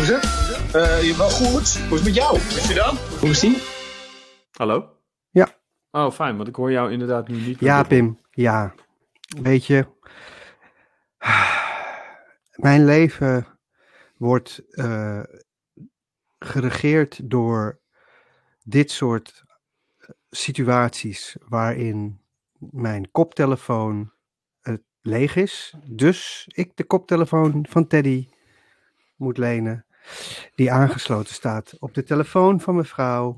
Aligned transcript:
Hoe 0.00 0.08
is 0.08 0.14
het? 0.14 0.74
Eh, 0.74 1.02
je 1.02 1.14
wel 1.16 1.30
goed. 1.30 1.78
Hoe 1.78 1.98
is 1.98 2.04
het 2.04 2.04
met 2.04 2.14
jou? 2.14 2.36
Is 2.36 2.68
je 2.68 2.74
dan? 2.74 2.96
Hoe 3.20 3.28
is 3.28 3.40
die? 3.40 3.56
Hallo? 4.50 4.96
Ja. 5.30 5.48
Oh, 5.90 6.10
fijn, 6.10 6.36
want 6.36 6.48
ik 6.48 6.54
hoor 6.54 6.70
jou 6.70 6.92
inderdaad 6.92 7.28
nu 7.28 7.34
niet. 7.34 7.60
meer 7.60 7.70
Ja. 7.70 7.82
Pim, 7.82 8.20
ja. 8.30 8.74
Weet 9.42 9.66
je, 9.66 9.86
mijn 12.66 12.84
leven 12.84 13.46
wordt 14.16 14.62
eh, 14.70 15.22
geregeerd 16.38 17.30
door 17.30 17.80
dit 18.62 18.90
soort 18.90 19.44
situaties 20.30 21.36
waarin 21.48 22.20
mijn 22.58 23.10
koptelefoon 23.10 24.12
eh, 24.60 24.74
leeg 25.00 25.36
is. 25.36 25.74
Dus 25.84 26.48
ik 26.54 26.76
de 26.76 26.84
koptelefoon 26.84 27.66
van 27.68 27.86
Teddy 27.86 28.28
moet 29.16 29.38
lenen, 29.38 29.84
die 30.54 30.72
aangesloten 30.72 31.34
staat 31.34 31.76
op 31.78 31.94
de 31.94 32.02
telefoon 32.02 32.60
van 32.60 32.74
mijn 32.74 32.86
vrouw, 32.86 33.36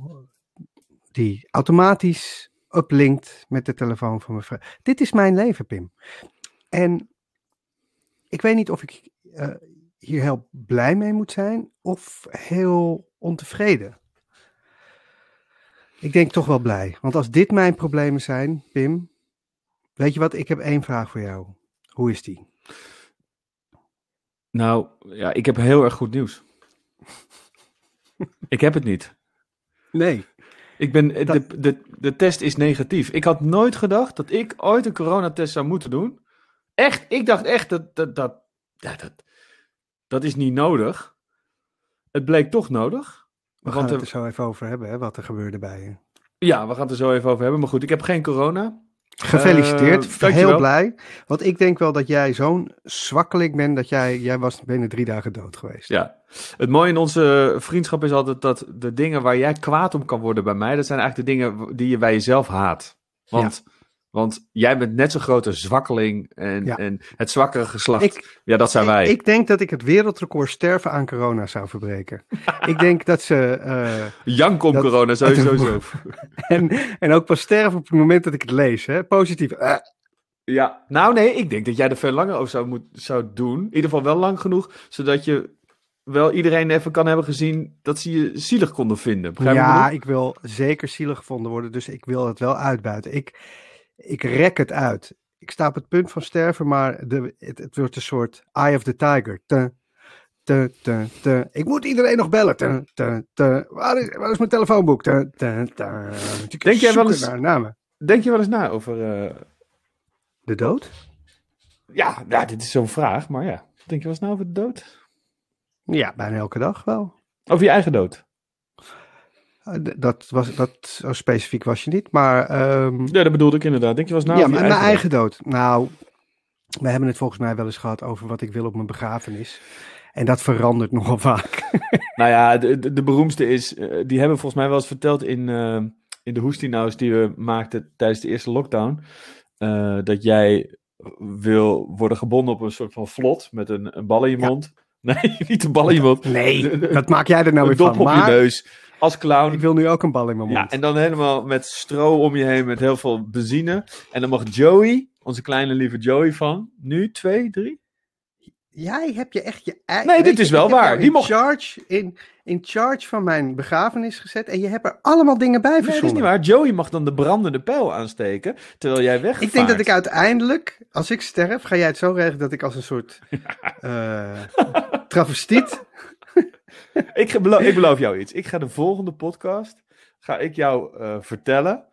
die 1.10 1.48
automatisch 1.50 2.50
uplinkt 2.70 3.46
met 3.48 3.66
de 3.66 3.74
telefoon 3.74 4.20
van 4.20 4.34
mijn 4.34 4.46
vrouw. 4.46 4.58
Dit 4.82 5.00
is 5.00 5.12
mijn 5.12 5.34
leven, 5.34 5.66
Pim. 5.66 5.92
En 6.68 7.08
ik 8.28 8.42
weet 8.42 8.54
niet 8.54 8.70
of 8.70 8.82
ik 8.82 9.10
eh, 9.34 9.54
hier 9.98 10.22
heel 10.22 10.48
blij 10.50 10.96
mee 10.96 11.12
moet 11.12 11.32
zijn 11.32 11.70
of 11.80 12.26
heel 12.30 13.10
ontevreden. 13.18 14.00
Ik 16.00 16.12
denk 16.12 16.32
toch 16.32 16.46
wel 16.46 16.58
blij. 16.58 16.96
Want 17.00 17.14
als 17.14 17.30
dit 17.30 17.50
mijn 17.50 17.74
problemen 17.74 18.20
zijn, 18.20 18.64
Pim, 18.72 19.10
weet 19.94 20.14
je 20.14 20.20
wat? 20.20 20.34
Ik 20.34 20.48
heb 20.48 20.58
één 20.58 20.82
vraag 20.82 21.10
voor 21.10 21.20
jou. 21.20 21.46
Hoe 21.88 22.10
is 22.10 22.22
die? 22.22 22.46
Nou, 24.50 24.86
ja, 24.98 25.32
ik 25.32 25.46
heb 25.46 25.56
heel 25.56 25.84
erg 25.84 25.94
goed 25.94 26.10
nieuws. 26.10 26.44
Ik 28.48 28.60
heb 28.60 28.74
het 28.74 28.84
niet. 28.84 29.14
Nee. 29.92 30.24
Ik 30.78 30.92
ben, 30.92 31.08
de, 31.08 31.24
Dat- 31.24 31.50
de, 31.62 31.78
de 31.98 32.16
test 32.16 32.40
is 32.40 32.56
negatief. 32.56 33.10
Ik 33.10 33.24
had 33.24 33.40
nooit 33.40 33.76
gedacht 33.76 34.16
dat 34.16 34.30
ik 34.30 34.54
ooit 34.56 34.86
een 34.86 34.92
coronatest 34.92 35.52
zou 35.52 35.66
moeten 35.66 35.90
doen. 35.90 36.20
Echt, 36.74 37.04
ik 37.08 37.26
dacht 37.26 37.44
echt 37.44 37.68
dat 37.68 37.94
dat, 37.96 38.16
dat, 38.16 38.42
dat, 38.76 39.12
dat 40.06 40.24
is 40.24 40.34
niet 40.34 40.52
nodig. 40.52 41.16
Het 42.10 42.24
bleek 42.24 42.50
toch 42.50 42.68
nodig. 42.68 43.26
We 43.58 43.70
Want 43.70 43.74
gaan 43.74 43.84
het 43.84 43.94
er- 43.94 44.00
er 44.00 44.06
zo 44.06 44.26
even 44.26 44.44
over 44.44 44.66
hebben, 44.66 44.88
hè, 44.88 44.98
wat 44.98 45.16
er 45.16 45.22
gebeurde 45.22 45.58
bij 45.58 45.80
je. 45.82 45.96
Ja, 46.38 46.66
we 46.66 46.72
gaan 46.72 46.82
het 46.82 46.90
er 46.90 46.96
zo 46.96 47.12
even 47.12 47.30
over 47.30 47.42
hebben. 47.42 47.60
Maar 47.60 47.68
goed, 47.68 47.82
ik 47.82 47.88
heb 47.88 48.02
geen 48.02 48.22
corona. 48.22 48.82
Gefeliciteerd, 49.24 50.22
Eh, 50.22 50.30
heel 50.30 50.56
blij. 50.56 50.94
Want 51.26 51.46
ik 51.46 51.58
denk 51.58 51.78
wel 51.78 51.92
dat 51.92 52.06
jij 52.06 52.32
zo'n 52.32 52.72
zwakkeling 52.82 53.56
bent 53.56 53.76
dat 53.76 53.88
jij, 53.88 54.18
jij 54.18 54.38
was 54.38 54.62
binnen 54.62 54.88
drie 54.88 55.04
dagen 55.04 55.32
dood 55.32 55.56
geweest. 55.56 55.88
Ja. 55.88 56.14
Het 56.56 56.68
mooie 56.70 56.88
in 56.88 56.96
onze 56.96 57.54
vriendschap 57.58 58.04
is 58.04 58.12
altijd 58.12 58.40
dat 58.40 58.64
de 58.74 58.92
dingen 58.92 59.22
waar 59.22 59.36
jij 59.36 59.52
kwaad 59.52 59.94
om 59.94 60.04
kan 60.04 60.20
worden 60.20 60.44
bij 60.44 60.54
mij, 60.54 60.76
dat 60.76 60.86
zijn 60.86 60.98
eigenlijk 60.98 61.28
de 61.28 61.34
dingen 61.34 61.76
die 61.76 61.88
je 61.88 61.98
bij 61.98 62.12
jezelf 62.12 62.48
haat. 62.48 62.96
Want, 63.28 63.62
want 64.12 64.48
jij 64.52 64.78
bent 64.78 64.94
net 64.94 65.12
zo 65.12 65.18
grote 65.20 65.52
zwakkeling 65.52 66.30
en, 66.34 66.64
Ja. 66.64 66.76
en 66.76 67.00
het 67.16 67.30
zwakkere 67.30 67.64
geslacht. 67.64 68.04
Ik, 68.04 68.40
ja, 68.44 68.56
dat 68.56 68.70
zijn 68.70 68.86
wij. 68.86 69.08
Ik 69.08 69.24
denk 69.24 69.48
dat 69.48 69.60
ik 69.60 69.70
het 69.70 69.82
wereldrecord 69.82 70.50
sterven 70.50 70.90
aan 70.90 71.06
corona 71.06 71.46
zou 71.46 71.68
verbreken. 71.68 72.24
ik 72.72 72.78
denk 72.78 73.04
dat 73.04 73.22
ze. 73.22 73.36
eh, 73.52 74.06
Jank 74.24 74.62
om 74.62 74.72
dat- 74.72 74.82
corona, 74.82 75.14
sowieso 75.14 75.56
zo. 75.56 75.78
en, 76.54 76.70
en 76.98 77.12
ook 77.12 77.24
pas 77.26 77.40
sterven 77.40 77.78
op 77.78 77.88
het 77.88 77.98
moment 77.98 78.24
dat 78.24 78.34
ik 78.34 78.42
het 78.42 78.50
lees. 78.50 78.86
Hè? 78.86 79.04
Positief. 79.04 79.50
Eh, 79.50 79.76
Ja, 80.44 80.84
nou 80.88 81.14
nee, 81.14 81.34
ik 81.34 81.50
denk 81.50 81.64
dat 81.64 81.76
jij 81.76 81.88
er 81.88 81.96
veel 81.96 82.12
langer 82.12 82.34
over 82.34 82.48
zou, 82.48 82.66
moet, 82.66 82.82
zou 82.92 83.24
doen. 83.34 83.58
In 83.58 83.64
ieder 83.64 83.82
geval 83.90 84.02
wel 84.02 84.16
lang 84.16 84.40
genoeg, 84.40 84.70
zodat 84.88 85.24
je 85.24 85.50
wel 86.02 86.32
iedereen 86.32 86.70
even 86.70 86.92
kan 86.92 87.06
hebben 87.06 87.24
gezien 87.24 87.78
dat 87.82 87.98
ze 87.98 88.10
je 88.10 88.30
zielig 88.34 88.70
konden 88.70 88.98
vinden. 88.98 89.34
Begrijp 89.34 89.56
ik 89.56 89.62
ja, 89.62 89.90
ik 89.90 90.04
wil 90.04 90.36
zeker 90.42 90.88
zielig 90.88 91.18
gevonden 91.18 91.50
worden. 91.52 91.72
Dus 91.72 91.88
ik 91.88 92.04
wil 92.04 92.26
het 92.26 92.38
wel 92.38 92.56
uitbuiten. 92.56 93.14
Ik, 93.14 93.40
ik 94.02 94.22
rek 94.22 94.56
het 94.56 94.72
uit. 94.72 95.14
Ik 95.38 95.50
sta 95.50 95.66
op 95.66 95.74
het 95.74 95.88
punt 95.88 96.10
van 96.10 96.22
sterven, 96.22 96.66
maar 96.66 97.08
de, 97.08 97.34
het, 97.38 97.58
het 97.58 97.76
wordt 97.76 97.96
een 97.96 98.02
soort 98.02 98.42
Eye 98.52 98.76
of 98.76 98.82
the 98.82 98.96
Tiger. 98.96 99.40
Te, 99.46 99.72
te, 100.42 100.72
te, 100.82 101.06
te. 101.22 101.48
Ik 101.52 101.64
moet 101.64 101.84
iedereen 101.84 102.16
nog 102.16 102.28
bellen. 102.28 102.56
Te, 102.56 102.82
te, 102.94 103.26
te. 103.32 103.66
Waar, 103.68 103.98
is, 103.98 104.16
waar 104.16 104.30
is 104.30 104.38
mijn 104.38 104.50
telefoonboek? 104.50 105.02
Te, 105.02 105.30
te, 105.36 105.68
te. 105.74 106.08
Ik 106.48 106.64
Denk 106.64 106.80
jij 106.80 106.94
wel 106.94 107.08
eens- 107.08 107.20
Naar 107.26 107.40
namen. 107.40 107.76
Denk 108.04 108.24
je 108.24 108.30
wel 108.30 108.38
eens 108.38 108.48
na 108.48 108.68
over... 108.68 109.24
eh, 109.24 109.34
De 110.40 110.54
dood? 110.54 110.90
Ja, 111.92 112.24
ja, 112.28 112.44
dit 112.44 112.62
is 112.62 112.70
zo'n 112.70 112.88
vraag, 112.88 113.28
maar 113.28 113.44
ja. 113.44 113.64
Denk 113.86 114.02
je 114.02 114.08
wel 114.08 114.16
eens 114.16 114.18
na 114.20 114.28
over 114.30 114.44
de 114.46 114.52
dood? 114.52 115.00
Ja, 115.84 116.12
bijna 116.16 116.36
elke 116.36 116.58
dag 116.58 116.84
wel. 116.84 117.14
Over 117.44 117.64
je 117.64 117.70
eigen 117.70 117.92
dood? 117.92 118.24
Eh, 119.64 119.74
Dat, 119.96 120.26
was, 120.30 120.54
dat 120.54 120.78
zo 120.82 121.12
specifiek 121.12 121.64
was 121.64 121.84
je 121.84 121.90
niet, 121.90 122.08
maar... 122.10 122.46
ehm, 122.46 123.06
Ja, 123.06 123.22
dat 123.22 123.32
bedoelde 123.32 123.56
ik 123.56 123.64
inderdaad. 123.64 123.96
Denk 123.96 124.08
je 124.08 124.14
eens 124.14 124.24
na 124.24 124.36
ja, 124.38 124.46
mijn 124.46 124.62
eigen 124.62 124.80
eigen 124.80 125.10
dood. 125.10 125.38
Nou, 125.44 125.88
we 126.80 126.88
hebben 126.88 127.08
het 127.08 127.16
volgens 127.18 127.38
mij 127.40 127.54
wel 127.56 127.64
eens 127.66 127.76
gehad 127.76 128.02
over 128.02 128.26
wat 128.26 128.40
ik 128.40 128.52
wil 128.52 128.64
op 128.64 128.74
mijn 128.74 128.86
begrafenis. 128.86 129.60
En 130.12 130.24
dat 130.24 130.42
verandert 130.42 130.92
nogal 130.98 131.18
vaak. 131.18 131.70
Nou 132.16 132.30
ja, 132.30 132.58
de, 132.58 132.78
de, 132.78 132.92
de 132.92 133.02
beroemdste 133.02 133.48
is... 133.48 133.74
eh, 133.74 133.88
die 134.06 134.18
hebben 134.18 134.38
volgens 134.38 134.60
mij 134.60 134.68
wel 134.68 134.76
eens 134.78 134.86
verteld 134.86 135.22
in, 135.22 135.48
eh, 135.48 135.76
in 136.22 136.34
de 136.34 136.40
hoestinaus 136.40 136.96
die 136.96 137.12
we 137.12 137.32
maakten 137.36 137.92
tijdens 137.96 138.20
de 138.20 138.28
eerste 138.28 138.50
lockdown. 138.50 139.00
dat 140.04 140.22
jij 140.22 140.76
wil 141.18 141.92
worden 141.96 142.16
gebonden 142.16 142.54
op 142.54 142.60
een 142.60 142.70
soort 142.72 142.92
van 142.92 143.08
vlot 143.08 143.48
met 143.50 143.68
een, 143.68 143.98
een 143.98 144.06
bal 144.06 144.24
in 144.24 144.30
je 144.30 144.38
Ja. 144.38 144.46
mond. 144.48 144.72
Nee, 145.00 145.36
niet 145.48 145.64
een 145.64 145.72
bal 145.72 145.88
in 145.88 145.94
je 145.94 146.00
mond. 146.00 146.24
Nee, 146.24 146.78
wat 146.92 147.08
maak 147.08 147.26
jij 147.26 147.44
er 147.44 147.52
nou 147.52 147.70
een 147.70 147.76
weer 147.76 147.86
dop 147.86 147.96
van? 147.96 148.06
op 148.06 148.14
je 148.26 148.30
neus. 148.30 148.66
Als 149.02 149.18
clown. 149.18 149.52
ik 149.52 149.60
wil 149.60 149.72
nu 149.74 149.88
ook 149.88 150.02
een 150.02 150.12
bal 150.12 150.28
in 150.30 150.36
mijn 150.36 150.48
Ja, 150.50 150.58
mond. 150.58 150.72
en 150.72 150.80
dan 150.80 150.96
helemaal 150.96 151.42
met 151.44 151.64
stro 151.66 152.20
om 152.22 152.36
je 152.36 152.44
heen 152.44 152.64
met 152.64 152.78
heel 152.78 152.96
veel 152.96 153.28
benzine. 153.30 153.84
En 154.12 154.20
dan 154.20 154.30
mag 154.30 154.42
Joey, 154.50 155.08
onze 155.22 155.42
kleine 155.42 155.74
lieve 155.74 155.96
Joey 155.98 156.32
van, 156.32 156.70
nu 156.80 157.10
twee, 157.10 157.50
drie? 157.50 157.80
Jij 158.68 159.12
hebt 159.14 159.32
je 159.34 159.42
echt 159.42 159.64
je 159.64 159.80
eigen... 159.84 160.06
Nee, 160.06 160.22
dit 160.22 160.36
je, 160.36 160.42
is 160.42 160.50
wel 160.50 160.68
waar. 160.70 160.96
Die 160.96 161.06
in, 161.06 161.12
mocht- 161.12 161.26
charge, 161.30 161.84
in, 161.86 162.18
in 162.44 162.58
charge 162.62 163.08
van 163.08 163.24
mijn 163.24 163.54
begrafenis 163.54 164.18
gezet 164.18 164.48
en 164.48 164.60
je 164.60 164.68
hebt 164.68 164.86
er 164.86 164.98
allemaal 165.02 165.38
dingen 165.38 165.60
bij 165.62 165.70
Nee, 165.80 165.80
dat 165.82 166.02
is 166.02 166.12
niet 166.12 166.20
waar. 166.20 166.40
Joey 166.40 166.72
mag 166.72 166.90
dan 166.90 167.04
de 167.04 167.14
brandende 167.14 167.60
pijl 167.62 167.94
aansteken, 167.94 168.56
terwijl 168.78 169.02
jij 169.02 169.20
weg. 169.20 169.40
Ik 169.40 169.52
denk 169.52 169.68
dat 169.68 169.80
ik 169.80 169.90
uiteindelijk, 169.90 170.78
als 170.92 171.10
ik 171.10 171.20
sterf, 171.20 171.62
ga 171.62 171.76
jij 171.76 171.86
het 171.86 171.96
zo 171.98 172.12
regelen 172.12 172.38
dat 172.38 172.52
ik 172.52 172.62
als 172.62 172.74
een 172.74 172.82
soort 172.82 173.18
eh 173.80 174.30
travestiet... 175.08 175.80
Ik, 177.14 177.30
ge- 177.30 177.40
belo- 177.40 177.58
ik 177.58 177.74
beloof 177.74 177.98
jou 177.98 178.18
iets. 178.18 178.32
Ik 178.32 178.46
ga 178.46 178.58
de 178.58 178.68
volgende 178.68 179.12
podcast, 179.12 179.84
ga 180.18 180.38
ik 180.38 180.54
jou 180.56 180.98
eh, 181.00 181.16
vertellen 181.20 181.84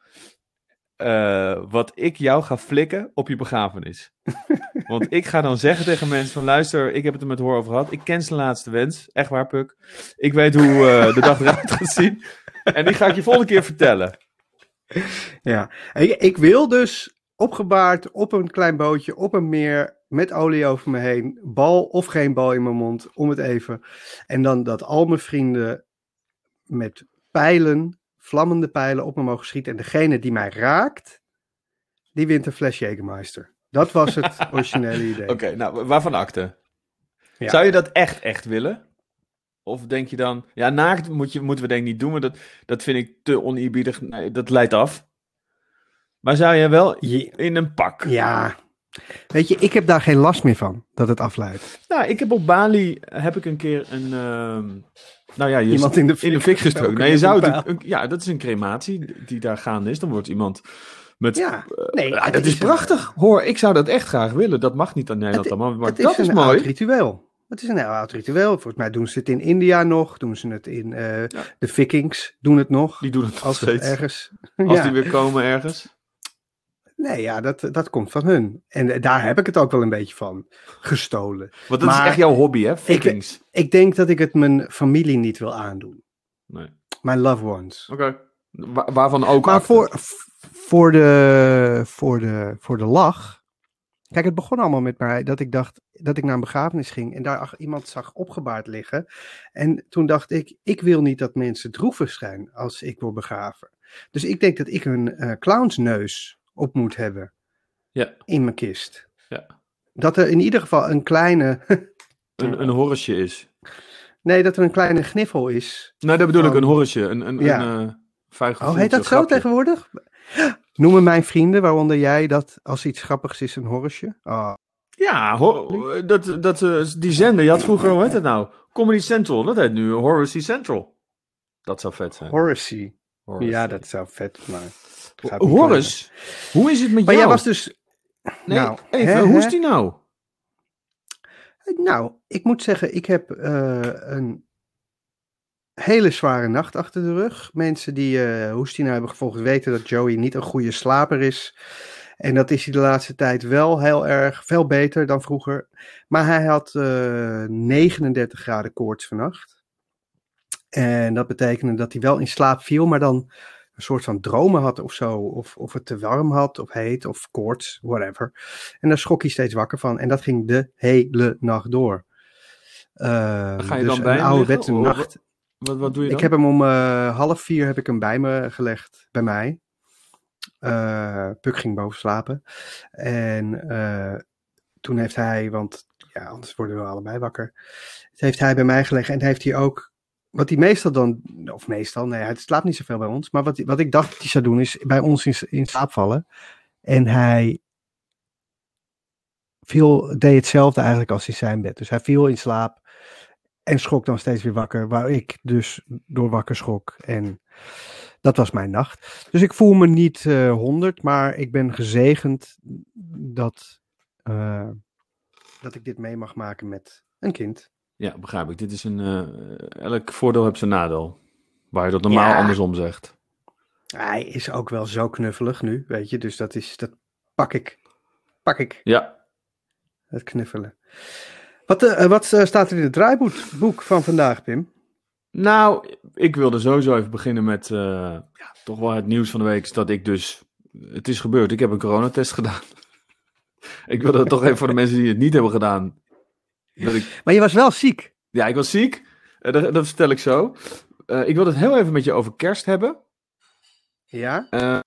eh, 0.96 1.64
wat 1.70 1.92
ik 1.96 2.16
jou 2.18 2.44
ga 2.44 2.58
flikken 2.58 3.12
op 3.14 3.28
je 3.28 3.36
begrafenis. 3.36 4.12
Want 4.88 5.14
ik 5.14 5.26
ga 5.26 5.42
dan 5.42 5.58
zeggen 5.58 5.86
tegen 5.86 6.08
mensen 6.08 6.34
van 6.34 6.44
luister, 6.44 6.92
ik 6.94 7.04
heb 7.04 7.14
het 7.14 7.22
er 7.22 7.28
met 7.28 7.40
Hoor 7.40 7.56
over 7.58 7.72
gehad. 7.72 7.92
Ik 7.92 8.02
ken 8.04 8.22
zijn 8.22 8.40
laatste 8.40 8.70
wens. 8.70 9.10
Echt 9.12 9.30
waar, 9.30 9.48
Puk. 9.48 9.76
Ik 10.16 10.34
weet 10.34 10.56
hoe 10.56 10.90
eh, 10.90 11.14
de 11.14 11.22
dag 11.22 11.40
eruit 11.40 11.72
gaat 11.72 11.88
zien. 11.88 12.24
En 12.64 12.86
die 12.86 12.94
ga 12.94 13.08
ik 13.08 13.16
je 13.16 13.24
volgende 13.24 13.48
keer 13.48 13.64
vertellen. 13.64 14.18
Ja, 15.42 15.70
ik, 15.94 16.22
ik 16.22 16.38
wil 16.38 16.68
dus 16.68 17.19
opgebaard 17.40 18.12
op 18.12 18.32
een 18.32 18.50
klein 18.50 18.78
bootje, 18.78 19.16
op 19.16 19.34
een 19.34 19.50
meer, 19.50 19.98
met 20.08 20.32
olie 20.32 20.66
over 20.66 20.92
me 20.92 21.00
heen, 21.00 21.40
bal 21.44 21.84
of 21.84 22.06
geen 22.06 22.34
bal 22.34 22.54
in 22.54 22.64
mijn 22.64 22.76
mond, 22.76 23.14
om 23.14 23.30
het 23.30 23.40
even. 23.40 23.82
En 24.26 24.42
dan 24.42 24.64
dat 24.64 24.84
al 24.84 25.06
mijn 25.06 25.20
vrienden 25.20 25.86
met 26.64 27.06
pijlen, 27.32 28.00
vlammende 28.18 28.68
pijlen 28.68 29.06
op 29.06 29.16
me 29.16 29.24
mogen 29.24 29.46
schieten. 29.46 29.72
En 29.72 29.78
degene 29.78 30.20
die 30.20 30.32
mij 30.32 30.50
raakt, 30.50 31.22
die 32.12 32.28
wint 32.28 32.46
een 32.46 32.52
fles 32.52 32.84
Jägermeister. 32.84 33.54
Dat 33.70 33.92
was 33.92 34.16
het 34.16 34.38
originele 34.54 35.04
idee. 35.04 35.30
Oké, 35.30 35.56
nou, 35.56 35.86
waarvan 35.86 36.14
akte? 36.14 36.58
Ja. 37.38 37.50
Zou 37.50 37.66
je 37.66 37.72
dat 37.72 37.92
echt, 37.92 38.20
echt 38.20 38.46
willen? 38.46 38.88
Of 39.64 39.86
denk 39.86 40.08
je 40.08 40.16
dan, 40.16 40.46
ja, 40.54 40.70
naakt 40.70 41.10
moet 41.10 41.34
je, 41.34 41.42
moeten 41.42 41.64
we 41.64 41.70
denk 41.70 41.82
ik 41.82 41.88
niet 41.88 42.00
doen, 42.00 42.12
maar 42.12 42.22
dat, 42.22 42.38
dat 42.66 42.84
vind 42.84 42.98
ik 42.98 43.16
te 43.24 43.42
oneerbiedig. 43.42 44.02
Nee, 44.02 44.32
dat 44.32 44.50
leidt 44.50 44.74
af. 44.74 45.08
Maar 46.20 46.36
zou 46.36 46.56
je 46.56 46.70
wel 46.70 46.96
in 47.36 47.56
een 47.56 47.74
pak? 47.74 48.04
Ja, 48.08 48.56
weet 49.28 49.48
je, 49.48 49.56
ik 49.60 49.74
heb 49.74 49.88
daar 49.88 50.02
geen 50.02 50.18
last 50.18 50.44
meer 50.44 50.56
van, 50.56 50.86
dat 50.94 51.08
het 51.08 51.20
afleidt. 51.20 51.80
Nou, 51.88 52.08
ik 52.08 52.20
heb 52.20 52.32
op 52.32 52.46
Bali, 52.46 52.98
heb 53.00 53.36
ik 53.38 53.46
een 53.46 53.58
keer 53.58 53.88
een, 53.92 54.14
ehm, 54.14 54.68
nou 55.36 55.50
ja, 55.50 55.62
Iemand 55.62 55.98
in 55.98 56.08
de 56.08 56.16
fik 56.16 56.32
in 56.32 56.38
de 56.38 56.42
fik 56.44 56.58
gestoken. 56.60 56.94
Nee, 56.94 57.12
je 57.12 57.18
zou 57.18 57.44
een 57.44 57.54
het, 57.54 57.68
een- 57.68 57.82
ja, 57.86 58.08
dat 58.08 58.22
is 58.22 58.28
een 58.28 58.38
crematie 58.38 59.16
die 59.26 59.40
daar 59.40 59.58
gaande 59.58 59.90
is. 59.90 60.00
Dan 60.00 60.10
wordt 60.10 60.28
iemand 60.28 60.62
met, 61.18 61.38
Ja, 61.38 61.66
nee, 61.92 62.10
ja, 62.10 62.24
het 62.24 62.34
dat 62.34 62.42
is 62.46 62.48
is 62.54 62.60
een- 62.60 62.66
prachtig. 62.68 63.12
Hoor, 63.16 63.44
ik 63.44 63.58
zou 63.58 63.74
dat 63.74 63.88
echt 63.88 64.08
graag 64.08 64.32
willen. 64.32 64.60
Dat 64.60 64.76
mag 64.76 64.96
niet 64.96 65.10
aan 65.10 65.18
Nederland 65.18 65.50
Het- 65.50 65.54
allemaal, 65.60 65.78
maar 65.80 65.88
het 65.90 65.98
dat 65.98 66.20
is, 66.20 66.28
een 66.28 66.34
mooi. 66.36 66.48
oud 66.48 66.62
ritueel. 66.66 67.28
Het 67.48 67.62
is 67.62 67.68
een 67.70 67.78
heel 67.78 67.86
oud 67.88 68.12
ritueel. 68.12 68.52
Volgens 68.52 68.76
mij 68.76 68.90
doen 68.90 69.08
ze 69.08 69.20
het 69.20 69.30
in 69.30 69.42
India 69.42 69.84
nog. 69.84 70.18
Doen 70.18 70.36
ze 70.36 70.48
het 70.48 70.68
in 70.68 70.94
eh, 70.94 71.24
de 71.60 71.68
Vikings 71.68 72.36
doen 72.40 72.58
het 72.58 72.70
nog. 72.70 73.00
Die 73.00 73.12
doen 73.12 73.26
het 73.26 73.34
Als 73.42 73.44
nog 73.44 73.70
steeds. 73.70 73.86
ergens. 73.88 74.32
Als 74.56 74.74
ja. 74.78 74.84
die 74.84 74.92
weer 74.92 75.10
komen 75.10 75.44
ergens. 75.44 75.98
Nee, 77.02 77.22
ja, 77.22 77.42
dat, 77.42 77.68
dat 77.72 77.90
komt 77.90 78.12
van 78.12 78.26
hun. 78.26 78.64
En 78.68 79.02
daar 79.02 79.24
heb 79.24 79.40
ik 79.40 79.46
het 79.46 79.58
ook 79.58 79.72
wel 79.72 79.82
een 79.82 79.90
beetje 79.90 80.16
van 80.16 80.46
gestolen. 80.80 81.50
Want 81.68 81.82
dat 81.82 81.90
Maar- 81.90 82.02
is 82.02 82.08
echt 82.08 82.18
jouw 82.18 82.34
hobby, 82.34 82.64
hè? 82.64 82.78
Fickings. 82.78 83.42
Ik 83.52 83.72
denk 83.72 83.96
dat 83.96 84.10
ik 84.10 84.20
het 84.20 84.34
mijn 84.34 84.72
familie 84.72 85.18
niet 85.18 85.38
wil 85.38 85.54
aandoen. 85.56 86.04
Nee. 86.46 86.70
Mijn 87.02 87.20
loved 87.20 87.46
ones. 87.46 87.90
Oké. 87.92 88.20
Wa- 88.50 88.92
waarvan 88.94 89.26
ook 89.26 89.46
Maar 89.46 89.62
voor, 89.62 89.90
voor, 90.52 90.92
de, 90.92 91.82
voor, 91.86 92.20
de, 92.20 92.56
voor 92.60 92.78
de 92.78 92.86
lach. 92.86 93.44
Kijk, 94.10 94.26
het 94.26 94.36
begon 94.36 94.60
allemaal 94.60 94.82
met 94.82 95.00
mij 95.00 95.24
dat 95.24 95.40
ik 95.40 95.52
dacht 95.52 95.82
dat 95.92 96.18
ik 96.18 96.24
naar 96.24 96.34
een 96.34 96.40
begrafenis 96.40 96.92
ging 96.92 97.16
en 97.16 97.24
daar 97.24 97.38
ach- 97.38 97.58
iemand 97.58 97.88
zag 97.88 98.14
opgebaard 98.14 98.68
liggen. 98.68 99.06
En 99.52 99.86
toen 99.90 100.06
dacht 100.06 100.32
ik, 100.32 100.56
ik 100.64 100.82
wil 100.82 101.02
niet 101.02 101.18
dat 101.18 101.36
mensen 101.36 101.72
droevig 101.72 102.12
zijn 102.12 102.52
als 102.54 102.82
ik 102.82 103.00
word 103.00 103.14
begraven. 103.14 103.70
Dus 104.12 104.24
ik 104.24 104.40
denk 104.40 104.58
dat 104.58 104.68
ik 104.68 104.86
een 104.86 105.16
eh, 105.16 105.32
clownsneus 105.40 106.39
op 106.60 106.74
moet 106.74 106.96
hebben 106.96 107.34
Ja. 107.92 108.14
in 108.26 108.44
mijn 108.44 108.56
kist. 108.56 109.08
Ja. 109.30 109.46
Dat 109.94 110.18
er 110.18 110.30
in 110.30 110.40
ieder 110.40 110.62
geval 110.62 110.90
een 110.90 111.04
kleine, 111.04 111.60
Een, 112.36 112.62
een 112.62 112.70
horretje 112.70 113.16
is. 113.16 113.50
nee, 114.22 114.44
dat 114.44 114.58
er 114.58 114.64
een 114.64 114.72
kleine 114.72 115.04
gniffel 115.04 115.48
is. 115.48 115.96
Nee, 116.00 116.18
dat 116.18 116.28
bedoel 116.28 116.46
ik, 116.46 116.54
een 116.54 116.64
horretje. 116.64 117.02
Een, 117.02 117.22
een, 117.22 117.40
Ja. 117.40 117.62
een 117.62 117.88
eh, 117.88 117.94
vuig 118.30 118.62
Oh, 118.62 118.76
heet 118.76 118.92
dat 118.92 119.02
zo 119.04 119.08
grapje. 119.10 119.36
tegenwoordig? 119.36 119.90
Noemen 120.74 121.04
mijn 121.04 121.24
vrienden, 121.24 121.62
waaronder 121.62 121.98
jij, 121.98 122.28
dat 122.28 122.60
als 122.64 122.86
iets 122.86 123.02
grappigs 123.02 123.42
is 123.42 123.56
een 123.56 123.66
horretje? 123.66 124.16
Oh, 124.24 124.54
Ja, 124.90 125.38
dat, 126.06 126.38
dat, 126.42 126.62
eh, 126.62 126.86
die 126.98 127.12
zender, 127.12 127.44
je 127.44 127.50
had 127.50 127.64
vroeger, 127.64 127.90
hoe 127.90 128.04
heet 128.04 128.14
het 128.14 128.24
nou? 128.24 128.48
Comedy 128.74 129.00
Central, 129.00 129.44
dat 129.44 129.56
heet 129.56 129.74
nu 129.74 129.92
Horacy 129.92 130.40
Central. 130.40 130.98
Dat 131.62 131.82
zou 131.82 131.94
vet 131.94 132.16
zijn. 132.16 132.30
Horacy. 132.30 132.94
Horacy. 133.24 133.46
Ja, 133.50 133.68
dat 133.68 133.88
zou 133.88 134.08
vet, 134.10 134.40
maar... 134.48 134.62
Horace, 135.38 136.10
hoe 136.52 136.72
is 136.72 136.82
het 136.82 136.92
met 136.92 137.06
Maar 137.06 137.14
jou? 137.14 137.18
jij 137.18 137.36
was 137.36 137.44
dus... 137.44 137.80
Nee, 138.46 138.58
nou, 138.58 138.78
even, 138.92 139.14
hè, 139.14 139.22
hoe 139.22 139.38
is 139.38 139.50
die 139.50 139.60
nou? 139.60 139.94
Nou, 141.76 142.12
ik 142.28 142.44
moet 142.44 142.64
zeggen, 142.64 142.96
ik 142.96 143.06
heb 143.06 143.32
eh, 143.32 143.80
een 143.84 144.48
hele 145.74 146.12
zware 146.12 146.48
nacht 146.48 146.76
achter 146.76 147.02
de 147.02 147.14
rug. 147.14 147.50
Mensen 147.54 147.94
die 147.94 148.24
eh 148.24 148.52
Hoestina 148.52 148.92
hebben 148.92 149.10
gevolgd 149.10 149.40
weten 149.40 149.72
dat 149.72 149.90
Joey 149.90 150.16
niet 150.16 150.36
een 150.36 150.42
goede 150.42 150.72
slaper 150.72 151.22
is. 151.22 151.58
En 152.16 152.36
dat 152.36 152.52
is 152.52 152.64
hij 152.64 152.74
de 152.74 152.80
laatste 152.80 153.16
tijd 153.16 153.44
wel 153.44 153.82
heel 153.82 154.08
erg, 154.08 154.46
veel 154.46 154.66
beter 154.68 155.06
dan 155.06 155.22
vroeger. 155.22 155.68
Maar 156.08 156.26
hij 156.26 156.46
had 156.46 156.76
eh 156.76 157.44
39 157.48 158.40
graden 158.40 158.74
koorts 158.74 159.08
vannacht. 159.08 159.64
En 160.70 161.14
dat 161.14 161.28
betekende 161.28 161.74
dat 161.74 161.92
hij 161.92 162.02
wel 162.02 162.18
in 162.18 162.28
slaap 162.28 162.62
viel, 162.62 162.86
maar 162.86 163.00
dan 163.00 163.32
een 163.80 163.86
soort 163.86 164.04
van 164.04 164.20
dromen 164.20 164.62
had 164.62 164.80
of 164.80 164.94
zo. 164.94 165.18
Of, 165.18 165.58
of 165.58 165.74
het 165.74 165.86
te 165.86 166.00
warm 166.00 166.32
had, 166.32 166.60
of 166.60 166.72
heet, 166.72 167.06
of 167.06 167.28
koorts, 167.32 167.80
whatever. 167.82 168.32
En 168.80 168.90
daar 168.90 168.98
schrok 168.98 169.22
hij 169.22 169.32
steeds 169.32 169.54
wakker 169.54 169.80
van. 169.80 170.00
En 170.00 170.08
dat 170.08 170.22
ging 170.22 170.48
de 170.48 170.72
hele 170.76 171.38
nacht 171.40 171.72
door. 171.72 172.06
Uh, 172.96 173.08
Ga 173.60 173.76
je 173.76 173.84
dus 173.84 173.94
dan 173.96 174.04
bij 174.04 174.18
een 174.18 174.24
ouderwetse 174.24 174.72
nacht. 174.72 175.18
Wat, 175.58 175.78
wat 175.78 175.94
doe 175.94 176.04
je 176.04 176.10
dan? 176.10 176.18
Ik 176.18 176.24
heb 176.24 176.32
hem 176.32 176.46
om 176.46 176.64
eh, 176.64 177.18
half 177.18 177.42
vier 177.42 177.66
heb 177.66 177.78
ik 177.78 177.88
hem 177.88 178.00
bij 178.00 178.20
me 178.20 178.48
gelegd, 178.52 179.08
bij 179.12 179.22
mij. 179.22 179.60
Eh 180.60 181.30
Puk 181.42 181.58
ging 181.58 181.76
boven 181.76 182.00
slapen. 182.00 182.44
En 182.92 183.70
eh, 183.70 184.22
toen 184.80 184.98
heeft 184.98 185.16
hij, 185.16 185.52
want 185.52 185.86
ja, 186.14 186.26
anders 186.26 186.56
worden 186.56 186.76
we 186.76 186.84
allebei 186.84 187.18
wakker. 187.18 187.54
Heeft 188.16 188.40
hij 188.40 188.56
bij 188.56 188.64
mij 188.64 188.86
gelegd 188.86 189.10
en 189.10 189.22
heeft 189.22 189.44
hij 189.44 189.56
ook, 189.56 189.89
wat 190.30 190.50
hij 190.50 190.58
meestal 190.58 190.92
dan, 190.92 191.22
of 191.54 191.68
meestal, 191.68 192.08
nee, 192.08 192.22
hij 192.22 192.36
slaapt 192.36 192.66
niet 192.66 192.76
zoveel 192.76 192.98
bij 192.98 193.08
ons. 193.08 193.30
Maar 193.30 193.44
wat, 193.44 193.60
wat 193.60 193.80
ik 193.80 193.92
dacht 193.92 194.10
dat 194.10 194.20
hij 194.20 194.28
zou 194.28 194.44
doen, 194.44 194.60
is 194.60 194.78
bij 194.82 195.00
ons 195.00 195.44
in, 195.50 195.66
slaap 195.66 195.92
vallen. 195.92 196.28
En 196.82 197.08
hij 197.08 197.60
viel, 199.62 200.18
deed 200.18 200.36
hetzelfde 200.36 200.80
eigenlijk 200.80 201.12
als 201.12 201.28
in 201.28 201.34
zijn 201.34 201.62
bed. 201.62 201.78
Dus 201.78 201.90
hij 201.90 202.00
viel 202.00 202.28
in 202.28 202.38
slaap 202.38 202.88
en 203.64 203.80
schrok 203.80 204.06
dan 204.06 204.20
steeds 204.20 204.44
weer 204.44 204.54
wakker, 204.54 204.88
waar 204.88 205.10
ik 205.10 205.38
dus 205.42 205.82
door 206.06 206.30
wakker 206.30 206.56
schrok. 206.56 206.96
En 207.00 207.42
dat 208.22 208.38
was 208.38 208.52
mijn 208.52 208.70
nacht. 208.70 209.28
Dus 209.32 209.42
ik 209.42 209.54
voel 209.54 209.74
me 209.74 209.88
niet 209.88 210.26
eh 210.26 210.52
100, 210.52 211.02
maar 211.02 211.36
ik 211.36 211.52
ben 211.52 211.74
gezegend 211.74 212.58
dat, 213.34 213.82
eh, 214.24 214.70
dat 215.62 215.76
ik 215.76 215.86
dit 215.86 215.98
mee 215.98 216.18
mag 216.18 216.36
maken 216.36 216.68
met 216.68 217.04
een 217.20 217.32
kind. 217.32 217.72
Ja, 218.00 218.18
begrijp 218.18 218.50
ik. 218.50 218.58
Dit 218.58 218.72
is 218.72 218.84
een... 218.84 219.00
eh, 219.00 219.82
elk 219.84 220.12
voordeel 220.12 220.44
heeft 220.46 220.58
zijn 220.58 220.70
nadeel. 220.70 221.20
Waar 221.70 221.86
je 221.86 221.92
dat 221.92 222.02
normaal 222.02 222.30
Ja. 222.30 222.38
andersom 222.38 222.74
zegt. 222.76 223.18
Hij 223.88 224.24
is 224.24 224.52
ook 224.52 224.70
wel 224.70 224.86
zo 224.86 225.10
knuffelig 225.10 225.62
nu, 225.62 225.86
weet 225.88 226.10
je. 226.10 226.18
Dus 226.18 226.38
dat 226.38 226.56
is, 226.56 226.78
dat 226.78 226.90
pak 227.36 227.54
ik. 227.54 227.80
Pak 228.44 228.60
ik, 228.60 228.82
Ja, 228.84 229.16
het 230.08 230.24
knuffelen. 230.24 230.76
Wat, 231.66 231.84
eh, 231.84 232.06
wat 232.06 232.34
eh, 232.34 232.46
staat 232.46 232.72
er 232.72 232.78
in 232.78 232.84
het 232.84 232.94
draaiboek 232.94 233.34
boek 233.60 233.82
van 233.82 234.04
vandaag, 234.04 234.44
Pim? 234.44 234.72
Nou, 235.32 235.90
ik 236.14 236.36
wilde 236.36 236.60
sowieso 236.60 236.96
even 236.96 237.12
beginnen 237.12 237.44
met 237.44 237.68
ja, 237.68 238.28
toch 238.64 238.80
wel 238.80 238.92
het 238.92 239.06
nieuws 239.08 239.30
van 239.32 239.40
de 239.40 239.46
week. 239.46 239.64
Is 239.64 239.72
dat 239.72 239.90
ik 239.90 240.06
dus. 240.06 240.44
Het 240.92 241.08
is 241.08 241.20
gebeurd. 241.20 241.52
Ik 241.52 241.60
heb 241.60 241.72
een 241.72 241.80
coronatest 241.80 242.32
gedaan. 242.32 242.62
ik 243.88 244.02
wilde 244.02 244.20
het 244.20 244.30
toch 244.30 244.44
even 244.44 244.58
voor 244.58 244.68
de 244.68 244.74
mensen 244.74 244.98
die 244.98 245.08
het 245.08 245.18
niet 245.18 245.34
hebben 245.34 245.52
gedaan. 245.52 245.98
Dat 246.86 246.94
ik, 246.94 247.22
Maar 247.24 247.34
je 247.34 247.40
was 247.40 247.54
wel 247.54 247.72
ziek. 247.72 248.14
ja, 248.30 248.48
ik 248.48 248.56
was 248.56 248.70
ziek. 248.70 249.04
Eh, 249.40 249.52
dat, 249.54 249.74
dat 249.74 249.88
vertel 249.88 250.10
ik 250.10 250.20
zo. 250.20 250.56
Eh, 251.06 251.28
ik 251.28 251.36
wil 251.36 251.46
het 251.46 251.56
heel 251.56 251.78
even 251.78 251.94
met 251.94 252.04
je 252.04 252.12
over 252.14 252.36
kerst 252.36 252.66
hebben. 252.66 252.98
Ja? 254.06 254.48
Eh, 254.50 254.80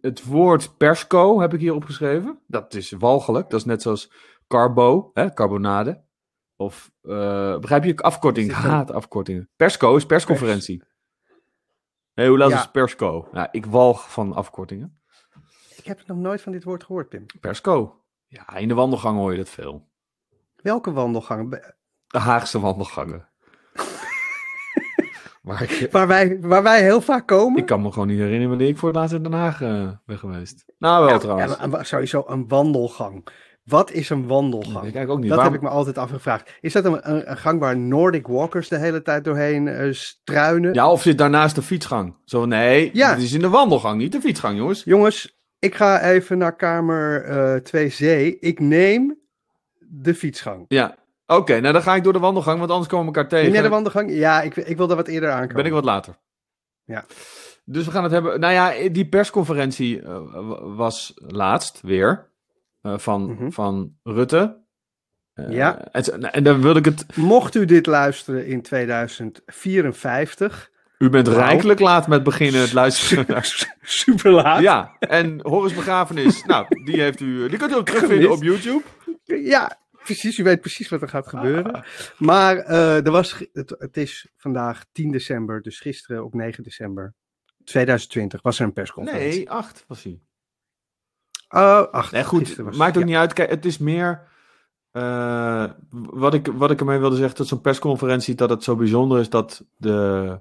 het 0.00 0.24
woord 0.24 0.76
persco 0.76 1.40
heb 1.40 1.54
ik 1.54 1.60
hier 1.60 1.74
opgeschreven. 1.74 2.38
Dat 2.46 2.74
is 2.74 2.90
walgelijk. 2.90 3.50
Dat 3.50 3.60
is 3.60 3.66
net 3.66 3.82
zoals 3.82 4.12
carbo, 4.48 5.10
hè, 5.14 5.32
carbonade. 5.34 6.02
Of, 6.56 6.90
begrijp 7.60 7.84
je, 7.84 7.96
afkorting. 7.96 8.52
Haat 8.52 8.90
afkortingen. 8.92 9.48
Persco 9.56 9.96
is 9.96 10.06
persconferentie. 10.06 10.82
Hé, 12.12 12.28
hoe 12.28 12.38
laat 12.38 12.50
Ja. 12.50 12.58
is 12.58 12.70
persco? 12.70 13.28
Nou, 13.32 13.48
ik 13.50 13.66
walg 13.66 14.12
van 14.12 14.32
afkortingen. 14.34 15.00
Ik 15.76 15.84
heb 15.84 16.06
nog 16.06 16.16
nooit 16.18 16.42
van 16.42 16.52
dit 16.52 16.64
woord 16.64 16.84
gehoord, 16.84 17.08
Pim. 17.08 17.26
Persco. 17.40 18.04
Ja, 18.26 18.56
in 18.56 18.68
de 18.68 18.74
wandelgang 18.74 19.18
hoor 19.18 19.30
je 19.32 19.38
dat 19.38 19.48
veel. 19.48 19.88
Welke 20.62 20.92
wandelgangen? 20.92 21.50
De 22.06 22.18
Haagse 22.18 22.60
wandelgangen. 22.60 23.28
ik, 25.60 25.88
Waar 25.90 26.06
wij, 26.06 26.38
waar 26.40 26.62
wij 26.62 26.82
heel 26.82 27.00
vaak 27.00 27.26
komen? 27.26 27.58
ik 27.60 27.66
kan 27.66 27.82
me 27.82 27.92
gewoon 27.92 28.08
niet 28.08 28.18
herinneren 28.18 28.48
wanneer 28.48 28.68
ik 28.68 28.78
voor 28.78 28.88
het 28.88 28.96
laatst 28.98 29.14
in 29.14 29.22
Den 29.22 29.32
Haag 29.32 29.62
eh, 29.62 29.88
ben 30.06 30.18
geweest. 30.18 30.64
Nou, 30.78 31.06
wel 31.06 31.18
trouwens. 31.18 31.56
Ja, 31.70 31.82
sowieso 31.82 32.24
een 32.26 32.48
wandelgang. 32.48 33.26
Wat 33.64 33.90
is 33.90 34.10
een 34.10 34.26
wandelgang? 34.26 34.86
ik 34.86 34.92
kijk 34.92 35.08
ook 35.08 35.18
niet. 35.18 35.28
dat 35.28 35.36
Waarom- 35.36 35.54
heb 35.54 35.62
ik 35.62 35.68
me 35.68 35.74
altijd 35.74 35.98
afgevraagd. 35.98 36.58
Is 36.60 36.72
dat 36.72 36.84
een, 36.84 37.36
gang 37.36 37.60
waar 37.60 37.76
Nordic 37.76 38.26
walkers 38.26 38.68
de 38.68 38.78
hele 38.78 39.02
tijd 39.02 39.24
doorheen 39.24 39.68
eh, 39.68 39.92
struinen? 39.92 40.74
Ja, 40.74 40.90
of 40.90 41.02
zit 41.02 41.18
daarnaast 41.18 41.54
de 41.54 41.62
fietsgang? 41.62 42.16
Zo, 42.24 42.44
nee, 42.44 42.90
Ja. 42.92 43.10
het 43.10 43.22
is 43.22 43.32
in 43.32 43.40
de 43.40 43.48
wandelgang, 43.48 43.98
niet 43.98 44.12
de 44.12 44.20
fietsgang, 44.20 44.56
jongens. 44.56 44.84
Jongens, 44.84 45.40
ik 45.58 45.74
ga 45.74 46.00
even 46.02 46.38
naar 46.38 46.56
kamer 46.56 47.24
eh 47.24 47.54
2C. 47.62 48.00
Ik 48.40 48.60
neem 48.60 49.18
de 49.92 50.14
fietsgang. 50.14 50.64
Ja, 50.68 50.96
oké, 51.26 51.60
nou 51.60 51.72
dan 51.72 51.82
ga 51.82 51.94
ik 51.94 52.04
door 52.04 52.12
de 52.12 52.18
wandelgang, 52.18 52.58
want 52.58 52.70
anders 52.70 52.88
komen 52.88 53.06
we 53.06 53.12
elkaar 53.14 53.30
tegen. 53.30 53.52
Jij 53.52 53.62
de 53.62 53.68
wandelgang? 53.68 54.10
Ja, 54.12 54.42
ik, 54.42 54.56
ik 54.56 54.76
wil 54.76 54.86
daar 54.86 54.96
wat 54.96 55.08
eerder 55.08 55.30
aankomen. 55.30 55.56
Ben 55.56 55.64
ik 55.64 55.72
wat 55.72 55.84
later. 55.84 56.18
Ja. 56.84 57.04
Dus 57.64 57.84
we 57.84 57.90
gaan 57.90 58.02
het 58.02 58.12
hebben. 58.12 58.40
Nou 58.40 58.52
ja, 58.52 58.88
die 58.88 59.08
persconferentie 59.08 60.02
eh, 60.02 60.18
was 60.76 61.12
laatst 61.16 61.80
weer 61.82 62.28
eh, 62.82 62.98
van, 62.98 63.30
Mhm. 63.32 63.50
van 63.50 63.94
Rutte. 64.02 64.58
Eh, 65.32 65.50
Ja. 65.50 65.84
En, 65.92 66.32
en 66.32 66.42
dan 66.44 66.60
wilde 66.62 66.78
ik 66.78 66.84
het. 66.84 67.16
Mocht 67.16 67.54
u 67.54 67.64
dit 67.64 67.86
luisteren 67.86 68.46
in 68.46 68.62
2054, 68.62 70.70
U 70.98 71.10
bent 71.10 71.28
rijkelijk 71.28 71.80
laat 71.80 72.06
met 72.08 72.22
beginnen 72.22 72.60
het 72.60 72.72
luisteren. 72.72 73.42
super 73.82 74.30
laat. 74.30 74.60
ja, 74.60 74.96
en 74.98 75.40
Horus 75.42 75.74
Begrafenis. 75.74 76.44
nou, 76.44 76.66
die, 76.84 77.00
heeft 77.00 77.20
u, 77.20 77.48
die 77.48 77.58
kunt 77.58 77.70
u 77.70 77.74
ook 77.74 77.86
terugvinden 77.86 78.30
op 78.30 78.42
YouTube. 78.42 78.82
Ja, 79.38 79.78
precies. 80.04 80.38
U 80.38 80.42
weet 80.42 80.60
precies 80.60 80.88
wat 80.88 81.02
er 81.02 81.08
gaat 81.08 81.26
gebeuren. 81.28 81.84
Maar 82.18 82.56
eh, 82.56 83.04
er 83.06 83.10
was, 83.10 83.44
het, 83.52 83.74
het 83.78 83.96
is 83.96 84.26
vandaag 84.36 84.84
10 84.92 85.10
december, 85.10 85.62
dus 85.62 85.80
gisteren 85.80 86.24
op 86.24 86.34
9 86.34 86.62
december 86.62 87.14
2020 87.64 88.42
was 88.42 88.58
er 88.58 88.64
een 88.64 88.72
persconferentie. 88.72 89.38
Nee, 89.38 89.50
acht 89.50 89.84
was 89.88 90.02
hij. 90.02 90.20
Oh, 91.48 91.92
ach, 91.92 92.12
Nee, 92.12 92.24
goed, 92.24 92.56
was- 92.56 92.76
maakt 92.76 92.96
ook 92.96 93.02
ja. 93.02 93.08
niet 93.08 93.16
uit. 93.16 93.32
Kijk, 93.32 93.50
het 93.50 93.64
is 93.64 93.78
meer. 93.78 94.28
eh, 94.90 95.70
wat, 95.90 96.34
ik, 96.34 96.46
wat 96.46 96.70
ik 96.70 96.80
ermee 96.80 96.98
wilde 96.98 97.16
zeggen, 97.16 97.34
tot 97.36 97.46
zo'n 97.48 97.60
persconferentie, 97.60 98.34
dat 98.34 98.50
het 98.50 98.64
zo 98.64 98.76
bijzonder 98.76 99.20
is 99.20 99.28
dat 99.28 99.64
de 99.76 100.40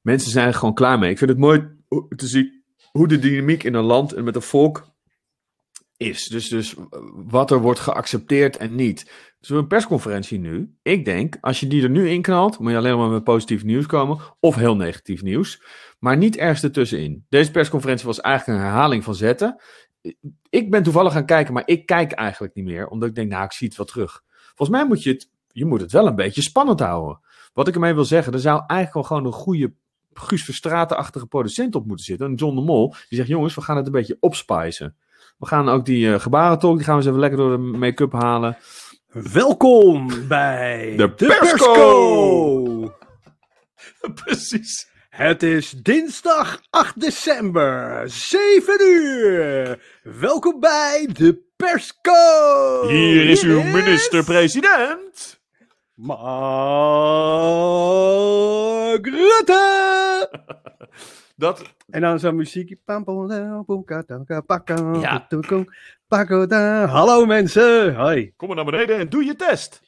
mensen 0.00 0.30
zijn 0.30 0.46
er 0.46 0.54
gewoon 0.54 0.74
klaar 0.74 0.98
mee. 0.98 1.10
Ik 1.10 1.18
vind 1.18 1.30
het 1.30 1.38
mooi 1.38 1.76
te 2.16 2.26
zien 2.26 2.64
hoe 2.90 3.08
de 3.08 3.18
dynamiek 3.18 3.62
in 3.62 3.74
een 3.74 3.84
land 3.84 4.12
en 4.12 4.24
met 4.24 4.34
een 4.34 4.42
volk 4.42 4.90
is. 6.02 6.26
Dus, 6.26 6.48
dus 6.48 6.74
wat 7.14 7.50
er 7.50 7.60
wordt 7.60 7.80
geaccepteerd 7.80 8.56
en 8.56 8.74
niet. 8.74 9.10
We 9.40 9.54
een 9.54 9.66
persconferentie 9.66 10.38
nu? 10.38 10.74
Ik 10.82 11.04
denk, 11.04 11.38
als 11.40 11.60
je 11.60 11.66
die 11.66 11.82
er 11.82 11.90
nu 11.90 12.08
in 12.08 12.22
knalt, 12.22 12.58
moet 12.58 12.70
je 12.70 12.76
alleen 12.76 12.98
maar 12.98 13.08
met 13.08 13.24
positief 13.24 13.64
nieuws 13.64 13.86
komen. 13.86 14.18
Of 14.40 14.54
heel 14.54 14.76
negatief 14.76 15.22
nieuws. 15.22 15.62
Maar 15.98 16.16
niet 16.16 16.36
ergens 16.36 16.62
ertussenin. 16.62 17.26
Deze 17.28 17.50
persconferentie 17.50 18.06
was 18.06 18.20
eigenlijk 18.20 18.58
een 18.58 18.64
herhaling 18.64 19.04
van 19.04 19.14
zetten. 19.14 19.60
Ik 20.50 20.70
ben 20.70 20.82
toevallig 20.82 21.12
gaan 21.12 21.26
kijken, 21.26 21.54
maar 21.54 21.62
ik 21.66 21.86
kijk 21.86 22.12
eigenlijk 22.12 22.54
niet 22.54 22.64
meer. 22.64 22.88
Omdat 22.88 23.08
ik 23.08 23.14
denk, 23.14 23.30
nou, 23.30 23.44
ik 23.44 23.52
zie 23.52 23.68
het 23.68 23.76
wel 23.76 23.86
terug. 23.86 24.22
Volgens 24.54 24.78
mij 24.78 24.86
moet 24.86 25.02
je 25.02 25.10
het, 25.10 25.30
je 25.52 25.64
moet 25.64 25.80
het 25.80 25.92
wel 25.92 26.06
een 26.06 26.14
beetje 26.14 26.42
spannend 26.42 26.80
houden. 26.80 27.20
Wat 27.52 27.68
ik 27.68 27.74
ermee 27.74 27.94
wil 27.94 28.04
zeggen, 28.04 28.32
er 28.32 28.38
zou 28.38 28.62
eigenlijk 28.66 28.94
wel 28.94 29.02
gewoon 29.02 29.32
een 29.32 29.38
goede 29.38 29.72
Guus 30.12 30.44
Verstraten-achtige 30.44 31.26
producent 31.26 31.74
op 31.74 31.86
moeten 31.86 32.04
zitten. 32.04 32.26
Een 32.26 32.34
John 32.34 32.54
de 32.54 32.60
Mol. 32.62 32.88
Die 33.08 33.18
zegt, 33.18 33.28
jongens, 33.28 33.54
we 33.54 33.60
gaan 33.60 33.76
het 33.76 33.86
een 33.86 33.92
beetje 33.92 34.16
opspicen. 34.20 34.96
We 35.42 35.48
gaan 35.48 35.68
ook 35.68 35.84
die 35.84 36.06
uh, 36.06 36.20
gebarentolk, 36.20 36.76
die 36.76 36.84
gaan 36.84 36.94
we 36.94 37.00
eens 37.00 37.08
even 37.08 37.20
lekker 37.20 37.38
door 37.38 37.50
de 37.50 37.58
make-up 37.58 38.12
halen. 38.12 38.58
Welkom 39.32 40.28
bij 40.28 40.94
De 40.96 41.10
Persco! 41.10 42.94
Precies. 44.24 44.88
Het 45.08 45.42
is 45.42 45.70
dinsdag 45.70 46.62
8 46.70 47.00
december, 47.00 48.02
7 48.10 48.86
uur. 48.86 49.82
Welkom 50.02 50.60
bij 50.60 51.08
de 51.12 51.42
Persco! 51.56 52.86
Hier 52.88 53.28
is 53.28 53.42
uw 53.42 53.62
minister-president. 53.62 55.40
Mark 55.94 56.26
Rutte! 59.06 60.30
Dat, 61.42 61.74
En 61.90 62.00
dan 62.00 62.18
zo'n 62.18 62.36
muziekje. 62.36 62.78
Ja. 65.00 66.86
Hallo 66.86 67.26
mensen, 67.26 67.94
hoi. 67.94 68.32
kom 68.36 68.46
maar 68.48 68.56
naar 68.56 68.64
beneden 68.64 68.98
en 68.98 69.08
doe 69.08 69.24
je 69.24 69.36
test. 69.36 69.82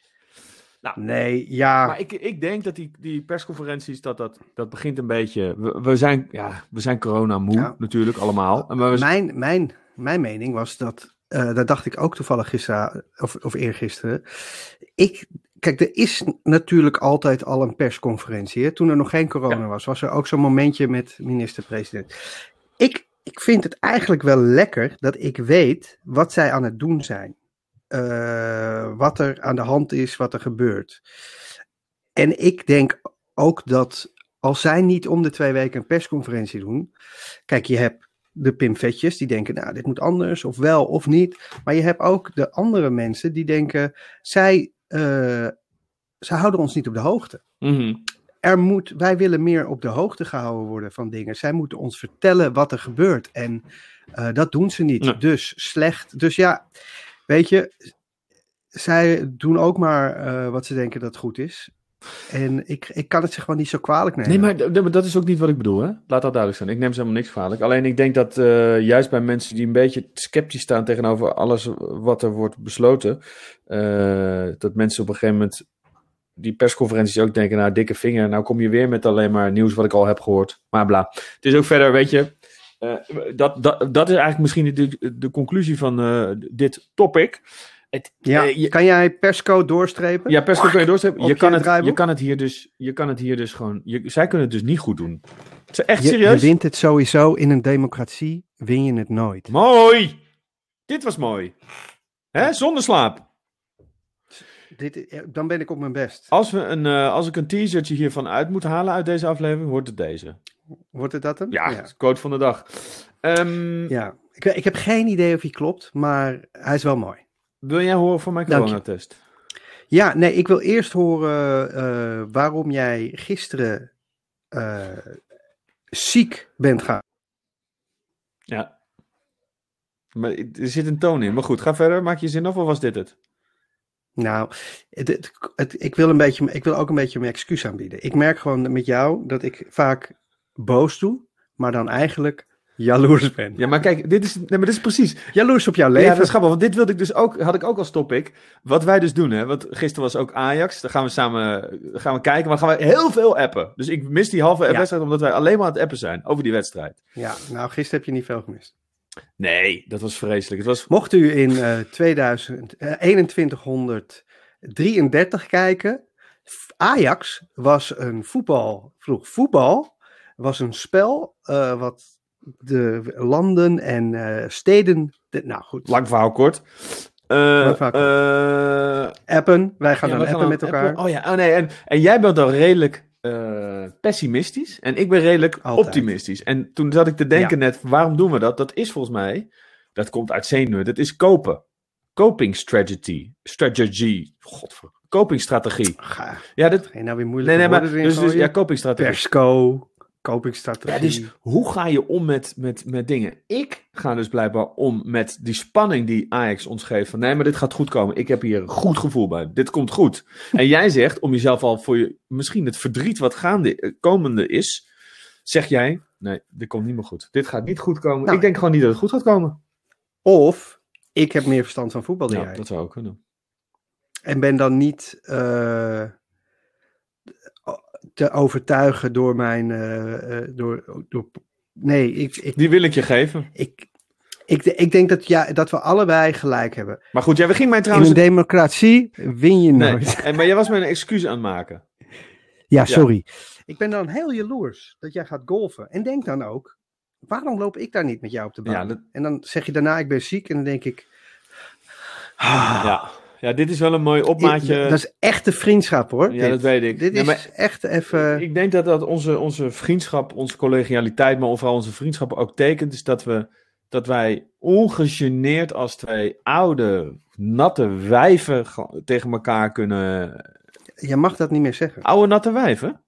Nee, 0.94 1.46
ja. 1.49 1.87
Maar 1.87 2.00
ik, 2.00 2.12
ik 2.12 2.40
denk 2.40 2.64
dat 2.64 2.75
die, 2.75 2.90
die 2.99 3.23
persconferenties, 3.23 4.00
dat, 4.00 4.16
dat, 4.16 4.38
dat 4.54 4.70
begint 4.70 4.99
een 4.99 5.06
beetje... 5.06 5.54
We, 5.58 5.80
we 5.82 5.96
zijn, 5.96 6.28
ja, 6.30 6.64
we 6.70 6.80
zijn 6.80 6.99
corona 6.99 7.38
moe 7.38 7.54
Ja. 7.54 7.75
natuurlijk 7.78 8.16
allemaal. 8.16 8.70
En 8.70 8.90
we, 8.90 8.99
Mijn, 8.99 9.38
mijn, 9.38 9.73
mijn 9.94 10.20
mening 10.20 10.54
was 10.54 10.76
dat, 10.76 11.14
eh 11.28 11.54
dat 11.54 11.66
dacht 11.66 11.87
ik 11.87 12.00
ook 12.00 12.14
toevallig 12.14 12.49
gisteren, 12.49 13.04
of, 13.16 13.37
of 13.37 13.54
eergisteren. 13.54 14.23
Ik, 14.94 15.26
kijk, 15.64 15.80
er 15.80 15.97
is 15.97 16.25
natuurlijk 16.42 16.97
altijd 16.97 17.44
al 17.44 17.62
een 17.62 17.76
persconferentie. 17.76 18.64
Hè? 18.64 18.73
Toen 18.73 18.88
er 18.88 18.97
nog 18.97 19.11
geen 19.11 19.28
corona 19.28 19.56
Ja. 19.56 19.66
was, 19.66 19.85
was 19.85 20.02
er 20.02 20.11
ook 20.11 20.26
zo'n 20.26 20.40
momentje 20.40 20.88
met 20.88 21.18
minister-president. 21.21 22.14
Ik, 22.76 23.06
ik 23.23 23.40
vind 23.40 23.64
het 23.64 23.78
eigenlijk 23.78 24.23
wel 24.23 24.37
lekker 24.37 24.94
dat 24.97 25.16
ik 25.18 25.37
weet 25.37 25.99
wat 26.02 26.33
zij 26.33 26.52
aan 26.52 26.62
het 26.62 26.78
doen 26.78 27.02
zijn. 27.04 27.37
Eh, 27.87 28.97
wat 28.97 29.18
er 29.18 29.40
aan 29.40 29.56
de 29.56 29.62
hand 29.62 29.92
is, 29.92 30.16
wat 30.16 30.35
er 30.35 30.40
gebeurt. 30.40 31.02
En 32.12 32.44
ik 32.44 32.66
denk 32.66 33.00
ook 33.35 33.62
dat 33.64 34.12
als 34.40 34.61
zij 34.61 34.83
niet 34.83 35.09
om 35.09 35.23
de 35.23 35.30
twee 35.30 35.52
weken 35.52 35.80
een 35.80 35.87
persconferentie 35.87 36.61
doen. 36.61 36.94
Kijk, 37.44 37.64
je 37.64 37.76
hebt 37.76 38.09
de 38.33 38.54
pimvetjes 38.54 39.16
die 39.16 39.26
denken, 39.26 39.54
nou, 39.54 39.75
dit 39.75 39.87
moet 39.87 40.00
anders, 40.00 40.44
of 40.44 40.56
wel 40.56 40.85
of 40.85 41.06
niet. 41.06 41.59
Maar 41.64 41.75
je 41.75 41.83
hebt 41.83 42.00
ook 42.00 42.35
de 42.35 42.50
andere 42.50 42.90
mensen 42.90 43.33
die 43.33 43.44
denken, 43.44 43.92
zij, 44.23 44.73
eh, 44.94 45.48
zij 46.18 46.38
houden 46.38 46.60
ons 46.60 46.74
niet 46.74 46.88
op 46.88 46.94
de 46.94 47.00
hoogte. 47.00 47.42
Mhm. 47.58 47.94
Er 48.40 48.58
moet, 48.58 48.94
wij 48.96 49.16
willen 49.16 49.42
meer 49.42 49.66
op 49.66 49.82
de 49.82 49.88
hoogte 49.88 50.24
gehouden 50.24 50.66
worden 50.66 50.92
van 50.92 51.10
dingen. 51.10 51.34
Zij 51.34 51.52
moeten 51.52 51.78
ons 51.78 51.98
vertellen 51.98 52.52
wat 52.52 52.72
er 52.72 52.78
gebeurt. 52.78 53.30
En 53.30 53.64
eh, 54.12 54.32
dat 54.32 54.52
doen 54.52 54.70
ze 54.70 54.84
niet. 54.84 55.02
Nee. 55.04 55.16
Dus 55.16 55.52
slecht. 55.56 56.18
Dus 56.18 56.36
ja, 56.36 56.66
weet 57.26 57.48
je, 57.48 57.72
zij 58.68 59.24
doen 59.36 59.58
ook 59.58 59.78
maar 59.78 60.16
eh, 60.16 60.50
wat 60.50 60.66
ze 60.66 60.74
denken 60.74 61.00
dat 61.00 61.16
goed 61.16 61.38
is. 61.38 61.70
En 62.30 62.62
ik, 62.66 62.88
ik 62.88 63.08
kan 63.08 63.23
het 63.23 63.32
zich 63.32 63.44
gewoon 63.44 63.58
niet 63.58 63.68
zo 63.68 63.78
kwalijk 63.78 64.16
nemen. 64.16 64.56
Nee, 64.56 64.82
maar 64.82 64.90
dat 64.90 65.04
is 65.04 65.16
ook 65.16 65.25
niet 65.25 65.38
wat 65.38 65.49
ik 65.49 65.56
bedoel, 65.56 65.80
hè? 65.80 65.90
Laat 66.06 66.23
dat 66.23 66.32
duidelijk 66.32 66.56
zijn. 66.56 66.68
Ik 66.68 66.78
neem 66.78 66.92
ze 66.92 67.00
helemaal 67.00 67.20
niks 67.20 67.32
kwalijk. 67.32 67.61
Alleen 67.61 67.84
ik 67.84 67.96
denk 67.96 68.14
dat 68.14 68.38
eh, 68.38 68.80
juist 68.80 69.11
bij 69.11 69.20
mensen 69.20 69.54
die 69.54 69.66
een 69.66 69.73
beetje 69.73 70.08
sceptisch 70.12 70.61
staan 70.61 70.84
tegenover 70.84 71.34
alles 71.34 71.68
wat 71.78 72.23
er 72.23 72.30
wordt 72.30 72.58
besloten, 72.58 73.20
eh, 73.66 74.46
dat 74.58 74.75
mensen 74.75 75.02
op 75.02 75.08
een 75.08 75.14
gegeven 75.14 75.34
moment 75.34 75.62
die 76.34 76.54
persconferenties 76.54 77.18
ook 77.18 77.34
denken, 77.34 77.58
nou, 77.58 77.73
dikke 77.73 77.94
vinger, 77.94 78.28
nou 78.28 78.42
kom 78.42 78.61
je 78.61 78.68
weer 78.68 78.88
met 78.88 79.06
alleen 79.06 79.30
maar 79.30 79.52
nieuws 79.52 79.75
wat 79.75 79.84
ik 79.84 79.92
al 79.92 80.06
heb 80.06 80.20
gehoord. 80.20 80.62
Maar 80.70 80.87
bla. 80.87 81.08
Het 81.11 81.44
is 81.44 81.54
ook 81.54 81.64
verder, 81.64 81.92
weet 81.92 82.11
je, 82.11 82.32
eh, 82.78 82.94
dat, 83.37 83.62
dat, 83.62 83.94
dat 83.94 84.08
is 84.08 84.16
eigenlijk 84.16 84.38
misschien 84.38 84.75
de, 84.75 85.14
de 85.18 85.30
conclusie 85.30 85.78
van 85.78 85.96
dit 86.52 86.90
topic. 86.94 87.40
Het, 87.94 88.12
Ja, 88.18 88.44
eh, 88.44 88.56
je- 88.56 88.68
kan 88.68 88.84
jij 88.84 89.10
persco 89.10 89.64
doorstrepen? 89.64 90.30
ja, 90.30 90.40
persco 90.42 90.68
kun 90.68 90.80
je 90.80 90.86
doorstrepen. 90.86 91.22
Je 91.22 91.26
je 91.28 91.34
kan, 91.34 91.52
het, 91.52 91.62
draaiboek? 91.62 91.88
je 91.88 91.94
kan 91.94 92.08
het 92.08 92.18
hier 92.18 92.36
dus, 92.36 92.72
je 92.76 92.92
kan 92.92 93.08
het 93.08 93.18
hier 93.18 93.36
dus 93.36 93.52
gewoon, 93.52 93.80
je, 93.84 94.00
zij 94.04 94.26
kunnen 94.26 94.48
het 94.48 94.56
dus 94.56 94.68
niet 94.68 94.78
goed 94.78 94.96
doen. 94.96 95.20
Het 95.66 95.78
is 95.78 95.84
echt 95.84 96.02
Je, 96.02 96.08
je 96.08 96.14
serieus. 96.14 96.40
wint 96.42 96.62
het 96.62 96.76
sowieso 96.76 97.32
in 97.34 97.50
een 97.50 97.62
democratie, 97.62 98.44
win 98.56 98.84
je 98.84 98.92
het 98.94 99.08
nooit. 99.08 99.48
Mooi! 99.48 100.18
Dit 100.86 101.04
was 101.04 101.16
mooi. 101.16 101.54
Hè? 102.30 102.52
Zonder 102.52 102.82
slaap. 102.82 103.26
Dit, 104.76 105.22
dan 105.26 105.46
ben 105.46 105.60
ik 105.60 105.70
op 105.70 105.78
mijn 105.78 105.92
best. 105.92 106.26
Als, 106.28 106.50
we 106.50 106.58
een, 106.58 106.86
eh, 106.86 107.12
als 107.12 107.26
ik 107.26 107.36
een 107.36 107.46
teasertje 107.46 107.94
hiervan 107.94 108.28
uit 108.28 108.50
moet 108.50 108.62
halen 108.64 108.94
uit 108.94 109.06
deze 109.06 109.26
aflevering, 109.26 109.68
wordt 109.70 109.86
het 109.88 109.96
deze. 109.96 110.36
Wordt 110.90 111.12
het 111.12 111.22
dat 111.22 111.38
hem? 111.38 111.52
Ja, 111.52 111.70
ja. 111.70 111.84
quote 111.96 112.20
van 112.20 112.30
de 112.30 112.38
dag. 112.38 112.66
Ehm, 113.20 113.88
Ja. 113.88 114.14
Ik, 114.32 114.44
ik 114.44 114.64
heb 114.64 114.74
geen 114.74 115.06
idee 115.06 115.34
of 115.34 115.40
hij 115.42 115.50
klopt, 115.50 115.90
maar 115.92 116.40
hij 116.52 116.74
is 116.74 116.82
wel 116.82 116.96
mooi. 116.96 117.18
Wil 117.66 117.80
jij 117.80 117.94
horen 117.94 118.21
van 118.21 118.33
mijn 118.33 118.47
coronatest? 118.47 119.23
Ja, 119.87 120.16
nee, 120.16 120.35
ik 120.35 120.49
wil 120.49 120.61
eerst 120.61 120.92
horen 120.92 121.73
eh, 121.75 122.25
waarom 122.33 122.71
jij 122.71 123.11
gisteren 123.14 123.92
eh, 124.49 124.97
ziek 125.85 126.50
bent 126.56 126.83
gaan. 126.83 127.02
Ja. 128.38 128.78
Maar 130.12 130.30
er 130.30 130.68
zit 130.68 130.87
een 130.87 130.99
toon 130.99 131.23
in. 131.23 131.35
Maar 131.35 131.42
goed, 131.42 131.61
ga 131.61 131.75
verder. 131.75 132.02
Maak 132.02 132.18
je 132.18 132.28
zin 132.28 132.47
af 132.47 132.56
of 132.56 132.66
was 132.66 132.80
dit 132.80 132.94
het? 132.94 133.16
Nou, 134.12 134.50
het, 134.90 135.09
het- 135.09 135.33
het- 135.56 135.83
ik, 135.83 135.94
wil 135.94 136.09
een 136.09 136.16
beetje, 136.16 136.52
ik 136.52 136.64
wil 136.64 136.75
ook 136.75 136.88
een 136.88 136.94
beetje 136.94 137.18
mijn 137.18 137.33
excuus 137.33 137.66
aanbieden. 137.66 138.02
Ik 138.02 138.14
merk 138.14 138.38
gewoon 138.38 138.73
met 138.73 138.87
jou 138.87 139.26
dat 139.26 139.42
ik 139.42 139.66
vaak 139.68 140.12
boos 140.52 140.99
doe, 140.99 141.21
maar 141.54 141.73
dan 141.73 141.88
eigenlijk 141.88 142.47
jaloers 142.76 143.35
ben. 143.35 143.54
Ja, 143.57 143.66
maar 143.66 143.81
kijk, 143.81 144.11
dit 144.11 144.25
is, 144.25 144.35
nee, 144.35 144.45
maar 144.49 144.59
dit 144.59 144.69
is 144.69 144.81
precies. 144.81 145.16
Jaloers 145.33 145.69
op 145.69 145.76
jouw 145.76 145.88
leven. 145.88 146.09
Ja, 146.09 146.14
dat 146.14 146.23
is 146.23 146.28
grappig, 146.28 146.49
want 146.49 146.61
dit 146.61 146.75
wilde 146.75 146.93
ik 146.93 146.99
dus 146.99 147.14
ook, 147.14 147.40
had 147.40 147.54
ik 147.54 147.64
ook 147.64 147.78
als 147.78 147.90
topic. 147.90 148.33
Wat 148.62 148.85
wij 148.85 149.00
dus 149.00 149.14
doen, 149.14 149.31
hè. 149.31 149.47
Want 149.47 149.66
gisteren 149.71 150.02
was 150.02 150.16
ook 150.16 150.33
Ajax. 150.33 150.81
Dan 150.81 150.90
gaan 150.90 151.04
we 151.04 151.11
samen 151.11 151.78
gaan 151.93 152.14
we 152.14 152.21
kijken, 152.21 152.49
maar 152.49 152.59
dan 152.59 152.69
gaan 152.69 152.78
we 152.78 152.85
heel 152.85 153.11
veel 153.11 153.37
appen. 153.38 153.73
Dus 153.75 153.88
ik 153.88 154.09
mis 154.09 154.31
die 154.31 154.43
halve 154.43 154.64
Ja. 154.64 154.73
wedstrijd 154.73 155.02
omdat 155.02 155.21
wij 155.21 155.33
alleen 155.33 155.59
maar 155.59 155.66
aan 155.66 155.73
het 155.73 155.83
appen 155.83 155.99
zijn 155.99 156.25
over 156.25 156.43
die 156.43 156.52
wedstrijd. 156.52 157.02
Ja, 157.12 157.35
nou, 157.50 157.71
gisteren 157.71 157.99
heb 158.00 158.09
je 158.09 158.12
niet 158.14 158.25
veel 158.25 158.43
gemist. 158.43 158.75
Nee, 159.37 159.85
dat 159.88 160.00
was 160.00 160.19
vreselijk. 160.19 160.61
Het 160.61 160.71
was... 160.71 160.87
Mocht 160.87 161.12
u 161.12 161.37
in 161.37 161.57
eh 161.57 161.78
2000, 161.90 162.76
eh, 162.76 162.93
2133 162.93 165.47
kijken, 165.47 166.04
Ajax 166.76 167.43
was 167.54 167.99
een 167.99 168.25
voetbal, 168.25 168.93
vroeg 168.99 169.28
voetbal, 169.28 169.97
was 170.37 170.61
een 170.61 170.73
spel 170.73 171.35
eh, 171.43 171.78
wat 171.78 172.02
de 172.58 173.12
landen 173.16 173.78
en 173.78 174.14
eh, 174.14 174.48
steden, 174.48 175.14
de, 175.28 175.42
nou 175.44 175.62
goed, 175.62 175.88
Lang 175.88 176.08
verhaal 176.08 176.32
kort. 176.32 176.62
Eh, 177.26 177.80
eh, 177.80 179.10
appen, 179.26 179.74
wij 179.78 179.96
gaan 179.96 180.08
ja, 180.08 180.16
dan 180.16 180.26
gaan 180.26 180.34
appen 180.34 180.48
met 180.48 180.62
elkaar. 180.62 180.88
appen. 180.88 181.04
Oh 181.04 181.10
ja, 181.10 181.22
oh 181.26 181.34
nee. 181.34 181.50
En, 181.52 181.68
en 181.84 182.00
jij 182.00 182.20
bent 182.20 182.36
dan 182.36 182.50
redelijk 182.50 183.12
pessimistisch. 184.00 184.80
En 184.80 184.96
ik 184.96 185.08
ben 185.08 185.20
redelijk 185.20 185.58
Altijd. 185.62 185.86
optimistisch. 185.86 186.42
En 186.42 186.70
toen 186.72 186.92
zat 186.92 187.06
ik 187.06 187.16
te 187.16 187.26
denken 187.26 187.58
net, 187.58 187.78
waarom 187.82 188.16
doen 188.16 188.30
we 188.30 188.38
dat? 188.38 188.56
Dat 188.56 188.74
is 188.74 188.92
volgens 188.92 189.14
mij, 189.14 189.48
dat 189.92 190.10
komt 190.10 190.32
uit 190.32 190.46
zenuwen. 190.46 190.84
Dat 190.84 190.98
is 190.98 191.16
kopen. 191.16 191.62
Coping 192.14 192.56
strategy. 192.56 193.32
Strategy. 193.42 194.32
Godver. 194.38 194.90
Copingstrategie. 195.14 195.94
Ja, 196.54 196.68
dat, 196.68 196.86
ga 196.86 196.98
je 196.98 197.04
nou 197.04 197.16
weer 197.16 197.26
moeilijk 197.26 197.58
nee, 197.58 197.68
nee, 197.68 197.80
maar, 197.80 197.90
dus, 197.90 198.18
dus, 198.18 198.32
ja, 198.32 198.50
copingstrategie. 198.50 199.12
Persco, 199.12 199.90
kopingsstrategie. 200.25 200.93
Ja, 200.95 200.99
dus 200.99 201.23
hoe 201.40 201.73
ga 201.73 201.87
je 201.87 202.09
om 202.09 202.25
met, 202.25 202.54
met, 202.57 202.85
met 202.87 203.09
dingen? 203.09 203.35
Ik 203.47 203.88
ga 203.93 204.14
dus 204.14 204.28
blijkbaar 204.28 204.66
om 204.66 205.02
met 205.04 205.38
die 205.40 205.54
spanning 205.54 206.07
die 206.07 206.26
Ajax 206.28 206.66
ons 206.66 206.83
geeft. 206.83 207.11
Van 207.11 207.19
nee, 207.19 207.35
maar 207.35 207.45
dit 207.45 207.57
gaat 207.57 207.73
goed 207.73 207.90
komen. 207.90 208.16
Ik 208.16 208.28
heb 208.28 208.43
hier 208.43 208.62
een 208.62 208.69
goed 208.69 208.99
gevoel 208.99 209.28
bij. 209.28 209.50
Dit 209.52 209.71
komt 209.71 209.90
goed. 209.90 210.25
En 210.52 210.66
jij 210.66 210.88
zegt, 210.88 211.19
om 211.19 211.33
jezelf 211.33 211.62
al 211.62 211.78
voor 211.78 211.99
je, 211.99 212.16
misschien 212.26 212.64
het 212.64 212.76
verdriet 212.76 213.19
wat 213.19 213.35
gaande, 213.35 213.76
eh, 213.76 213.93
komende 214.00 214.47
is, 214.47 214.88
zeg 215.43 215.66
jij, 215.66 216.00
nee, 216.19 216.40
dit 216.49 216.69
komt 216.69 216.85
niet 216.85 216.95
meer 216.95 217.04
goed. 217.04 217.28
Dit 217.31 217.47
gaat 217.47 217.64
niet 217.64 217.78
goed 217.78 217.99
komen. 217.99 218.25
Nou, 218.25 218.35
ik 218.35 218.40
denk 218.43 218.54
gewoon 218.54 218.71
niet 218.71 218.81
dat 218.81 218.90
het 218.90 218.99
goed 218.99 219.11
gaat 219.11 219.23
komen. 219.23 219.62
Of, 220.23 220.81
ik 221.12 221.33
heb 221.33 221.47
meer 221.47 221.62
verstand 221.62 221.93
van 221.93 222.04
voetbal 222.04 222.28
dan 222.28 222.38
Ja, 222.38 222.45
jij. 222.45 222.54
dat 222.54 222.66
zou 222.66 222.81
ook 222.81 222.90
kunnen. 222.90 223.25
En 224.23 224.40
ben 224.40 224.57
dan 224.57 224.76
niet 224.76 225.19
eh, 225.23 226.04
te 228.14 228.30
overtuigen 228.30 229.12
door 229.12 229.37
mijn. 229.37 229.70
eh, 229.70 230.38
eh, 230.38 230.49
door, 230.54 231.04
door, 231.08 231.26
nee, 231.73 232.12
ik, 232.12 232.37
ik, 232.37 232.56
Die 232.56 232.70
wil 232.70 232.82
ik 232.82 232.92
je 232.94 233.02
geven. 233.02 233.49
ik, 233.52 233.87
Ik, 234.46 234.64
ik 234.64 234.92
denk 234.92 235.08
dat, 235.08 235.26
ja, 235.26 235.52
dat 235.52 235.70
we 235.70 235.80
allebei 235.80 236.32
gelijk 236.32 236.75
hebben. 236.75 236.99
Maar 237.12 237.23
goed, 237.23 237.37
ja, 237.37 237.46
we 237.46 237.52
gingen 237.54 237.68
mij 237.68 237.78
In 237.78 237.84
trouwens... 237.84 238.11
een 238.11 238.16
democratie 238.16 239.11
win 239.14 239.62
je 239.62 239.73
nee, 239.73 239.90
nooit. 239.92 240.20
en, 240.23 240.34
maar 240.37 240.46
jij 240.46 240.54
was 240.54 240.68
mij 240.68 240.78
een 240.78 240.84
excuus 240.84 241.26
aan 241.26 241.32
het 241.32 241.40
maken. 241.40 241.82
Ja, 242.66 242.84
sorry. 242.84 243.26
Ik 243.66 243.78
ben 243.78 243.90
dan 243.90 244.08
heel 244.08 244.32
jaloers 244.32 244.96
dat 245.00 245.12
jij 245.12 245.25
gaat 245.25 245.42
golfen. 245.44 245.88
En 245.90 246.02
denk 246.02 246.25
dan 246.25 246.42
ook, 246.42 246.76
waarom 247.18 247.58
loop 247.58 247.76
ik 247.76 247.92
daar 247.92 248.04
niet 248.04 248.20
met 248.20 248.30
jou 248.30 248.46
op 248.46 248.54
de 248.54 248.62
baan? 248.62 248.73
Ja, 248.75 248.84
dat- 248.84 249.00
En 249.12 249.23
dan 249.23 249.38
zeg 249.44 249.66
je 249.66 249.73
daarna, 249.73 249.99
ik 249.99 250.08
ben 250.08 250.23
ziek. 250.23 250.49
En 250.49 250.54
dan 250.54 250.64
denk 250.64 250.84
ik, 250.84 251.06
ah, 252.37 252.80
Ja. 252.84 253.11
Ja, 253.44 253.52
dit 253.52 253.70
is 253.70 253.78
wel 253.78 253.94
een 253.94 254.02
mooi 254.02 254.22
opmaatje. 254.22 254.82
dat 254.82 254.92
is 254.92 255.12
echte 255.18 255.52
vriendschap 255.52 256.10
hoor. 256.10 256.32
ja, 256.32 256.40
dit. 256.40 256.50
dat 256.50 256.60
weet 256.60 256.82
ik. 256.82 256.98
Dit 256.98 257.16
Ja, 257.16 257.32
is 257.32 257.50
echt 257.52 257.84
even... 257.84 258.40
Ik 258.40 258.54
denk 258.54 258.72
dat 258.72 258.84
dat 258.84 259.02
onze, 259.02 259.38
onze 259.38 259.70
vriendschap, 259.70 260.34
onze 260.34 260.56
collegialiteit, 260.56 261.38
maar 261.38 261.56
vooral 261.56 261.74
onze 261.76 261.92
vriendschap 261.92 262.32
ook 262.32 262.56
tekent. 262.56 262.92
Is 262.92 263.02
dat, 263.02 263.24
we, 263.24 263.48
dat 263.88 264.06
wij 264.06 264.46
ongegeneerd 264.58 265.74
als 265.74 265.96
twee 265.96 266.36
oude, 266.42 267.18
natte 267.36 267.88
wijven 267.88 268.66
ge- 268.66 269.02
tegen 269.04 269.32
elkaar 269.32 269.72
kunnen... 269.72 270.36
Je 270.94 271.16
mag 271.16 271.36
dat 271.36 271.50
niet 271.50 271.60
meer 271.62 271.74
zeggen. 271.74 272.02
Oude, 272.02 272.26
natte 272.26 272.52
wijven? 272.52 273.00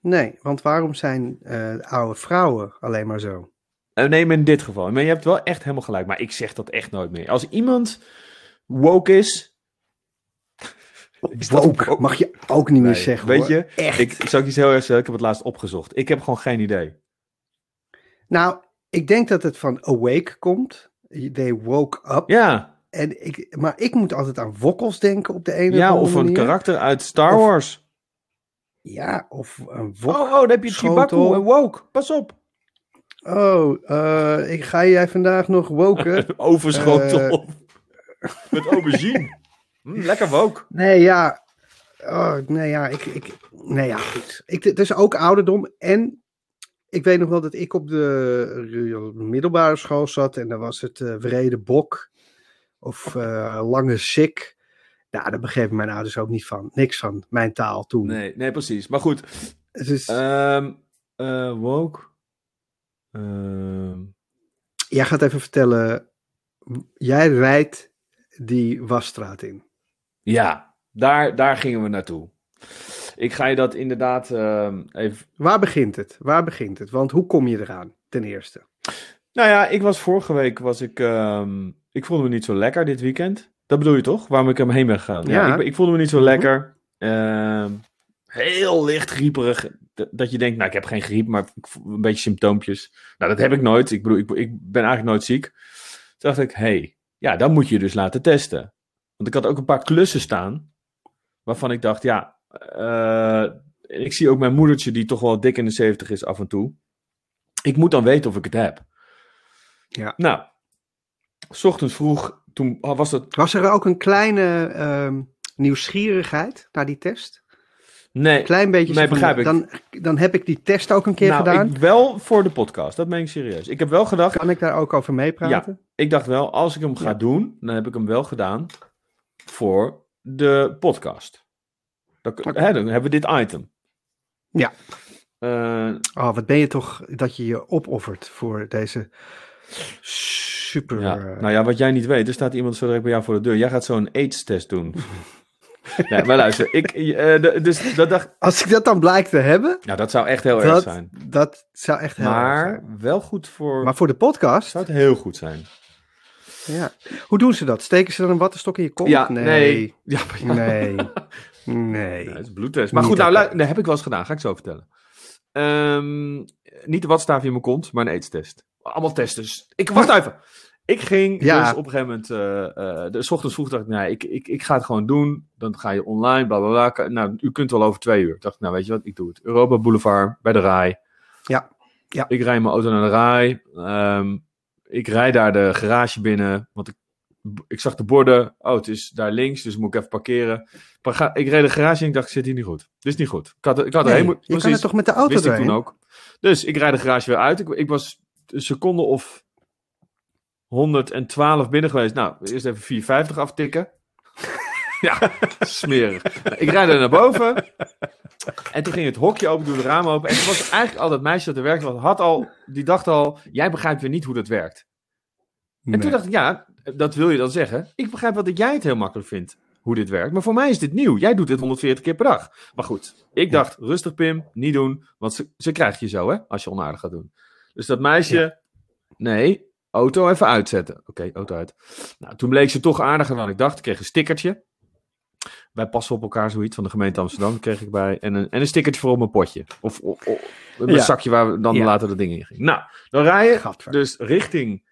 Nee, 0.00 0.38
want 0.42 0.62
waarom 0.62 0.94
zijn 0.94 1.36
eh, 1.42 1.78
oude 1.78 2.14
vrouwen 2.20 2.72
alleen 2.80 3.06
maar 3.06 3.20
zo? 3.20 3.50
Eh, 3.92 4.04
nee, 4.08 4.26
maar 4.26 4.36
in 4.36 4.44
dit 4.44 4.62
geval. 4.62 4.90
Maar 4.92 5.02
je 5.02 5.08
hebt 5.08 5.24
wel 5.24 5.42
echt 5.42 5.62
helemaal 5.62 5.82
gelijk. 5.82 6.06
Maar 6.06 6.20
ik 6.20 6.30
zeg 6.32 6.52
dat 6.52 6.70
echt 6.70 6.90
nooit 6.90 7.10
meer. 7.10 7.30
Als 7.30 7.48
iemand 7.48 8.02
woke 8.66 9.16
is... 9.18 9.52
Woke, 11.50 11.96
mag 11.98 12.14
je 12.14 12.30
ook 12.46 12.70
niet 12.70 12.82
meer 12.82 12.94
zeggen 12.94 13.28
Weet 13.28 13.38
hoor. 13.40 13.48
je, 13.50 13.64
Echt. 13.76 13.98
ik, 13.98 14.12
ik 14.12 14.28
zou 14.28 14.42
ik 14.42 14.48
iets 14.48 14.56
heel 14.56 14.66
erg 14.70 14.78
zeggen. 14.78 14.98
Ik 14.98 15.04
heb 15.04 15.14
het 15.14 15.20
laatst 15.24 15.42
opgezocht. 15.42 15.96
Ik 15.98 16.08
heb 16.08 16.18
gewoon 16.20 16.38
geen 16.38 16.60
idee. 16.60 16.94
Nou, 18.28 18.56
ik 18.88 19.06
denk 19.06 19.28
dat 19.28 19.42
het 19.42 19.58
van 19.58 19.86
awake 19.86 20.36
komt. 20.38 20.90
They 21.32 21.54
woke 21.54 22.14
up. 22.16 22.28
Ja, 22.30 22.78
En 22.90 23.24
ik, 23.26 23.56
maar 23.56 23.72
ik 23.76 23.94
moet 23.94 24.12
altijd 24.12 24.38
aan 24.38 24.56
wokkels 24.58 24.98
denken 24.98 25.34
op 25.34 25.44
de 25.44 25.52
ene 25.52 25.76
ja 25.76 25.94
of 25.94 26.00
of 26.00 26.06
andere 26.06 26.18
een 26.18 26.24
manier. 26.24 26.38
karakter 26.44 26.76
uit 26.76 27.02
Star 27.02 27.32
Of- 27.34 27.40
Wars. 27.40 27.86
Ja, 28.80 29.26
of 29.28 29.58
een 29.68 29.96
wok. 30.00 30.14
Oh, 30.16 30.20
oh, 30.22 30.30
dan 30.40 30.50
heb 30.50 30.64
je. 30.64 30.70
Chewbacca 30.70 31.16
en 31.16 31.42
woke. 31.42 31.82
Pas 31.92 32.10
op. 32.10 32.32
Oh, 33.26 33.90
eh, 33.90 34.52
ik, 34.52 34.64
ga 34.64 34.86
jij 34.86 35.08
vandaag 35.08 35.48
nog 35.48 35.68
woken? 35.68 36.26
Overschotel. 36.38 37.44
Met 38.50 38.66
aubergine. 38.66 39.36
Mm, 39.82 40.02
lekker 40.02 40.28
woke. 40.28 40.64
nee, 40.68 41.00
ja. 41.00 41.42
Oh, 41.98 42.36
nee, 42.46 42.68
ja, 42.70 42.88
ik, 42.88 43.04
ik, 43.04 43.36
nee, 43.50 43.86
ja, 43.86 43.96
goed. 43.96 44.42
Ik, 44.46 44.64
het 44.64 44.78
is 44.78 44.94
ook 44.94 45.14
ouderdom. 45.14 45.72
En 45.78 46.22
ik 46.88 47.04
weet 47.04 47.18
nog 47.18 47.28
wel 47.28 47.40
dat 47.40 47.54
ik 47.54 47.74
op 47.74 47.88
de 47.88 49.10
middelbare 49.14 49.76
school 49.76 50.06
zat. 50.06 50.36
En 50.36 50.48
dan 50.48 50.58
was 50.58 50.80
het 50.80 51.00
eh 51.00 51.16
Wrede 51.16 51.58
Bok. 51.58 52.10
Of 52.78 53.14
eh, 53.14 53.60
Lange 53.70 53.96
Sik. 53.96 54.56
Nou, 55.10 55.30
daar 55.30 55.40
begrepen 55.40 55.76
mijn 55.76 55.90
ouders 55.90 56.18
ook 56.18 56.28
niet 56.28 56.46
van. 56.46 56.70
Niks 56.72 56.98
van 56.98 57.24
mijn 57.28 57.52
taal 57.52 57.84
toen. 57.84 58.06
Nee, 58.06 58.32
nee, 58.36 58.50
precies. 58.50 58.88
Maar 58.88 59.00
goed. 59.00 59.22
Dus 59.72 60.06
ehm 60.06 60.72
eh, 61.16 61.52
woke. 61.58 62.00
Ehm, 63.10 63.98
jij 64.88 65.04
gaat 65.04 65.22
even 65.22 65.40
vertellen. 65.40 66.08
Jij 66.94 67.28
rijdt 67.28 67.92
die 68.36 68.82
wasstraat 68.82 69.42
in. 69.42 69.62
ja, 70.22 70.74
daar, 70.90 71.36
daar 71.36 71.56
gingen 71.56 71.82
we 71.82 71.88
naartoe. 71.88 72.28
Ik 73.16 73.32
ga 73.32 73.46
je 73.46 73.56
dat 73.56 73.74
inderdaad 73.74 74.30
ehm, 74.30 74.82
even... 74.92 75.26
Waar 75.36 75.58
begint 75.58 75.96
het? 75.96 76.16
Waar 76.18 76.44
begint 76.44 76.78
het? 76.78 76.90
Want 76.90 77.10
hoe 77.10 77.26
kom 77.26 77.46
je 77.46 77.60
eraan, 77.60 77.94
ten 78.08 78.24
eerste? 78.24 78.62
Nou 79.32 79.48
ja, 79.48 79.66
ik 79.68 79.82
was 79.82 79.98
vorige 80.00 80.32
week, 80.32 80.58
was 80.58 80.80
ik... 80.80 81.00
ehm, 81.00 81.70
ik 81.92 82.04
voelde 82.04 82.22
me 82.22 82.28
niet 82.28 82.44
zo 82.44 82.54
lekker 82.54 82.84
dit 82.84 83.00
weekend. 83.00 83.52
Dat 83.66 83.78
bedoel 83.78 83.94
je 83.96 84.02
toch? 84.02 84.28
Waarom 84.28 84.48
ik 84.48 84.58
erheen 84.58 84.86
ben 84.86 84.98
gegaan? 84.98 85.24
Ja, 85.26 85.46
Ja. 85.46 85.54
ik, 85.54 85.66
ik 85.66 85.74
voelde 85.74 85.92
me 85.92 85.98
niet 85.98 86.08
zo 86.08 86.16
Mhm. 86.16 86.24
lekker. 86.24 86.76
Ehm, 86.98 87.72
heel 88.26 88.84
licht 88.84 89.10
grieperig. 89.10 89.66
Dat 90.10 90.30
je 90.30 90.38
denkt, 90.38 90.56
nou, 90.56 90.68
ik 90.68 90.74
heb 90.74 90.84
geen 90.84 91.02
griep, 91.02 91.26
maar 91.26 91.44
een 91.84 92.00
beetje 92.00 92.20
symptoompjes. 92.20 92.92
Nou, 93.18 93.30
dat 93.30 93.40
heb 93.40 93.52
ik 93.52 93.62
nooit. 93.62 93.90
Ik 93.90 94.02
bedoel, 94.02 94.18
ik, 94.18 94.30
ik 94.30 94.48
ben 94.60 94.82
eigenlijk 94.82 95.04
nooit 95.04 95.24
ziek. 95.24 95.42
Toen 96.18 96.30
dacht 96.34 96.38
ik, 96.38 96.50
hé, 96.50 96.64
hey, 96.64 96.93
ja, 97.24 97.36
dan 97.36 97.52
moet 97.52 97.68
je 97.68 97.78
dus 97.78 97.94
laten 97.94 98.22
testen. 98.22 98.74
Want 99.16 99.28
ik 99.28 99.34
had 99.34 99.46
ook 99.46 99.58
een 99.58 99.64
paar 99.64 99.84
klussen 99.84 100.20
staan, 100.20 100.74
waarvan 101.42 101.70
ik 101.70 101.82
dacht, 101.82 102.02
ja, 102.02 102.38
eh, 102.48 103.44
ik 103.80 104.12
zie 104.12 104.30
ook 104.30 104.38
mijn 104.38 104.54
moedertje, 104.54 104.90
die 104.90 105.04
toch 105.04 105.20
wel 105.20 105.40
dik 105.40 105.58
in 105.58 105.64
de 105.64 105.70
70 105.70 106.10
is 106.10 106.24
af 106.24 106.38
en 106.38 106.48
toe. 106.48 106.74
Ik 107.62 107.76
moet 107.76 107.90
dan 107.90 108.04
weten 108.04 108.30
of 108.30 108.36
ik 108.36 108.44
het 108.44 108.54
heb. 108.54 108.84
Ja. 109.88 110.14
Nou, 110.16 110.42
s 111.50 111.64
ochtends 111.64 111.94
vroeg, 111.94 112.42
toen 112.52 112.78
was 112.80 113.10
het 113.10 113.34
Was 113.34 113.54
er 113.54 113.70
ook 113.70 113.84
een 113.84 113.98
kleine 113.98 114.66
ehm, 114.66 115.22
nieuwsgierigheid 115.56 116.68
naar 116.72 116.86
die 116.86 116.98
test? 116.98 117.43
Nee, 118.18 118.42
Klein 118.42 118.70
beetje. 118.70 118.94
Nee, 118.94 119.08
begrijp 119.08 119.38
ik. 119.38 119.44
Dan, 119.44 119.68
dan 119.90 120.18
heb 120.18 120.34
ik 120.34 120.46
die 120.46 120.62
test 120.62 120.92
ook 120.92 121.06
een 121.06 121.14
keer 121.14 121.28
nou, 121.28 121.44
gedaan. 121.44 121.66
ik 121.66 121.76
wel 121.76 122.18
voor 122.18 122.42
de 122.42 122.50
podcast. 122.50 122.96
Dat 122.96 123.08
meen 123.08 123.20
ik 123.20 123.28
serieus. 123.28 123.68
Ik 123.68 123.78
heb 123.78 123.88
wel 123.88 124.04
gedacht, 124.04 124.36
Kan 124.36 124.50
ik 124.50 124.58
daar 124.58 124.74
ook 124.74 124.92
over 124.92 125.14
meepraten? 125.14 125.80
ik 125.94 126.10
dacht 126.10 126.26
wel, 126.26 126.52
als 126.52 126.76
ik 126.76 126.82
hem 126.82 126.96
ga 126.96 127.08
Ja. 127.08 127.14
doen, 127.14 127.56
dan 127.60 127.74
heb 127.74 127.86
ik 127.86 127.94
hem 127.94 128.06
wel 128.06 128.24
gedaan 128.24 128.66
voor 129.44 130.04
de 130.20 130.76
podcast. 130.80 131.44
Dan, 132.22 132.32
hè, 132.42 132.72
dan 132.72 132.86
hebben 132.86 133.10
we 133.10 133.18
dit 133.20 133.26
item. 133.30 133.70
Ja. 134.50 134.72
Eh, 135.38 135.94
Oh, 136.14 136.34
wat 136.34 136.46
ben 136.46 136.56
je 136.58 136.66
toch 136.66 137.02
dat 137.06 137.36
je 137.36 137.46
je 137.46 137.68
opoffert 137.68 138.28
voor 138.28 138.66
deze 138.68 139.10
super... 140.00 141.00
ja. 141.00 141.16
Nou 141.40 141.50
ja, 141.52 141.64
wat 141.64 141.78
jij 141.78 141.90
niet 141.90 142.06
weet, 142.06 142.28
er 142.28 142.34
staat 142.34 142.54
iemand 142.54 142.76
zo 142.76 142.84
direct 142.86 143.02
bij 143.02 143.12
jou 143.12 143.24
voor 143.24 143.34
de 143.34 143.40
deur. 143.40 143.56
Jij 143.56 143.70
gaat 143.70 143.84
zo'n 143.84 144.08
AIDS-test 144.12 144.68
doen. 144.68 144.94
nee, 146.10 146.24
maar 146.24 146.36
luister, 146.36 146.68
ik, 146.74 146.90
eh, 146.90 147.42
de- 147.42 147.58
dus 147.62 147.94
dat 147.94 148.08
dacht, 148.10 148.28
Als 148.38 148.62
ik 148.64 148.70
dat 148.70 148.84
dan 148.84 149.00
blijkt 149.00 149.30
te 149.30 149.36
hebben, 149.36 149.78
nou 149.82 149.98
dat 149.98 150.10
zou 150.10 150.26
echt 150.26 150.44
heel 150.44 150.62
erg 150.62 150.82
zijn. 150.82 151.10
dat 151.26 151.66
zou 151.72 152.00
echt 152.00 152.16
heel 152.16 152.26
erg 152.26 152.34
Maar 152.34 152.68
zijn. 152.68 152.98
wel 153.00 153.20
goed 153.20 153.48
voor, 153.48 153.84
Maar 153.84 153.94
voor 153.94 154.06
de 154.06 154.14
podcast, 154.14 154.68
zou 154.70 154.84
het 154.84 154.92
heel 154.94 155.14
goed 155.14 155.36
zijn. 155.36 155.64
ja. 156.66 156.90
Hoe 157.26 157.38
doen 157.38 157.52
ze 157.54 157.64
dat? 157.64 157.82
Steken 157.82 158.12
ze 158.12 158.22
dan 158.22 158.30
een 158.30 158.38
wattenstok 158.38 158.78
in 158.78 158.84
je 158.84 158.92
kont? 158.92 159.08
Ja, 159.08 159.30
nee. 159.32 159.44
nee. 159.44 159.94
Ja, 160.04 160.20
maar 160.28 160.44
ja. 160.46 160.52
Nee. 160.54 160.96
Nee. 161.66 162.28
Het 162.30 162.46
is 162.46 162.52
bloedtest. 162.52 162.92
Maar 162.92 163.02
Niet 163.02 163.10
goed, 163.12 163.20
nou, 163.32 163.56
dat 163.56 163.66
heb 163.68 163.78
ik 163.78 163.84
wel 163.84 163.94
eens 163.94 164.02
gedaan. 164.02 164.26
Ga 164.26 164.32
ik 164.32 164.40
zo 164.40 164.54
vertellen. 164.54 164.88
Ehm, 165.52 166.34
niet 166.84 167.02
de 167.02 167.08
watstaafje 167.08 167.44
in 167.44 167.50
mijn 167.50 167.62
kont, 167.62 167.92
maar 167.92 168.06
een 168.06 168.12
aids-test. 168.12 168.64
Allemaal 168.82 169.12
testen. 169.12 169.42
Dus 169.42 169.72
ik, 169.74 169.90
wacht 169.90 170.08
even. 170.10 170.34
Ik 170.84 171.00
ging 171.00 171.42
Ja. 171.44 171.60
dus 171.60 171.70
op 171.78 171.84
een 171.84 171.90
gegeven 171.90 172.06
moment... 172.06 172.30
eh, 172.30 172.64
eh, 173.04 173.12
de, 173.12 173.26
ochtends 173.30 173.54
vroeg 173.54 173.68
dacht 173.68 173.82
ik, 173.82 173.88
nee, 173.88 174.10
ik, 174.10 174.24
ik, 174.24 174.48
ik 174.48 174.62
ga 174.62 174.74
het 174.74 174.84
gewoon 174.84 175.06
doen. 175.06 175.48
Dan 175.58 175.78
ga 175.78 175.90
je 175.90 176.04
online, 176.04 176.46
bla, 176.46 176.58
bla, 176.58 176.68
bla. 176.68 176.90
Ka- 176.90 177.08
Nou, 177.08 177.34
u 177.40 177.50
kunt 177.52 177.70
wel 177.70 177.82
over 177.82 178.00
twee 178.00 178.22
uur. 178.22 178.36
Dacht 178.38 178.54
ik, 178.54 178.60
nou, 178.60 178.74
weet 178.74 178.86
je 178.86 178.92
wat, 178.92 179.00
ik 179.06 179.16
doe 179.16 179.28
het. 179.28 179.40
Europa 179.42 179.78
Boulevard, 179.78 180.36
bij 180.42 180.52
de 180.52 180.60
RAI. 180.60 180.94
Ja. 181.42 181.70
Ja. 182.08 182.24
Ik 182.28 182.42
rij 182.42 182.60
mijn 182.60 182.74
auto 182.74 182.90
naar 182.90 183.02
de 183.02 183.08
RAI. 183.08 183.60
Ehm, 183.74 184.36
ik 184.88 185.08
rijd 185.08 185.34
daar 185.34 185.52
de 185.52 185.74
garage 185.74 186.20
binnen, 186.20 186.68
want 186.72 186.88
ik, 186.88 186.94
ik 187.66 187.80
zag 187.80 187.94
de 187.94 188.04
borden. 188.04 188.54
Oh, 188.58 188.74
het 188.74 188.88
is 188.88 189.10
daar 189.10 189.32
links, 189.32 189.62
dus 189.62 189.76
moet 189.76 189.94
ik 189.94 190.00
even 190.00 190.08
parkeren. 190.08 190.68
Maar 191.02 191.30
ik 191.34 191.48
reed 191.48 191.62
de 191.62 191.70
garage 191.70 192.02
in 192.02 192.08
ik 192.08 192.14
dacht, 192.14 192.26
ik 192.26 192.32
zit 192.32 192.44
hier 192.44 192.54
niet 192.54 192.64
goed. 192.64 192.88
Dit 192.98 193.12
is 193.12 193.18
niet 193.18 193.28
goed. 193.28 193.54
Ik 193.58 193.64
had, 193.64 193.86
ik 193.86 193.92
had 193.92 194.02
Nee, 194.04 194.12
erheen 194.12 194.26
moeten... 194.26 194.54
je 194.54 194.60
kan 194.60 194.70
het 194.72 194.80
toch 194.80 194.92
met 194.92 195.06
de 195.06 195.12
auto 195.12 195.32
wist 195.34 195.46
ik 195.46 195.54
toen 195.56 195.70
ook. 195.70 195.96
Dus 196.40 196.64
ik 196.64 196.76
rijd 196.76 196.94
de 196.94 197.00
garage 197.00 197.30
weer 197.30 197.38
uit. 197.38 197.60
Ik, 197.60 197.68
ik 197.68 197.88
was 197.88 198.20
een 198.46 198.60
seconde 198.60 199.02
of 199.02 199.44
112 200.74 201.68
binnen 201.68 201.90
geweest. 201.90 202.14
Nou, 202.14 202.34
eerst 202.40 202.66
even 202.66 202.82
450 202.82 203.38
aftikken. 203.38 203.88
ja, 205.00 205.30
smerig. 205.60 206.22
Ik 206.58 206.70
rijd 206.70 206.88
er 206.88 206.98
naar 206.98 207.08
boven. 207.08 207.64
En 208.72 208.82
toen 208.82 208.92
ging 208.92 209.06
het 209.06 209.16
hokje 209.16 209.48
open, 209.48 209.64
doe 209.64 209.76
de 209.76 209.82
raam 209.82 210.06
open. 210.06 210.28
En 210.28 210.36
toen 210.36 210.46
was 210.46 210.70
eigenlijk 210.70 211.02
al 211.02 211.08
dat 211.10 211.22
meisje 211.22 211.46
dat 211.46 211.56
er 211.56 211.62
werkte, 211.62 211.92
was, 211.92 212.02
had 212.02 212.20
al, 212.20 212.48
die 212.66 212.84
dacht 212.84 213.08
al, 213.08 213.38
jij 213.52 213.70
begrijpt 213.70 214.00
weer 214.00 214.10
niet 214.10 214.24
hoe 214.24 214.34
dat 214.34 214.48
werkt. 214.48 214.86
En 215.84 216.00
toen 216.00 216.10
dacht 216.10 216.24
ik, 216.24 216.32
ja, 216.32 216.66
dat 216.96 217.14
wil 217.14 217.30
je 217.30 217.38
dan 217.38 217.50
zeggen. 217.50 217.88
Ik 217.94 218.10
begrijp 218.10 218.34
wel 218.34 218.44
dat 218.44 218.58
jij 218.58 218.72
het 218.72 218.82
heel 218.82 218.96
makkelijk 218.96 219.28
vindt 219.28 219.58
hoe 219.80 219.94
dit 219.94 220.08
werkt. 220.08 220.32
Maar 220.32 220.42
voor 220.42 220.54
mij 220.54 220.70
is 220.70 220.78
dit 220.78 220.92
nieuw. 220.92 221.16
Jij 221.16 221.34
doet 221.34 221.46
dit 221.46 221.60
140 221.60 222.04
keer 222.04 222.14
per 222.14 222.24
dag. 222.24 222.50
Maar 222.74 222.84
goed, 222.84 223.26
ik 223.32 223.50
dacht, 223.50 223.76
rustig 223.78 224.14
Pim, 224.14 224.44
niet 224.52 224.72
doen. 224.72 225.04
Want 225.18 225.34
ze, 225.34 225.50
ze 225.56 225.72
krijgt 225.72 226.00
je 226.00 226.08
zo, 226.08 226.30
hè, 226.30 226.36
als 226.48 226.64
je 226.64 226.70
onaardig 226.70 227.00
gaat 227.00 227.10
doen. 227.10 227.32
Dus 227.72 227.86
dat 227.86 228.00
meisje, 228.00 228.60
nee, 229.16 229.73
auto 229.94 230.28
even 230.28 230.46
uitzetten. 230.46 231.02
Oké, 231.06 231.30
auto 231.32 231.56
uit. 231.56 231.74
Nou, 232.18 232.36
toen 232.36 232.48
bleek 232.48 232.70
ze 232.70 232.80
toch 232.80 233.00
aardiger 233.00 233.36
dan 233.36 233.48
ik 233.48 233.58
dacht. 233.58 233.76
Ik 233.76 233.82
kreeg 233.82 233.98
een 233.98 234.04
stickertje. 234.04 234.64
Wij 235.72 235.86
passen 235.88 236.14
op 236.16 236.22
elkaar 236.22 236.50
zoiets 236.50 236.74
van 236.74 236.84
de 236.84 236.90
gemeente 236.90 237.20
Amsterdam 237.20 237.60
kreeg 237.60 237.80
ik 237.80 237.90
bij. 237.90 238.18
En 238.18 238.34
een, 238.34 238.48
en 238.50 238.60
een 238.60 238.66
stickertje 238.66 239.00
voor 239.00 239.10
op 239.10 239.18
mijn 239.18 239.30
potje. 239.30 239.64
Of, 239.80 240.00
of, 240.00 240.26
of 240.26 240.38
een 240.78 240.88
Ja. 240.94 241.02
zakje 241.02 241.30
waar 241.30 241.52
we 241.52 241.60
dan 241.60 241.74
Ja. 241.74 241.84
later 241.84 242.08
de 242.08 242.14
dingen 242.14 242.38
in 242.38 242.44
gingen. 242.44 242.64
Nou, 242.64 242.80
dan 243.08 243.22
rij 243.22 243.46
je 243.50 243.58
Gadver. 243.58 243.92
dus 243.92 244.16
richting... 244.18 244.88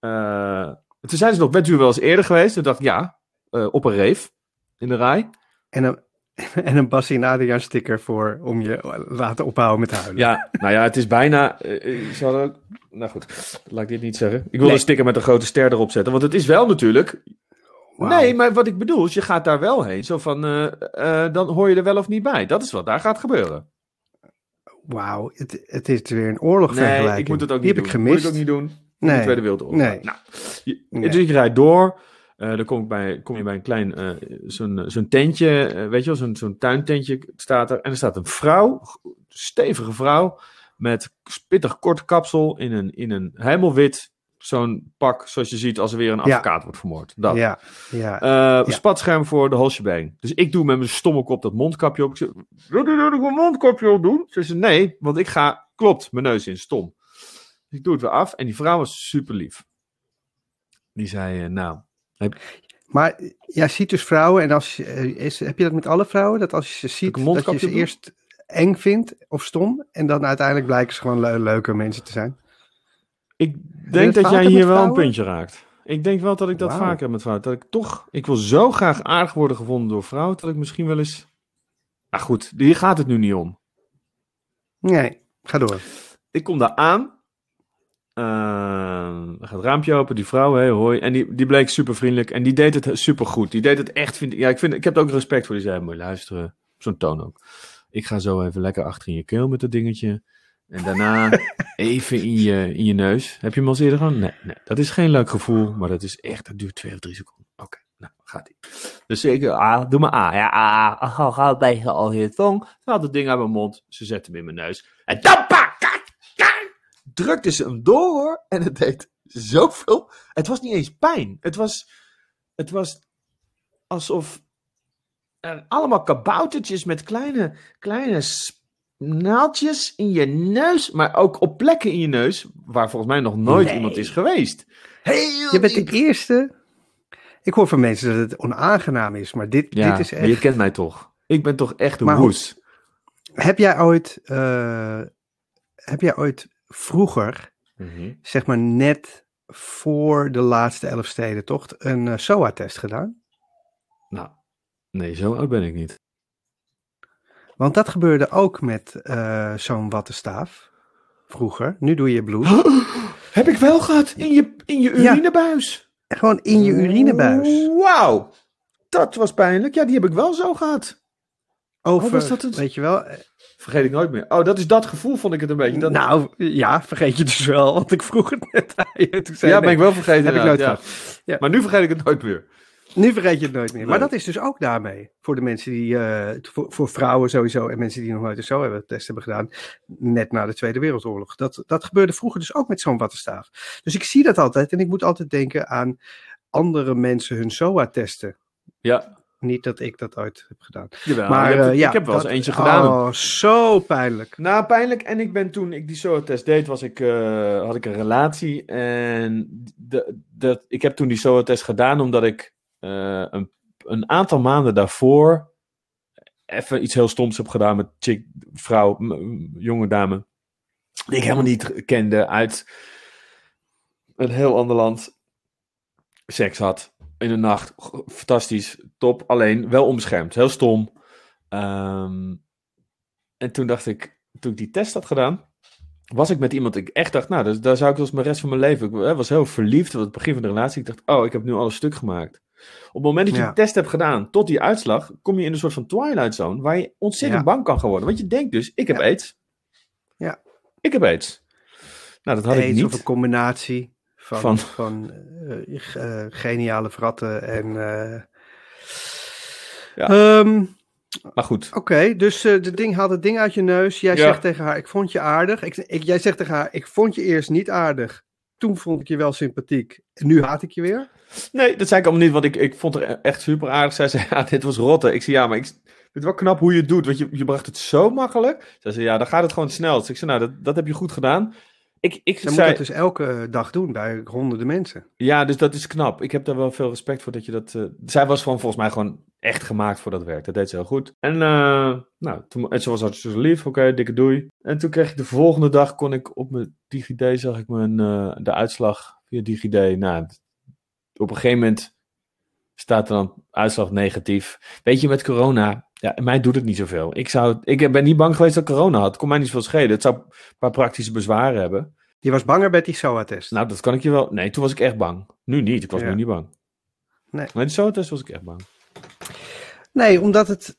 eh, 0.00 0.72
toen 1.00 1.18
zeiden 1.18 1.38
ze 1.38 1.44
nog, 1.44 1.50
bent 1.52 1.68
u 1.68 1.76
wel 1.76 1.86
eens 1.86 2.00
eerder 2.00 2.24
geweest? 2.24 2.54
Toen 2.54 2.62
dacht 2.62 2.78
ik, 2.78 2.84
ja, 2.84 3.18
eh, 3.50 3.68
op 3.70 3.84
een 3.84 3.92
reef 3.94 4.32
in 4.78 4.88
de 4.88 4.96
rij. 4.96 5.30
En 5.68 5.82
dan, 5.82 6.00
en 6.64 6.76
een 6.76 6.88
Bassie 6.88 7.16
en 7.16 7.24
Adriaan 7.24 7.60
sticker 7.60 8.00
voor 8.00 8.38
om 8.42 8.60
je 8.60 9.04
laten 9.08 9.44
ophouden 9.44 9.80
met 9.80 9.90
huilen. 9.90 10.16
Ja, 10.16 10.48
nou 10.52 10.72
ja, 10.72 10.82
het 10.82 10.96
is 10.96 11.06
bijna. 11.06 11.60
eh, 11.60 11.94
eh, 12.06 12.12
ze 12.12 12.24
hadden 12.24 12.42
ook- 12.42 12.56
nou 12.90 13.10
goed, 13.10 13.26
laat 13.68 13.82
ik 13.82 13.88
dit 13.88 14.00
niet 14.02 14.16
zeggen. 14.16 14.38
Ik 14.50 14.58
wil 14.58 14.62
Nee. 14.62 14.72
een 14.72 14.80
sticker 14.80 15.04
met 15.04 15.16
een 15.16 15.22
grote 15.22 15.46
ster 15.46 15.72
erop 15.72 15.90
zetten. 15.90 16.12
Want 16.12 16.24
het 16.24 16.34
is 16.34 16.46
wel 16.46 16.66
natuurlijk. 16.66 17.22
Nee, 17.96 18.34
maar 18.34 18.52
wat 18.52 18.66
ik 18.66 18.78
bedoel 18.78 19.06
is, 19.06 19.14
je 19.14 19.22
gaat 19.22 19.44
daar 19.44 19.60
wel 19.60 19.84
heen. 19.84 20.04
Zo 20.04 20.18
van, 20.18 20.44
eh, 20.44 20.64
eh, 21.24 21.32
dan 21.32 21.48
hoor 21.48 21.70
je 21.70 21.76
er 21.76 21.82
wel 21.82 21.96
of 21.96 22.08
niet 22.08 22.22
bij. 22.22 22.46
Dat 22.46 22.62
is 22.62 22.72
wat 22.72 22.86
daar 22.86 23.00
gaat 23.00 23.18
gebeuren. 23.18 23.70
Wauw, 24.86 25.30
het, 25.34 25.62
het 25.66 25.88
is 25.88 26.00
weer 26.10 26.28
een 26.28 26.40
oorlogvergelijking. 26.40 27.10
Nee, 27.10 27.18
ik 27.20 27.28
moet 27.28 27.40
het 27.40 27.52
ook 27.52 27.62
Die 27.62 27.66
niet 27.66 27.76
heb 27.76 27.84
doen. 27.92 27.94
ik 27.94 28.00
gemist. 28.00 28.14
Moet 28.14 28.24
ik 28.24 28.30
ook 28.30 28.36
niet 28.38 28.46
doen. 28.46 28.70
In 28.98 29.06
Nee. 29.06 29.16
de 29.16 29.22
Tweede 29.22 29.40
Wereldoorlog. 29.40 29.76
Nee. 29.76 29.98
Nou, 30.02 30.16
je, 30.64 30.86
Nee. 30.90 31.08
Dus 31.10 31.26
je 31.26 31.32
rijdt 31.32 31.56
door. 31.56 31.98
Eh, 32.36 32.56
dan 32.56 32.64
kom, 32.64 32.82
ik 32.82 32.88
bij, 32.88 33.20
kom 33.22 33.36
je 33.36 33.42
bij 33.42 33.54
een 33.54 33.62
klein, 33.62 33.94
eh, 33.94 34.10
zo'n 34.46 34.82
zo'n 34.86 35.08
tentje, 35.08 35.66
eh, 35.66 35.88
weet 35.88 36.00
je 36.00 36.06
wel, 36.06 36.16
zo'n 36.16 36.36
zo'n 36.36 36.58
tuintentje 36.58 37.32
staat 37.36 37.70
er. 37.70 37.80
En 37.80 37.90
er 37.90 37.96
staat 37.96 38.16
een 38.16 38.26
vrouw, 38.26 38.80
stevige 39.28 39.92
vrouw, 39.92 40.38
met 40.76 41.14
spittig 41.24 41.78
kort 41.78 42.04
kapsel 42.04 42.58
in 42.58 42.72
een, 42.72 42.90
in 42.90 43.10
een 43.10 43.30
helemaal 43.34 43.74
wit, 43.74 44.14
zo'n 44.38 44.94
pak 44.96 45.28
zoals 45.28 45.50
je 45.50 45.56
ziet 45.56 45.78
als 45.78 45.92
er 45.92 45.98
weer 45.98 46.12
een 46.12 46.16
Ja. 46.16 46.22
advocaat 46.22 46.62
wordt 46.62 46.78
vermoord. 46.78 47.12
Dat. 47.16 47.36
Ja, 47.36 47.58
ja. 47.90 48.20
Eh, 48.64 48.72
Spatscherm 48.72 49.24
voor 49.24 49.50
de 49.50 49.56
holsjebeen. 49.56 50.16
Dus 50.20 50.32
ik 50.32 50.52
doe 50.52 50.64
met 50.64 50.76
mijn 50.76 50.88
stomme 50.88 51.24
kop 51.24 51.42
dat 51.42 51.52
mondkapje 51.54 52.04
op. 52.04 52.10
Ik 52.10 52.16
zeg, 52.16 52.28
wil 52.68 52.90
je 52.90 52.96
dat 52.96 53.12
ik 53.12 53.22
een 53.22 53.34
mondkapje 53.34 53.90
op 53.90 54.02
doen? 54.02 54.24
Ze 54.28 54.42
zei, 54.42 54.58
nee, 54.58 54.96
want 54.98 55.16
ik 55.16 55.26
ga, 55.26 55.68
klopt, 55.74 56.12
mijn 56.12 56.24
neus 56.24 56.46
in, 56.46 56.56
stom. 56.56 56.94
Dus 57.68 57.78
ik 57.78 57.84
doe 57.84 57.92
het 57.92 58.02
weer 58.02 58.10
af 58.10 58.32
en 58.32 58.44
die 58.44 58.56
vrouw 58.56 58.78
was 58.78 59.08
super 59.08 59.34
lief. 59.34 59.64
Die 60.92 61.06
zei, 61.06 61.42
eh, 61.42 61.48
nou, 61.50 61.78
Maar 62.86 63.20
jij 63.46 63.68
ziet 63.68 63.90
dus 63.90 64.04
vrouwen 64.04 64.42
en 64.42 64.50
als 64.50 64.76
je, 64.76 64.84
eh, 64.84 65.04
is, 65.04 65.38
heb 65.40 65.58
je 65.58 65.64
dat 65.64 65.72
met 65.72 65.86
alle 65.86 66.04
vrouwen? 66.06 66.40
Dat 66.40 66.52
als 66.52 66.72
je 66.72 66.88
ze 66.88 66.94
ziet, 66.94 67.24
dat 67.24 67.50
je 67.50 67.58
ze 67.58 67.70
eerst 67.70 68.14
eng 68.46 68.74
vindt 68.74 69.14
of 69.28 69.44
stom 69.44 69.84
en 69.92 70.06
dan 70.06 70.26
uiteindelijk 70.26 70.66
blijken 70.66 70.94
ze 70.94 71.00
gewoon 71.00 71.20
le- 71.20 71.38
leuke 71.38 71.74
mensen 71.74 72.04
te 72.04 72.12
zijn. 72.12 72.36
ik 73.36 73.56
denk 73.92 74.14
dat 74.14 74.30
jij 74.30 74.46
hier 74.46 74.66
wel 74.66 74.84
een 74.84 74.92
puntje 74.92 75.22
raakt. 75.22 75.64
Ik 75.84 76.04
denk 76.04 76.20
wel 76.20 76.36
dat 76.36 76.48
ik 76.48 76.58
dat 76.58 76.68
Wauw. 76.68 76.80
vaker 76.80 77.00
heb 77.00 77.10
met 77.10 77.20
vrouwen. 77.20 77.44
Dat 77.44 77.52
ik 77.52 77.64
toch, 77.70 78.08
ik 78.10 78.26
wil 78.26 78.36
zo 78.36 78.70
graag 78.72 79.02
aardig 79.02 79.32
worden 79.32 79.56
gevonden 79.56 79.88
door 79.88 80.02
vrouwen, 80.02 80.36
dat 80.36 80.50
ik 80.50 80.56
misschien 80.56 80.86
wel 80.86 80.98
eens... 80.98 81.26
Nou 82.10 82.24
goed, 82.24 82.52
hier 82.56 82.76
gaat 82.76 82.98
het 82.98 83.06
nu 83.06 83.18
niet 83.18 83.34
om. 83.34 83.58
Nee, 84.78 85.20
ga 85.42 85.58
door. 85.58 85.80
Ik 86.30 86.44
kom 86.44 86.58
daar 86.58 86.74
aan. 86.74 87.15
Uh, 88.18 88.24
gaat 89.40 89.50
het 89.50 89.64
raampje 89.64 89.94
open, 89.94 90.14
die 90.14 90.26
vrouw, 90.26 90.54
hey, 90.54 90.68
hoi. 90.68 90.98
En 90.98 91.12
die, 91.12 91.34
die 91.34 91.46
bleek 91.46 91.68
super 91.68 91.94
vriendelijk 91.94 92.30
en 92.30 92.42
die 92.42 92.52
deed 92.52 92.74
het 92.74 92.98
super 92.98 93.26
goed. 93.26 93.50
Die 93.50 93.60
deed 93.60 93.78
het 93.78 93.92
echt, 93.92 94.16
vind 94.16 94.32
ik. 94.32 94.38
Ja, 94.38 94.48
ik, 94.48 94.58
vind, 94.58 94.74
ik 94.74 94.84
heb 94.84 94.96
er 94.96 95.02
ook 95.02 95.10
respect 95.10 95.46
voor. 95.46 95.54
Die 95.54 95.64
zei, 95.64 95.80
mooi 95.80 95.96
luisteren. 95.98 96.56
Zo'n 96.78 96.96
toon 96.96 97.24
ook. 97.24 97.40
Ik 97.90 98.06
ga 98.06 98.18
zo 98.18 98.42
even 98.42 98.60
lekker 98.60 98.84
achter 98.84 99.08
in 99.08 99.14
je 99.14 99.24
keel 99.24 99.48
met 99.48 99.60
dat 99.60 99.70
dingetje. 99.70 100.22
En 100.68 100.84
daarna 100.84 101.30
even 101.76 102.22
in 102.22 102.40
je, 102.40 102.74
in 102.74 102.84
je 102.84 102.92
neus. 102.92 103.38
Heb 103.40 103.54
je 103.54 103.60
hem 103.60 103.68
al 103.68 103.78
eerder 103.78 103.98
gedaan? 103.98 104.18
Nee, 104.18 104.34
nee, 104.42 104.56
dat 104.64 104.78
is 104.78 104.90
geen 104.90 105.10
leuk 105.10 105.30
gevoel, 105.30 105.72
maar 105.72 105.88
dat 105.88 106.02
is 106.02 106.20
echt, 106.20 106.46
dat 106.46 106.58
duurt 106.58 106.74
twee 106.74 106.92
of 106.92 106.98
drie 106.98 107.14
seconden. 107.14 107.46
Oké, 107.56 107.78
nou, 107.98 108.12
gaat 108.24 108.48
ie. 108.48 108.56
Dus 109.06 109.24
ik, 109.24 109.46
ah, 109.46 109.90
doe 109.90 110.00
maar 110.00 110.14
A. 110.14 110.34
Ja, 110.34 110.48
ah, 110.48 111.00
ah, 111.00 111.14
ga, 111.14 111.30
ga 111.30 111.56
beetje 111.56 111.90
al 111.90 112.12
je 112.12 112.28
tong. 112.28 112.64
Ze 112.84 112.90
had 112.90 113.02
het 113.02 113.12
ding 113.12 113.28
uit 113.28 113.38
mijn 113.38 113.50
mond, 113.50 113.84
ze 113.88 114.04
zette 114.04 114.30
hem 114.30 114.38
in 114.38 114.44
mijn 114.44 114.56
neus. 114.56 114.86
En 115.04 115.20
dan 115.20 115.46
kijk, 115.46 115.65
drukte 117.16 117.50
ze 117.50 117.64
hem 117.64 117.82
door 117.82 118.10
hoor. 118.10 118.44
En 118.48 118.62
het 118.62 118.78
deed 118.78 119.10
zoveel. 119.24 120.10
Het 120.32 120.46
was 120.46 120.60
niet 120.60 120.74
eens 120.74 120.96
pijn. 120.98 121.36
Het 121.40 121.56
was, 121.56 121.90
het 122.54 122.70
was 122.70 123.02
alsof 123.86 124.42
er 125.40 125.64
allemaal 125.68 126.02
kaboutertjes 126.02 126.84
met 126.84 127.02
kleine, 127.02 127.56
kleine 127.78 128.22
naaldjes 128.98 129.94
in 129.94 130.10
je 130.10 130.26
neus. 130.26 130.90
Maar 130.90 131.14
ook 131.16 131.40
op 131.40 131.58
plekken 131.58 131.90
in 131.92 131.98
je 131.98 132.06
neus 132.06 132.46
waar 132.64 132.90
volgens 132.90 133.12
mij 133.12 133.20
nog 133.20 133.36
nooit 133.36 133.66
Nee. 133.66 133.74
iemand 133.74 133.96
is 133.96 134.08
geweest. 134.10 134.66
Heel 135.02 135.50
Je 135.52 135.58
bent 135.60 135.74
de 135.74 135.92
eerste. 135.92 136.54
Ik 137.42 137.54
hoor 137.54 137.66
van 137.68 137.80
mensen 137.80 138.08
dat 138.20 138.30
het 138.30 138.38
onaangenaam 138.40 139.14
is, 139.14 139.32
maar 139.32 139.48
dit, 139.48 139.66
Ja, 139.70 139.90
dit 139.96 140.04
is 140.06 140.12
maar 140.12 140.26
je 140.26 140.32
echt. 140.32 140.40
kent 140.40 140.56
mij 140.56 140.70
toch. 140.70 141.12
Ik 141.26 141.42
ben 141.42 141.56
toch 141.56 141.74
echt 141.74 142.00
een 142.00 142.06
Maar 142.06 142.18
woes. 142.18 142.60
Heb 143.34 143.58
jij 143.58 143.78
ooit, 143.80 144.20
eh, 144.24 145.00
heb 145.74 146.00
jij 146.00 146.16
ooit 146.16 146.48
vroeger, 146.66 147.52
zeg 148.22 148.46
maar 148.46 148.58
net 148.58 149.24
voor 149.46 150.32
de 150.32 150.40
laatste 150.40 150.86
Elfstedentocht, 150.86 151.74
een 151.84 152.08
eh, 152.08 152.16
SOA-test 152.16 152.78
gedaan? 152.78 153.22
Nou, 154.08 154.28
nee, 154.90 155.14
zo 155.14 155.34
oud 155.34 155.48
ben 155.48 155.62
ik 155.62 155.74
niet. 155.74 156.00
Want 157.56 157.74
dat 157.74 157.88
gebeurde 157.88 158.30
ook 158.30 158.60
met 158.60 158.94
eh, 158.94 159.54
zo'n 159.54 159.90
wattenstaaf. 159.90 160.70
Vroeger. 161.28 161.76
Nu 161.80 161.94
doe 161.94 162.12
je 162.12 162.22
bloed. 162.24 162.46
Heb 163.32 163.48
ik 163.48 163.56
wel 163.56 163.80
gehad 163.80 164.10
in 164.16 164.32
je, 164.32 164.54
in 164.64 164.80
je 164.80 165.00
Ja. 165.00 165.12
urinebuis. 165.12 165.90
Gewoon 166.08 166.38
in 166.42 166.62
je 166.62 166.72
urinebuis. 166.72 167.66
Wauw. 167.66 168.30
Dat 168.88 169.14
was 169.14 169.32
pijnlijk. 169.34 169.74
Ja, 169.74 169.84
die 169.84 169.94
heb 169.94 170.04
ik 170.04 170.12
wel 170.12 170.34
zo 170.34 170.54
gehad. 170.54 171.04
Over, 171.82 172.06
Oh, 172.06 172.12
was 172.12 172.28
dat 172.28 172.42
het? 172.42 172.54
weet 172.56 172.74
je 172.74 172.80
wel. 172.80 173.04
Vergeet 173.66 173.84
ik 173.84 173.90
nooit 173.90 174.10
meer. 174.10 174.24
Oh, 174.28 174.44
dat 174.44 174.58
is 174.58 174.66
dat 174.66 174.86
gevoel, 174.86 175.16
vond 175.16 175.34
ik 175.34 175.40
het 175.40 175.50
een 175.50 175.56
beetje. 175.56 175.78
Dat... 175.78 175.92
Nou, 175.92 176.28
ja, 176.36 176.82
vergeet 176.82 177.16
je 177.16 177.24
dus 177.24 177.46
wel. 177.46 177.74
Want 177.74 177.92
ik 177.92 178.02
vroeg 178.02 178.30
het 178.30 178.52
net 178.52 178.72
aan 178.76 178.86
je. 178.92 179.22
Toen 179.22 179.34
zei 179.34 179.52
ja, 179.52 179.60
ben 179.60 179.70
ik 179.70 179.78
wel 179.78 179.92
vergeten. 179.92 180.24
Heb 180.24 180.34
ik 180.34 180.42
nooit 180.42 180.60
ja. 180.60 180.78
Ja. 181.24 181.36
Maar 181.40 181.50
nu 181.50 181.60
vergeet 181.60 181.82
ik 181.82 181.88
het 181.88 182.04
nooit 182.04 182.22
meer. 182.22 182.44
Nu 182.94 183.12
vergeet 183.12 183.40
je 183.40 183.46
het 183.46 183.54
nooit 183.54 183.72
meer. 183.72 183.86
Maar 183.86 183.98
dat 183.98 184.12
is 184.12 184.24
dus 184.24 184.38
ook 184.38 184.58
daarmee. 184.58 185.10
Voor 185.20 185.34
de 185.34 185.40
mensen 185.40 185.72
die, 185.72 185.98
eh, 185.98 186.30
voor, 186.42 186.72
voor 186.72 186.88
vrouwen 186.88 187.30
sowieso 187.30 187.68
en 187.68 187.78
mensen 187.78 188.02
die 188.02 188.12
nog 188.12 188.22
nooit 188.22 188.36
een 188.36 188.44
zo 188.44 188.62
hebben 188.62 188.86
test 188.86 189.06
hebben 189.06 189.24
gedaan. 189.24 189.48
Net 189.86 190.32
na 190.32 190.46
de 190.46 190.54
Tweede 190.54 190.78
Wereldoorlog. 190.78 191.34
Dat, 191.34 191.62
dat 191.66 191.84
gebeurde 191.84 192.12
vroeger 192.12 192.40
dus 192.40 192.54
ook 192.54 192.68
met 192.68 192.80
zo'n 192.80 192.98
wattenstaaf. 192.98 193.50
Dus 193.82 193.94
ik 193.94 194.02
zie 194.02 194.22
dat 194.22 194.38
altijd 194.38 194.72
en 194.72 194.78
ik 194.78 194.88
moet 194.88 195.04
altijd 195.04 195.30
denken 195.30 195.68
aan 195.68 195.96
andere 196.50 196.94
mensen 196.94 197.36
hun 197.36 197.50
SOA 197.50 197.86
testen. 197.86 198.36
Ja, 198.80 199.18
Niet 199.46 199.62
dat 199.62 199.80
ik 199.80 199.98
dat 199.98 200.16
ooit 200.16 200.44
heb 200.48 200.60
gedaan. 200.60 200.88
jawel. 201.04 201.28
maar 201.28 201.52
hebt 201.52 201.66
eh, 201.72 201.78
ja, 201.78 201.86
ik 201.86 201.92
heb 201.92 202.04
wel 202.06 202.14
eens 202.14 202.22
dat- 202.24 202.32
eentje 202.32 202.52
gedaan. 202.52 202.86
Oh, 202.86 203.12
zo 203.12 203.80
pijnlijk. 203.80 204.38
Nou, 204.38 204.64
pijnlijk. 204.64 205.02
En 205.02 205.20
ik 205.20 205.32
ben 205.32 205.50
toen 205.50 205.72
ik 205.72 205.86
die 205.86 205.96
SOA-test 205.96 206.44
deed, 206.44 206.66
was 206.66 206.82
ik, 206.82 207.00
eh, 207.00 207.60
had 207.60 207.74
ik 207.74 207.84
een 207.86 207.92
relatie. 207.92 208.64
En 208.64 209.48
de, 209.76 210.18
de, 210.30 210.62
ik 210.68 210.82
heb 210.82 210.96
toen 210.96 211.08
die 211.08 211.16
SOA-test 211.16 211.62
gedaan 211.62 212.00
omdat 212.00 212.24
ik 212.24 212.54
eh, 212.78 213.26
een, 213.30 213.50
een 213.78 214.10
aantal 214.10 214.40
maanden 214.40 214.74
daarvoor 214.74 215.54
even 216.46 216.82
iets 216.82 216.94
heel 216.94 217.08
stoms 217.08 217.36
heb 217.36 217.48
gedaan 217.48 217.76
met 217.76 217.86
chick, 217.98 218.26
vrouw, 218.52 218.96
jonge 219.58 219.86
dame. 219.86 220.26
Die 221.06 221.16
ik 221.16 221.22
helemaal 221.22 221.42
niet 221.44 221.84
kende 221.84 222.26
uit 222.26 222.70
een 224.16 224.30
heel 224.30 224.56
ander 224.56 224.76
land. 224.76 225.18
Seks 226.26 226.58
had 226.58 226.94
in 227.18 227.28
de 227.28 227.36
nacht. 227.36 227.74
Fantastisch, 228.06 228.82
top. 228.98 229.22
Alleen 229.26 229.68
wel 229.68 229.86
onbeschermd. 229.86 230.34
Heel 230.34 230.48
stom. 230.48 230.92
Ehm, 231.48 232.34
en 233.36 233.52
toen 233.52 233.66
dacht 233.66 233.86
ik, 233.86 234.18
toen 234.38 234.50
ik 234.50 234.56
die 234.58 234.70
test 234.70 234.94
had 234.94 235.06
gedaan, 235.06 235.44
was 236.14 236.30
ik 236.30 236.38
met 236.38 236.52
iemand 236.52 236.76
ik 236.76 236.88
echt 236.88 237.12
dacht, 237.12 237.28
nou, 237.28 237.44
daar, 237.44 237.60
daar 237.60 237.76
zou 237.76 237.90
ik 237.90 237.96
dus 237.96 238.10
mijn 238.10 238.26
rest 238.26 238.40
van 238.40 238.48
mijn 238.48 238.60
leven. 238.60 238.86
Ik 238.88 238.94
eh, 238.94 239.16
was 239.16 239.28
heel 239.28 239.46
verliefd 239.46 239.94
op 239.94 240.00
het 240.00 240.12
begin 240.12 240.32
van 240.32 240.42
de 240.42 240.48
relatie. 240.48 240.80
Ik 240.80 240.86
dacht, 240.86 241.02
oh, 241.06 241.24
ik 241.26 241.32
heb 241.32 241.44
nu 241.44 241.52
alles 241.52 241.74
stuk 241.74 241.94
gemaakt. 241.94 242.40
Op 242.86 242.92
het 242.92 243.02
moment 243.02 243.26
dat 243.26 243.34
je 243.36 243.40
Ja. 243.42 243.46
die 243.46 243.56
test 243.64 243.74
hebt 243.74 243.88
gedaan, 243.88 244.30
tot 244.30 244.46
die 244.46 244.60
uitslag, 244.60 245.12
kom 245.22 245.38
je 245.38 245.44
in 245.44 245.52
een 245.52 245.58
soort 245.58 245.72
van 245.72 245.86
twilight 245.86 246.34
zone, 246.34 246.62
waar 246.62 246.78
je 246.78 246.94
ontzettend 246.98 247.40
Ja. 247.40 247.46
bang 247.52 247.64
kan 247.64 247.80
gaan 247.80 247.88
worden. 247.90 248.06
Want 248.08 248.18
je 248.20 248.26
denkt 248.26 248.52
dus, 248.52 248.72
ik 248.74 248.86
heb 248.86 248.96
Ja. 248.96 249.02
aids. 249.02 249.38
Ja. 250.16 250.42
Ik 250.80 250.92
heb 250.92 251.02
aids. 251.02 251.44
Nou, 252.22 252.36
dat 252.36 252.46
had 252.46 252.56
ik 252.56 252.62
Aids 252.62 252.82
of 252.82 252.90
een 252.90 252.96
niet. 252.96 253.02
combinatie 253.06 253.95
van, 254.26 254.40
Van- 254.40 254.58
van, 254.58 255.12
eh, 255.48 255.80
g- 255.80 255.96
eh, 255.96 256.24
geniale 256.30 256.90
vratten 256.90 257.42
en... 257.42 257.66
eh, 257.66 258.20
Ja. 259.94 260.08
ehm, 260.08 260.64
Maar 261.34 261.44
goed, 261.44 261.70
Oké, 261.74 262.14
dus 262.16 262.44
eh 262.44 262.62
de 262.62 262.70
ding 262.70 262.94
haalt 262.94 263.10
het 263.10 263.22
ding 263.22 263.38
uit 263.38 263.54
je 263.54 263.62
neus. 263.62 264.00
Jij 264.00 264.16
Ja. 264.16 264.22
zegt 264.22 264.40
tegen 264.40 264.64
haar, 264.64 264.76
ik 264.76 264.88
vond 264.88 265.12
je 265.12 265.20
aardig. 265.20 265.62
Ik, 265.62 265.76
ik, 265.76 266.02
jij 266.02 266.18
zegt 266.18 266.36
tegen 266.36 266.54
haar, 266.54 266.68
ik 266.70 266.86
vond 266.86 267.14
je 267.14 267.22
eerst 267.22 267.50
niet 267.50 267.70
aardig. 267.70 268.22
Toen 268.58 268.76
vond 268.76 269.00
ik 269.00 269.08
je 269.08 269.16
wel 269.16 269.32
sympathiek. 269.32 270.00
En 270.14 270.26
nu 270.26 270.42
haat 270.42 270.62
ik 270.62 270.70
je 270.70 270.80
weer. 270.82 271.08
Nee, 271.52 271.76
dat 271.76 271.88
zei 271.88 272.00
ik 272.00 272.06
allemaal 272.06 272.24
niet, 272.24 272.32
want 272.34 272.44
ik, 272.44 272.56
ik 272.56 272.74
vond 272.74 272.94
het 272.94 273.18
echt 273.22 273.40
super 273.40 273.68
aardig. 273.70 273.92
Zij 273.92 274.08
zei, 274.08 274.26
ja, 274.30 274.42
dit 274.42 274.62
was 274.62 274.76
rotte. 274.76 275.14
Ik 275.14 275.22
zei, 275.22 275.36
ja, 275.36 275.46
maar 275.46 275.56
ik 275.56 275.64
vind 275.64 275.80
het 276.12 276.24
wel 276.24 276.34
knap 276.34 276.58
hoe 276.58 276.72
je 276.72 276.80
het 276.80 276.88
doet, 276.88 277.06
want 277.06 277.18
je, 277.18 277.28
je 277.30 277.44
bracht 277.44 277.66
het 277.66 277.76
zo 277.78 278.10
makkelijk. 278.10 278.76
Zij 278.78 278.92
zei, 278.92 279.04
ja, 279.04 279.18
dan 279.18 279.26
gaat 279.26 279.42
het 279.42 279.52
gewoon 279.52 279.70
snel. 279.70 279.98
Dus 279.98 280.10
ik 280.10 280.16
zei, 280.16 280.30
nou, 280.30 280.42
dat, 280.50 280.64
dat 280.64 280.76
heb 280.76 280.86
je 280.86 280.92
goed 280.92 281.12
gedaan. 281.12 281.54
Ik, 282.00 282.20
ik 282.24 282.38
Zij 282.38 282.44
moet 282.50 282.54
zei, 282.54 282.68
dat 282.68 282.78
dus 282.78 282.90
elke 282.90 283.46
dag 283.50 283.70
doen 283.70 283.92
bij 283.92 284.20
honderden 284.24 284.66
mensen. 284.66 285.06
ja, 285.16 285.44
dus 285.44 285.56
dat 285.56 285.74
is 285.74 285.86
knap. 285.86 286.22
Ik 286.22 286.32
heb 286.32 286.44
daar 286.44 286.56
wel 286.56 286.70
veel 286.70 286.88
respect 286.88 287.22
voor 287.22 287.32
dat 287.32 287.44
je 287.44 287.52
dat... 287.52 287.74
eh, 287.74 287.84
zij 288.04 288.26
was 288.26 288.42
gewoon 288.42 288.60
volgens 288.60 288.82
mij 288.82 288.90
gewoon 288.90 289.24
echt 289.38 289.62
gemaakt 289.62 290.00
voor 290.00 290.10
dat 290.10 290.24
werk. 290.24 290.44
Dat 290.44 290.54
deed 290.54 290.70
ze 290.70 290.76
heel 290.76 290.84
goed. 290.84 291.14
En, 291.20 291.32
eh, 291.42 291.98
nou, 292.18 292.42
toen, 292.48 292.70
en 292.70 292.82
ze 292.82 292.90
was 292.90 293.00
hartstikke 293.00 293.38
lief. 293.38 293.66
Oké, 293.66 293.94
dikke 293.94 294.12
doei. 294.12 294.48
En 294.60 294.78
toen 294.78 294.90
kreeg 294.90 295.10
ik 295.10 295.16
de 295.16 295.24
volgende 295.24 295.68
dag, 295.68 295.94
kon 295.94 296.12
ik 296.12 296.36
op 296.36 296.50
mijn 296.50 296.76
DigiD, 296.88 297.40
zag 297.40 297.58
ik 297.58 297.68
mijn, 297.68 298.00
eh, 298.00 298.36
de 298.42 298.52
uitslag 298.52 299.18
via 299.24 299.42
DigiD. 299.42 299.98
Nou, 299.98 300.26
op 301.14 301.30
een 301.30 301.36
gegeven 301.36 301.58
moment 301.58 301.95
staat 302.76 303.08
er 303.08 303.14
dan 303.14 303.34
uitslag 303.50 303.90
negatief. 303.90 304.58
Weet 304.82 305.00
je, 305.00 305.08
met 305.08 305.24
corona, 305.24 305.88
Ja, 305.92 306.14
mij 306.22 306.40
doet 306.40 306.54
het 306.54 306.64
niet 306.64 306.76
zoveel. 306.76 307.16
Ik, 307.18 307.28
zou, 307.28 307.56
ik 307.62 307.92
ben 307.92 308.04
niet 308.04 308.16
bang 308.16 308.36
geweest 308.36 308.54
dat 308.54 308.64
corona 308.64 308.98
had. 308.98 309.06
Het 309.06 309.16
kon 309.16 309.28
mij 309.28 309.38
niet 309.38 309.46
zoveel 309.46 309.62
schelen. 309.62 309.90
Het 309.90 310.02
zou 310.02 310.14
een 310.16 310.24
paar 310.58 310.70
praktische 310.70 311.12
bezwaren 311.12 311.60
hebben. 311.60 311.94
Je 312.18 312.30
was 312.30 312.44
banger 312.44 312.70
bij 312.70 312.80
die 312.82 312.94
SOA-test. 312.94 313.50
Nou, 313.50 313.68
dat 313.68 313.80
kan 313.80 313.94
ik 313.94 314.02
je 314.02 314.10
wel. 314.10 314.28
Nee, 314.30 314.50
toen 314.50 314.62
was 314.62 314.72
ik 314.72 314.80
echt 314.80 314.96
bang. 314.96 315.26
Nu 315.44 315.62
niet. 315.62 315.82
Ik 315.82 315.90
was 315.90 316.00
Ja. 316.00 316.08
nu 316.08 316.14
niet 316.14 316.26
bang. 316.26 316.48
Nee. 317.30 317.46
Maar 317.54 317.64
de 317.64 317.72
SOA-test 317.72 318.10
was 318.10 318.20
ik 318.20 318.28
echt 318.28 318.42
bang. 318.42 318.60
Nee, 319.92 320.20
omdat, 320.20 320.48
het, 320.48 320.76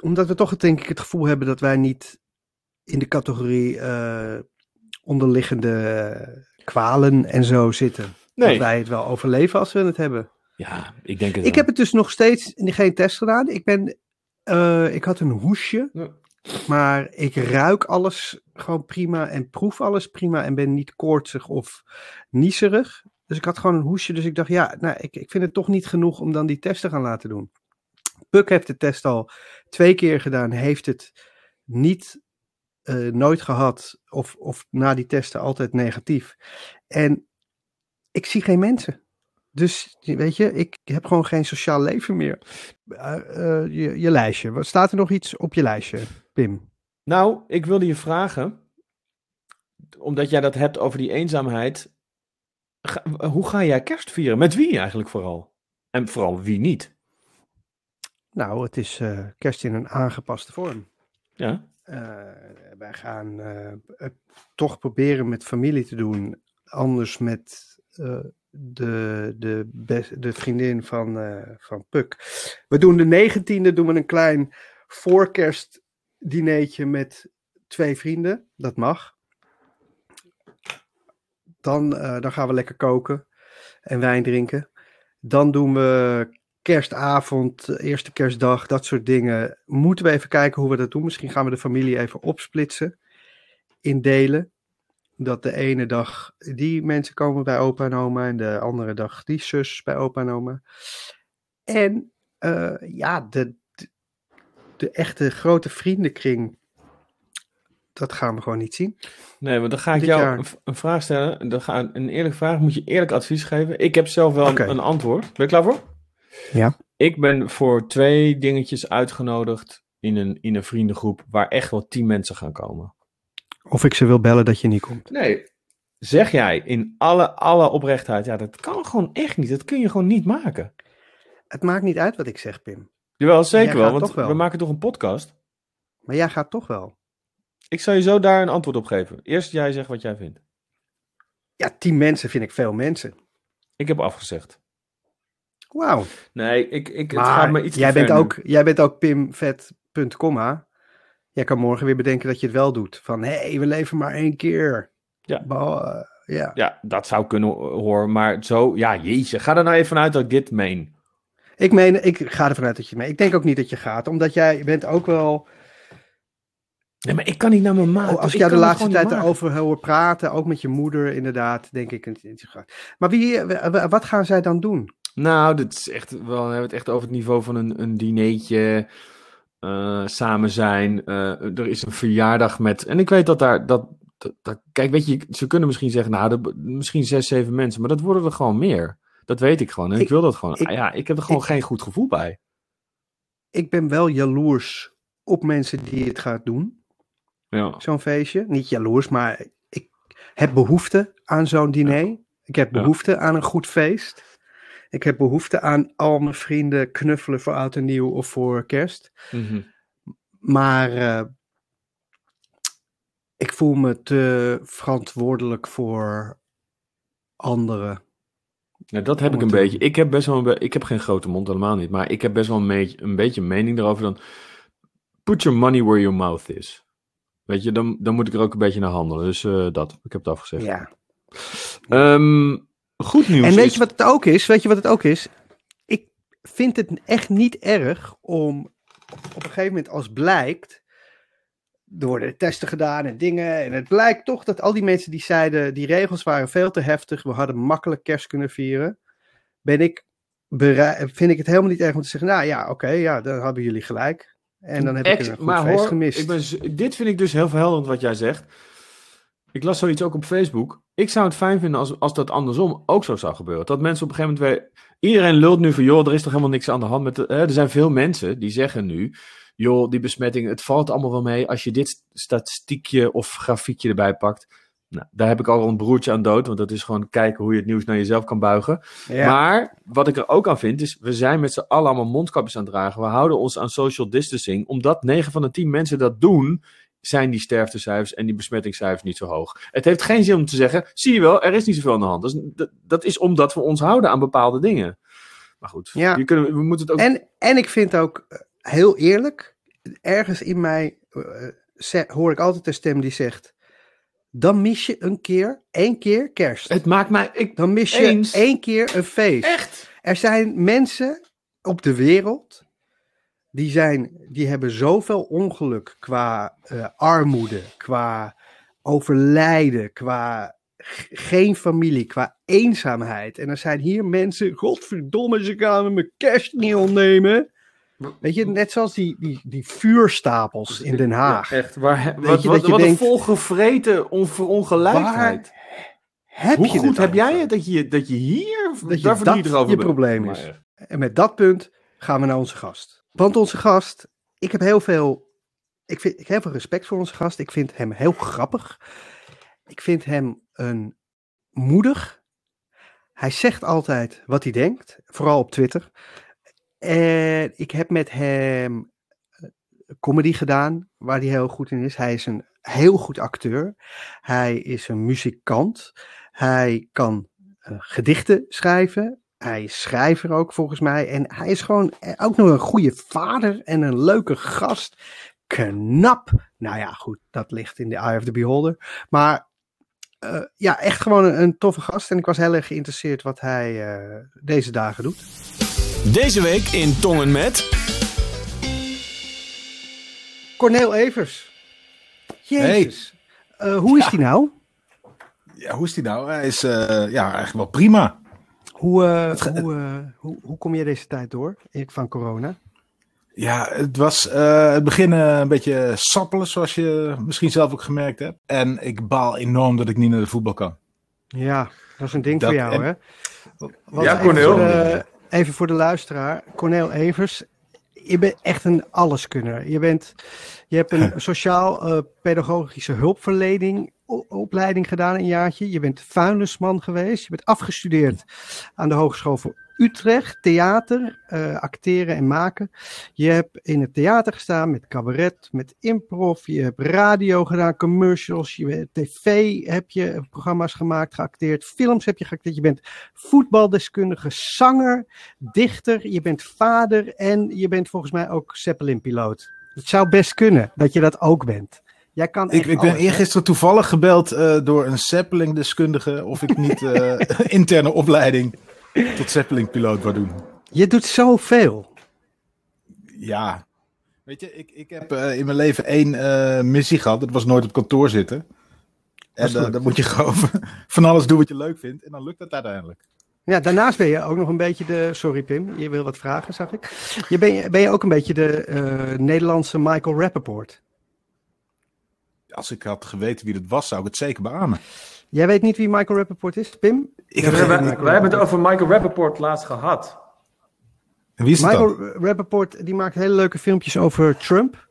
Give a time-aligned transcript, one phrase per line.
[0.00, 2.20] omdat we toch denk ik het gevoel hebben dat wij niet
[2.84, 4.38] in de categorie eh,
[5.04, 8.14] onderliggende kwalen en zo zitten.
[8.34, 8.48] Nee.
[8.48, 10.30] Dat wij het wel overleven als we het hebben.
[10.56, 11.58] Ja, ik denk het Ik wel.
[11.58, 13.48] heb het dus nog steeds geen test gedaan.
[13.48, 13.98] Ik ben,
[14.42, 16.08] eh, ik had een hoesje, Ja.
[16.66, 21.82] maar ik ruik alles gewoon prima en proef alles prima en ben niet koortsig of
[22.30, 23.04] niezerig.
[23.26, 25.54] Dus ik had gewoon een hoesje, dus ik dacht, ja, nou, ik, ik vind het
[25.54, 27.50] toch niet genoeg om dan die test te gaan laten doen.
[28.30, 29.30] Puk heeft de test al
[29.68, 31.12] twee keer gedaan, heeft het
[31.64, 32.20] niet,
[32.82, 36.36] eh, nooit gehad of, of na die testen altijd negatief.
[36.86, 37.26] En
[38.10, 39.02] ik zie geen mensen.
[39.54, 42.38] Dus weet je, ik heb gewoon geen sociaal leven meer.
[42.88, 44.50] Eh, eh, je, je lijstje.
[44.50, 46.70] Wat staat er nog iets op je lijstje, Pim?
[47.04, 48.60] Nou, ik wilde je vragen,
[49.98, 51.94] omdat jij dat hebt over die eenzaamheid.
[52.82, 54.38] Ga- hoe ga jij kerst vieren?
[54.38, 55.54] Met wie eigenlijk vooral?
[55.90, 56.96] En vooral wie niet?
[58.30, 60.90] Nou, het is eh, kerst in een aangepaste vorm.
[61.34, 61.66] Ja,
[62.78, 63.40] wij gaan
[64.54, 66.42] toch proberen met familie te doen.
[66.64, 67.76] Anders met
[68.54, 69.68] de, de,
[70.18, 72.16] de vriendin van, eh, van Puk.
[72.68, 74.54] We doen de 19e doen we een klein
[74.86, 77.30] voorkerstdineetje met
[77.66, 78.48] twee vrienden.
[78.56, 79.16] Dat mag.
[81.60, 83.26] Dan, eh, dan gaan we lekker koken
[83.80, 84.68] en wijn drinken.
[85.20, 86.28] Dan doen we
[86.62, 89.58] kerstavond, eerste kerstdag, dat soort dingen.
[89.64, 91.04] Moeten we even kijken hoe we dat doen.
[91.04, 92.98] Misschien gaan we de familie even opsplitsen
[93.80, 94.51] in delen.
[95.22, 99.24] Dat de ene dag die mensen komen bij opa en oma en de andere dag
[99.24, 100.62] die zus bij opa en oma.
[101.64, 103.88] En eh, ja, de, de,
[104.76, 106.58] de echte grote vriendenkring,
[107.92, 108.98] dat gaan we gewoon niet zien.
[109.38, 110.38] nee, want dan ga ik Dit jou jaar.
[110.64, 111.38] een, vraag stellen.
[111.38, 113.78] En Dan ga, een eerlijke vraag, moet je eerlijk advies geven.
[113.78, 115.20] Ik heb zelf wel een- een, antwoord.
[115.20, 115.80] Ben je klaar voor?
[116.52, 116.76] Ja.
[116.96, 122.06] Ik ben voor twee dingetjes uitgenodigd in een, in een vriendengroep waar echt wel tien
[122.06, 122.94] mensen gaan komen.
[123.72, 125.10] Of ik ze wil bellen dat je niet komt.
[125.10, 125.46] Nee,
[125.98, 129.48] zeg jij in alle, alle oprechtheid, ja, dat kan gewoon echt niet.
[129.48, 130.74] Dat kun je gewoon niet maken.
[131.48, 132.90] Het maakt niet uit wat ik zeg, Pim.
[133.16, 134.28] Jawel, zeker wel, want wel.
[134.28, 135.34] we maken toch een podcast?
[136.00, 136.98] Maar jij gaat toch wel.
[137.68, 139.20] Ik zal je zo daar een antwoord op geven.
[139.22, 140.40] Eerst jij zegt wat jij vindt.
[141.56, 143.14] Ja, tien mensen vind ik veel mensen.
[143.76, 144.60] Ik heb afgezegd.
[145.68, 146.04] Wauw.
[146.32, 148.14] Nee, ik, ik, het gaat me Maar iets jij bent, nu.
[148.14, 150.64] ook, jij bent ook pimvet.com?
[151.32, 153.00] Jij kan morgen weer bedenken dat je het wel doet.
[153.02, 154.90] Van, hé, hey, we leven maar één keer.
[155.20, 155.42] Ja.
[155.46, 156.50] Bah, ja.
[156.54, 159.38] Ja, dat zou kunnen hoor, maar zo, ja, jeetje.
[159.38, 160.94] Ga er nou even vanuit dat ik dit meen.
[161.56, 163.08] Ik meen, ik ga ervan uit dat je mee.
[163.08, 165.48] Ik denk ook niet dat je gaat, omdat jij bent ook wel...
[167.00, 168.12] Nee, maar ik kan niet naar mijn maat.
[168.12, 171.68] Oh, als Ik jou de laatste tijd erover hoor praten, ook met je moeder inderdaad,
[171.72, 172.04] denk ik.
[172.52, 172.64] dat.
[172.98, 173.40] Maar wie,
[173.88, 174.90] wat gaan zij dan doen?
[175.14, 177.96] Nou, dit is echt, wel, we hebben het echt over het niveau van een, een
[177.96, 178.86] dineetje,
[179.62, 181.04] eh, samen zijn.
[181.04, 184.90] eh, er is een verjaardag met, en ik weet dat daar, dat, dat, dat- kijk,
[184.90, 188.24] weet je, ze kunnen misschien zeggen, nou, er- misschien zes, zeven mensen, maar dat worden
[188.24, 188.98] er gewoon meer.
[189.24, 190.54] Dat weet ik gewoon en ik, Ik- wil dat gewoon.
[190.56, 192.38] ik- Ah ja, ik heb er gewoon ik- geen goed gevoel bij.
[193.50, 194.92] Ik ben wel jaloers
[195.24, 196.80] op mensen die het gaan doen.
[197.48, 197.74] Ja.
[197.78, 198.44] zo'n feestje.
[198.48, 199.88] Niet jaloers, maar ik
[200.34, 202.18] heb behoefte aan zo'n diner.
[202.44, 202.80] Ik heb Ja.
[202.80, 204.31] behoefte aan een goed feest.
[204.92, 209.12] Ik heb behoefte aan al mijn vrienden knuffelen voor oud en nieuw of voor kerst.
[209.30, 209.60] Mhm.
[210.38, 211.22] Maar eh,
[213.36, 216.38] ik voel me te verantwoordelijk voor
[217.36, 218.02] anderen.
[218.86, 219.78] Ja, dat heb ik een te beetje.
[219.78, 221.90] Ik heb best wel een ik heb geen grote mond, helemaal niet.
[221.90, 224.18] Maar ik heb best wel een beetje een, beetje mening erover dan.
[225.22, 226.84] Put your money where your mouth is.
[227.42, 229.24] Weet je, dan, dan moet ik er ook een beetje naar handelen.
[229.24, 230.64] Dus eh, dat, ik heb het afgezegd.
[230.64, 230.90] Ja.
[231.88, 232.58] Ehm,
[232.96, 233.46] goed nieuws.
[233.46, 234.46] En weet is- je wat het ook is?
[234.46, 235.28] Weet je wat het ook is?
[235.84, 236.06] Ik
[236.42, 238.72] vind het echt niet erg om
[239.12, 240.82] op een gegeven moment als blijkt,
[241.98, 245.22] er worden testen gedaan en dingen, en het blijkt toch dat al die mensen die
[245.22, 248.98] zeiden, die regels waren veel te heftig, we hadden makkelijk kerst kunnen vieren,
[249.60, 250.04] ben ik
[250.48, 253.44] berei- vind ik het helemaal niet erg om te zeggen, nou ja, oké, ja, dan
[253.44, 254.36] hebben jullie gelijk.
[254.60, 256.18] En dan heb ik een goed maar feest hoor, gemist.
[256.18, 258.44] Ik ben, dit vind ik dus heel verhelderend wat jij zegt.
[259.52, 260.82] Ik las zoiets ook op Facebook.
[260.94, 263.66] Ik zou het fijn vinden als, als dat andersom ook zo zou gebeuren.
[263.66, 264.70] Dat mensen op een gegeven moment weer...
[265.10, 267.16] Iedereen lult nu van, joh, er is toch helemaal niks aan de hand met...
[267.16, 267.40] De, hè?
[267.40, 269.14] Er zijn veel mensen die zeggen nu...
[269.54, 274.14] joh, die besmetting, het valt allemaal wel mee als je dit statistiekje of grafiekje erbij
[274.14, 274.46] pakt.
[274.92, 277.52] Nou, daar heb ik al een broertje aan dood, want dat is gewoon kijken hoe
[277.52, 278.80] je het nieuws naar jezelf kan buigen.
[279.08, 279.26] Ja.
[279.26, 282.56] Maar wat ik er ook aan vind, is we zijn met z'n allen allemaal mondkapjes
[282.56, 283.00] aan het dragen.
[283.00, 284.66] We houden ons aan social distancing.
[284.66, 286.62] Omdat 9 van de 10 mensen dat doen,
[287.02, 289.60] zijn die sterftecijfers en die besmettingscijfers niet zo hoog.
[289.70, 292.00] Het heeft geen zin om te zeggen, zie je wel, er is niet zoveel aan
[292.00, 292.22] de hand.
[292.22, 294.98] Dat is, dat, dat is omdat we ons houden aan bepaalde dingen.
[295.58, 296.16] Maar goed, Ja.
[296.16, 297.00] je kunnen, we moeten het ook...
[297.06, 299.56] En, en ik vind ook, eh, heel eerlijk,
[300.00, 300.98] ergens in mij
[301.90, 303.54] eh, hoor ik altijd een stem die zegt,
[304.30, 306.68] dan mis je een keer, één keer kerst.
[306.68, 307.30] Het maakt mij...
[307.32, 308.32] Ik, Dan mis je Eens.
[308.32, 309.44] één keer een feest.
[309.44, 309.90] echt?
[310.00, 311.20] Er zijn mensen
[311.62, 312.64] op de wereld
[313.52, 318.36] die, zijn, die hebben zoveel ongeluk qua eh, armoede, qua
[318.82, 320.56] overlijden, qua
[321.10, 323.38] geen familie, qua eenzaamheid.
[323.38, 327.50] En er zijn hier mensen, godverdomme, ze gaan mijn kerst niet ontnemen.
[328.20, 331.50] Weet je, net zoals die, die, die vuurstapels in Den Haag.
[331.50, 331.76] Ja, echt.
[331.76, 335.52] Waar, wat wat, je wat denkt- een volgevreten on, ongelijkheid.
[336.24, 337.40] Heb Hoe je goed heb jij over?
[337.40, 340.50] het dat je, dat je hier Dat je dat je probleem is.
[340.74, 343.01] En met dat punt gaan we naar onze gast.
[343.12, 345.30] Want onze gast, ik heb heel veel,
[345.84, 347.38] ik vind, ik heb veel respect voor onze gast.
[347.38, 348.80] Ik vind hem heel grappig.
[349.64, 350.96] Ik vind hem een
[351.50, 352.22] moedig.
[353.12, 355.90] Hij zegt altijd wat hij denkt, vooral op Twitter.
[356.78, 358.92] En ik heb met hem
[359.30, 359.50] eh,
[360.00, 361.96] comedy gedaan, waar hij heel goed in is.
[361.96, 363.74] Hij is een heel goed acteur.
[364.20, 365.92] Hij is een muzikant.
[366.30, 369.21] Hij kan eh, gedichten schrijven.
[369.42, 371.08] Hij is schrijver ook volgens mij.
[371.08, 375.02] En hij is gewoon eh, ook nog een goede vader en een leuke gast.
[375.46, 376.30] Knap.
[376.56, 379.04] Nou ja, goed, dat ligt in de eye of the beholder.
[379.08, 379.46] Maar
[380.18, 382.10] eh, ja, echt gewoon een, een toffe gast.
[382.10, 385.24] En ik was heel erg geïnteresseerd wat hij eh, deze dagen doet.
[386.12, 387.80] Deze week in Tongen met...
[390.56, 391.52] Corneel Evers.
[392.40, 393.14] Jezus.
[393.56, 394.50] Eh, hoe is die nou?
[395.54, 396.30] Ja, hoe is die nou?
[396.30, 398.20] Hij is eh, ja, eigenlijk wel prima.
[398.82, 399.30] Hoe, eh,
[399.62, 401.54] hoe, eh, hoe, hoe kom je deze tijd door
[401.86, 402.54] van corona?
[403.34, 408.18] Ja, het was eh, het begin een beetje sappelen, zoals je misschien zelf ook gemerkt
[408.18, 408.38] hebt.
[408.46, 410.76] En ik baal enorm dat ik niet naar de voetbal kan.
[411.26, 412.92] Ja, dat is een ding Dat- voor jou, en- hè?
[413.84, 414.56] Want Ja, even Corneel.
[414.56, 416.42] voor de- Even voor de luisteraar.
[416.56, 417.42] Corneel Evers,
[418.04, 419.68] je bent echt een alleskunner.
[419.68, 420.14] Je, bent,
[420.68, 425.70] je hebt een sociaal-pedagogische hulpverlening o- opleiding gedaan, een jaartje.
[425.70, 427.22] Je bent vuilnisman geweest.
[427.22, 428.24] Je bent afgestudeerd
[428.74, 430.38] aan de Hogeschool voor Utrecht.
[430.40, 432.70] Theater, eh, acteren en maken.
[433.12, 436.46] Je hebt in het theater gestaan met cabaret, met improv.
[436.46, 438.56] Je hebt radio gedaan, commercials.
[438.56, 441.64] Je tv heb je programma's gemaakt, geacteerd.
[441.64, 442.54] Films heb je geacteerd.
[442.54, 442.80] Je bent
[443.12, 445.06] voetbaldeskundige, zanger,
[445.38, 446.08] dichter.
[446.08, 449.50] Je bent vader en je bent volgens mij ook Zeppelin-piloot.
[449.74, 451.82] Het zou best kunnen dat je dat ook bent.
[452.12, 456.82] Jij kan Ik, ik ben eergisteren toevallig gebeld eh, door een Zeppelin-deskundige of ik niet
[456.82, 457.14] eh,
[457.58, 458.54] interne opleiding
[458.92, 460.30] tot Zeppelin-piloot wou doen.
[460.70, 461.92] Je doet zoveel.
[463.18, 463.66] Ja.
[464.22, 467.20] Weet je, ik, ik heb eh, in mijn leven één eh, missie gehad.
[467.20, 468.46] Dat was nooit op kantoor zitten.
[469.34, 470.34] En is eh, dan moet je gewoon
[470.86, 472.04] van alles doen wat je leuk vindt.
[472.04, 473.00] En dan lukt het uiteindelijk.
[473.44, 475.10] Ja, daarnaast ben je ook nog een beetje de.
[475.12, 476.90] Sorry, Pim, je wil wat vragen, zag ik.
[477.28, 480.82] Je ben, ben je ook een beetje de Nederlandse Michael Rappaport.
[482.48, 484.80] Als ik had geweten wie dat was, zou ik het zeker beamen.
[485.32, 487.08] Jij weet niet wie Michael Rappaport is, Pim?
[487.26, 490.20] Ik We heb hebben- het over Michael Rappaport laatst gehad.
[491.34, 492.24] En wie is het Michael dan?
[492.24, 494.88] Rappaport die maakt hele leuke filmpjes over Trump.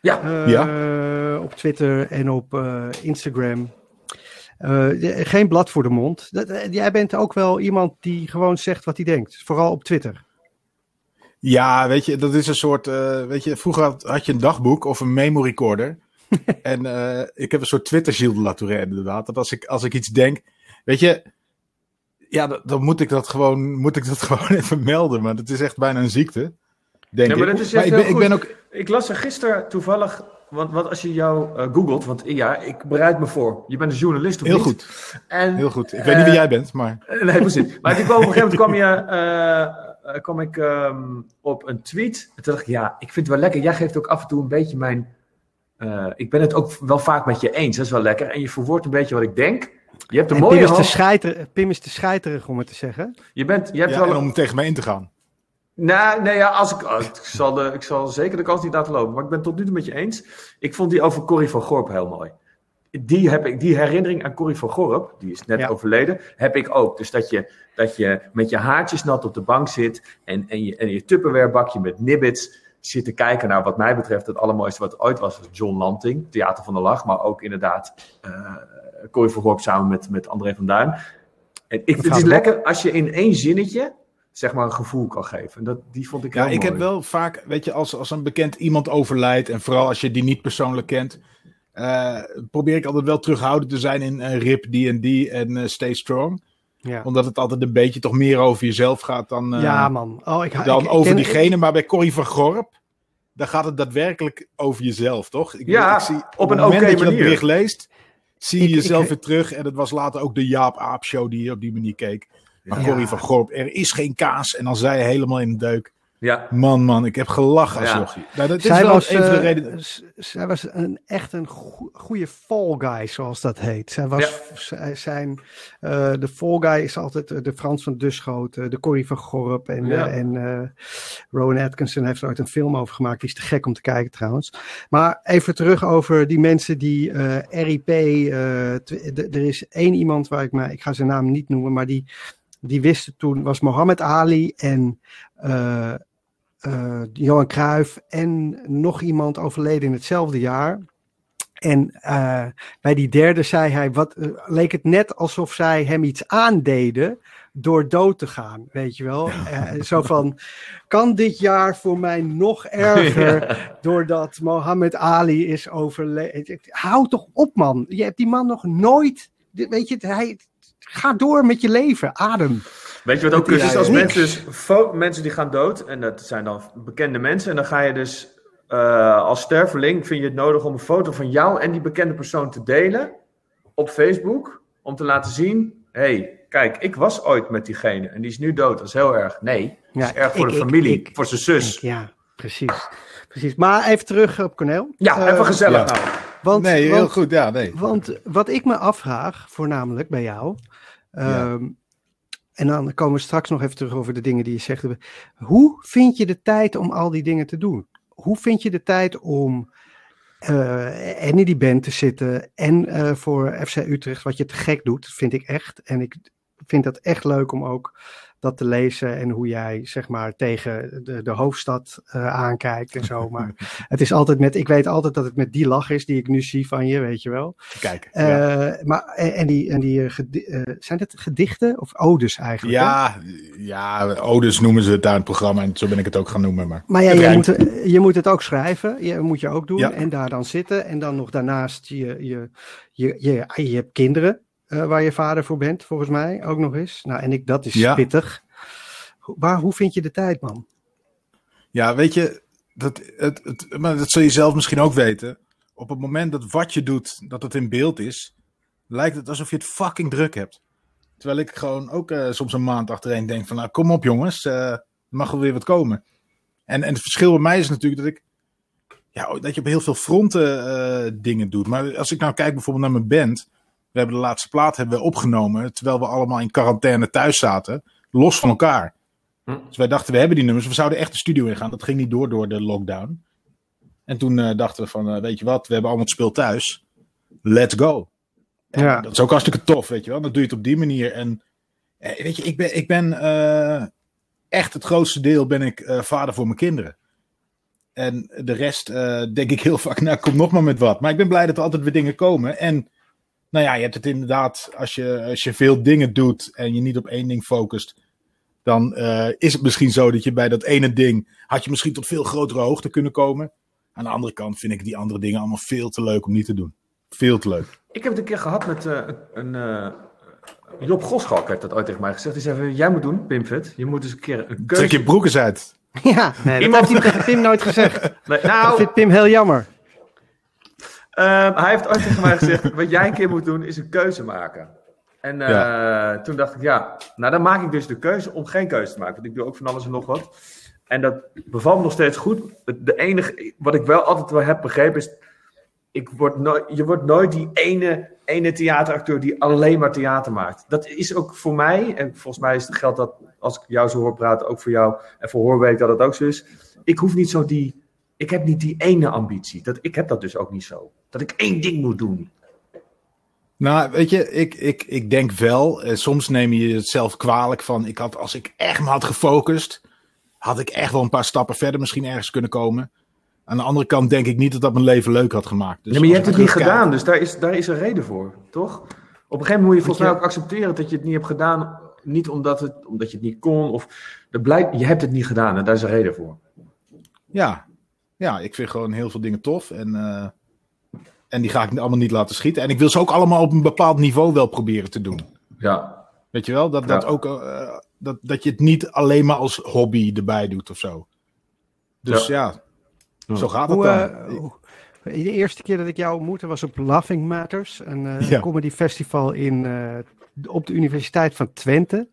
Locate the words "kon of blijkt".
383.38-384.78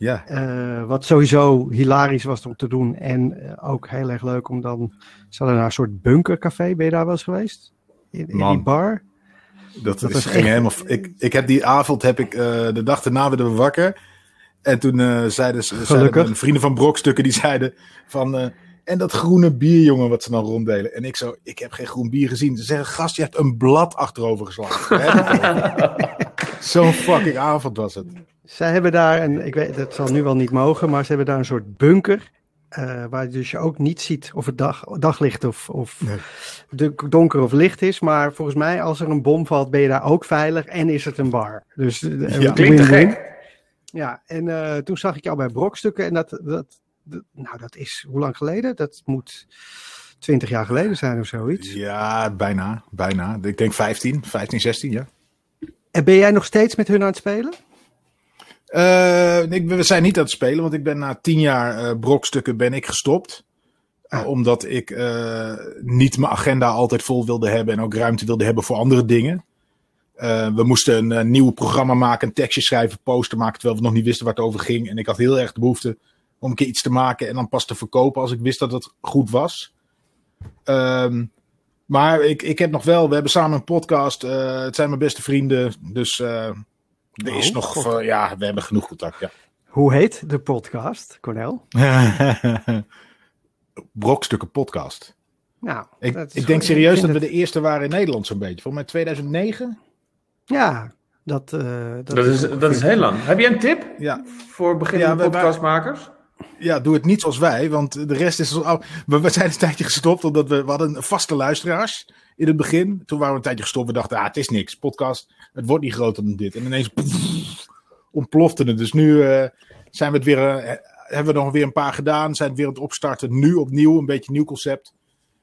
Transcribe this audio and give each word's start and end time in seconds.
Ja. 0.00 0.26
Eh, 0.26 0.84
wat 0.84 1.04
sowieso 1.04 1.70
hilarisch 1.70 2.24
was 2.24 2.46
om 2.46 2.56
te 2.56 2.68
doen 2.68 2.94
en 2.96 3.32
eh, 3.58 3.70
ook 3.70 3.88
heel 3.88 4.10
erg 4.10 4.22
leuk 4.22 4.48
om 4.48 4.60
dan... 4.60 4.92
Ze 5.28 5.38
hadden 5.38 5.56
daar 5.56 5.64
een 5.64 5.72
soort 5.72 6.02
bunkercafé, 6.02 6.74
ben 6.74 6.84
je 6.84 6.90
daar 6.90 7.04
wel 7.04 7.14
eens 7.14 7.22
geweest? 7.22 7.72
In, 8.10 8.28
in 8.28 8.36
die 8.52 8.62
bar? 8.62 9.02
Dat, 9.82 10.00
Dat 10.00 10.10
is, 10.10 10.24
ging 10.24 10.34
echt- 10.36 10.46
helemaal. 10.46 10.72
Ik, 10.86 11.12
ik 11.18 11.32
heb 11.32 11.46
die 11.46 11.66
avond 11.66 12.02
heb 12.02 12.18
ik 12.20 12.34
eh, 12.34 12.72
de 12.72 12.82
dag 12.82 13.02
daarna 13.02 13.28
werden 13.28 13.50
we 13.50 13.56
wakker. 13.56 14.00
En 14.62 14.78
toen 14.78 15.30
zeiden, 15.30 15.64
ze- 15.64 15.84
zeiden 15.84 16.36
vrienden 16.36 16.60
van 16.62 16.74
Brokstukken 16.74 17.24
die 17.24 17.32
zeiden 17.32 17.74
van. 18.06 18.52
en 18.84 18.98
dat 18.98 19.12
groene 19.12 19.54
bier, 19.56 19.82
jongen, 19.82 20.08
wat 20.08 20.22
ze 20.22 20.30
dan 20.30 20.44
ronddelen. 20.44 20.94
En 20.94 21.04
ik 21.04 21.16
zo, 21.16 21.34
ik 21.42 21.58
heb 21.58 21.72
geen 21.72 21.86
groen 21.86 22.10
bier 22.10 22.28
gezien. 22.28 22.56
Ze 22.56 22.62
zeggen, 22.64 22.86
gast, 22.86 23.16
je 23.16 23.22
hebt 23.22 23.38
een 23.38 23.56
blad 23.56 23.94
achterover 23.94 24.46
geslagen. 24.46 25.94
Zo'n 26.60 26.92
fucking 26.92 27.36
avond 27.36 27.76
was 27.76 27.94
het. 27.94 28.06
Zij 28.50 28.72
hebben 28.72 28.92
daar, 28.92 29.18
en 29.18 29.46
ik 29.46 29.54
weet, 29.54 29.74
dat 29.76 29.94
zal 29.94 30.08
nu 30.08 30.22
wel 30.22 30.36
niet 30.36 30.50
mogen, 30.50 30.90
maar 30.90 31.02
ze 31.02 31.08
hebben 31.08 31.26
daar 31.26 31.38
een 31.38 31.44
soort 31.44 31.76
bunker. 31.76 32.30
eh, 32.68 33.04
waar 33.10 33.28
dus 33.30 33.50
je 33.50 33.58
ook 33.58 33.78
niet 33.78 34.00
ziet 34.00 34.30
of 34.34 34.46
het 34.46 34.58
dag, 34.58 34.84
daglicht 34.84 35.44
of, 35.44 35.68
of 35.68 36.00
Nee. 36.70 36.94
donker 37.08 37.40
of 37.40 37.52
licht 37.52 37.82
is. 37.82 38.00
Maar 38.00 38.32
volgens 38.32 38.56
mij, 38.56 38.82
als 38.82 39.00
er 39.00 39.08
een 39.10 39.22
bom 39.22 39.46
valt, 39.46 39.70
ben 39.70 39.80
je 39.80 39.88
daar 39.88 40.04
ook 40.04 40.24
veilig 40.24 40.64
en 40.64 40.88
is 40.88 41.04
het 41.04 41.18
een 41.18 41.30
bar. 41.30 41.64
Dus 41.74 42.02
eh, 42.02 42.40
Ja. 42.40 42.52
klinkt 42.52 42.76
te 42.76 42.82
win-win. 42.82 43.10
gek. 43.10 43.20
Ja, 43.84 44.22
en 44.26 44.48
eh, 44.48 44.76
toen 44.76 44.96
zag 44.96 45.16
ik 45.16 45.24
jou 45.24 45.36
bij 45.36 45.48
Brokstukken 45.48 46.04
en 46.04 46.14
dat, 46.14 46.30
dat, 46.42 46.66
dat- 47.02 47.22
nou 47.32 47.58
dat 47.58 47.76
is, 47.76 48.04
hoe 48.08 48.18
lang 48.20 48.36
geleden? 48.36 48.76
Dat 48.76 49.02
moet 49.04 49.46
twintig 50.18 50.48
jaar 50.48 50.66
geleden 50.66 50.96
zijn 50.96 51.20
of 51.20 51.26
zoiets. 51.26 51.72
Ja, 51.72 52.30
bijna. 52.30 52.82
Bijna. 52.90 53.38
Ik 53.42 53.58
denk 53.58 53.72
15, 53.72 54.24
15, 54.24 54.60
16, 54.60 54.90
ja. 54.92 55.06
En 55.90 56.04
ben 56.04 56.16
jij 56.16 56.30
nog 56.30 56.44
steeds 56.44 56.74
met 56.76 56.88
hun 56.88 57.00
aan 57.00 57.06
het 57.06 57.16
spelen? 57.16 57.52
Eh, 58.70 59.50
ik, 59.50 59.68
we 59.68 59.82
zijn 59.82 60.02
niet 60.02 60.16
aan 60.16 60.22
het 60.22 60.32
spelen, 60.32 60.62
want 60.62 60.74
ik 60.74 60.82
ben 60.82 60.98
na 60.98 61.18
tien 61.22 61.40
jaar 61.40 61.78
eh, 61.78 61.98
brokstukken 61.98 62.56
ben 62.56 62.72
ik 62.72 62.86
gestopt. 62.86 63.44
Eh, 64.02 64.18
Ah. 64.20 64.26
omdat 64.26 64.64
ik 64.64 64.96
niet 65.82 66.18
mijn 66.18 66.32
agenda 66.32 66.68
altijd 66.68 67.02
vol 67.02 67.26
wilde 67.26 67.48
hebben 67.48 67.74
en 67.74 67.80
ook 67.80 67.94
ruimte 67.94 68.24
wilde 68.26 68.44
hebben 68.44 68.64
voor 68.64 68.76
andere 68.76 69.04
dingen. 69.04 69.44
We 70.54 70.62
moesten 70.64 71.10
een, 71.10 71.30
nieuw 71.30 71.50
programma 71.50 71.94
maken, 71.94 72.28
een 72.28 72.34
tekstje 72.34 72.60
schrijven, 72.60 72.98
poster 73.02 73.38
maken, 73.38 73.58
terwijl 73.58 73.80
we 73.80 73.86
nog 73.86 73.92
niet 73.92 74.04
wisten 74.04 74.24
waar 74.24 74.34
het 74.34 74.44
over 74.44 74.60
ging. 74.60 74.88
En 74.88 74.98
ik 74.98 75.06
had 75.06 75.16
heel 75.16 75.38
erg 75.38 75.52
de 75.52 75.60
behoefte 75.60 75.98
om 76.38 76.50
een 76.50 76.56
keer 76.56 76.66
iets 76.66 76.82
te 76.82 76.90
maken 76.90 77.28
en 77.28 77.34
dan 77.34 77.48
pas 77.48 77.66
te 77.66 77.74
verkopen 77.74 78.22
als 78.22 78.32
ik 78.32 78.40
wist 78.40 78.58
dat 78.58 78.72
het 78.72 78.92
goed 79.00 79.30
was. 79.30 79.74
Ehm, 80.64 81.24
maar 81.84 82.20
ik, 82.20 82.42
ik 82.42 82.58
heb 82.58 82.70
nog 82.70 82.84
wel, 82.84 83.08
we 83.08 83.14
hebben 83.14 83.32
samen 83.32 83.58
een 83.58 83.64
podcast. 83.64 84.22
het 84.22 84.74
zijn 84.74 84.88
mijn 84.88 85.00
beste 85.00 85.22
vrienden, 85.22 85.74
dus 85.80 86.22
er 87.14 87.36
is 87.36 87.48
Oh, 87.48 87.54
nog, 87.54 87.66
God. 87.66 87.98
eh, 87.98 88.04
ja, 88.06 88.36
we 88.38 88.44
hebben 88.44 88.62
genoeg 88.62 88.86
contact, 88.88 89.20
ja. 89.20 89.30
Hoe 89.66 89.92
heet 89.92 90.30
de 90.30 90.38
podcast, 90.38 91.18
Cornel? 91.20 91.66
Brokstukken 93.92 94.50
podcast. 94.50 95.16
Nou, 95.60 95.86
Ik, 95.98 96.16
ik 96.32 96.46
denk 96.46 96.62
serieus 96.62 97.00
dat 97.00 97.06
we 97.10 97.12
het- 97.18 97.22
de 97.22 97.30
eerste 97.30 97.60
waren 97.60 97.84
in 97.84 97.90
Nederland 97.90 98.26
zo'n 98.26 98.38
beetje. 98.38 98.62
Volgens 98.62 98.74
mij 98.74 98.84
2009. 98.84 99.78
Ja, 100.44 100.92
dat, 101.24 101.52
eh, 101.52 101.60
dat, 102.04 102.16
Dat 102.16 102.24
is, 102.26 102.40
dat 102.40 102.70
is 102.70 102.82
heel 102.82 102.96
lang. 102.96 103.24
Heb 103.24 103.38
je 103.38 103.46
een 103.46 103.58
tip 103.58 103.84
Ja, 103.98 104.22
voor 104.48 104.76
beginnende 104.76 105.22
Ja, 105.22 105.28
podcastmakers? 105.28 106.10
Ja, 106.58 106.80
doe 106.80 106.94
het 106.94 107.04
niet 107.04 107.20
zoals 107.20 107.38
wij, 107.38 107.70
want 107.70 108.08
de 108.08 108.14
rest 108.14 108.40
is... 108.40 108.62
oud. 108.62 108.84
We, 109.06 109.30
zijn 109.30 109.46
een 109.50 109.56
tijdje 109.56 109.84
gestopt, 109.84 110.24
omdat 110.24 110.48
we, 110.48 110.62
hadden 110.66 111.02
vaste 111.02 111.34
luisteraars 111.34 112.08
in 112.36 112.46
het 112.46 112.56
begin. 112.56 113.02
Toen 113.06 113.18
waren 113.18 113.32
we 113.32 113.38
een 113.38 113.44
tijdje 113.44 113.62
gestopt. 113.62 113.86
We 113.86 113.92
dachten, 113.92 114.18
ah, 114.18 114.24
het 114.24 114.36
is 114.36 114.48
niks. 114.48 114.74
Podcast, 114.74 115.32
het 115.52 115.66
wordt 115.66 115.84
niet 115.84 115.94
groter 115.94 116.24
dan 116.24 116.36
dit. 116.36 116.54
En 116.54 116.64
ineens 116.64 116.90
ontplofte 118.10 118.64
het. 118.64 118.78
Dus 118.78 118.92
nu 118.92 119.22
eh, 119.22 119.48
zijn 119.90 120.10
we 120.10 120.16
het 120.16 120.26
weer... 120.26 120.58
eh, 120.58 120.76
hebben 120.94 121.34
we 121.34 121.40
nog 121.40 121.52
weer 121.52 121.62
een 121.62 121.72
paar 121.72 121.92
gedaan. 121.92 122.34
Zijn 122.34 122.48
het 122.48 122.58
weer 122.58 122.66
aan 122.66 122.72
het 122.72 122.82
opstarten. 122.82 123.38
Nu 123.38 123.54
opnieuw, 123.54 123.98
een 123.98 124.06
beetje 124.06 124.32
nieuw 124.32 124.44
concept. 124.44 124.94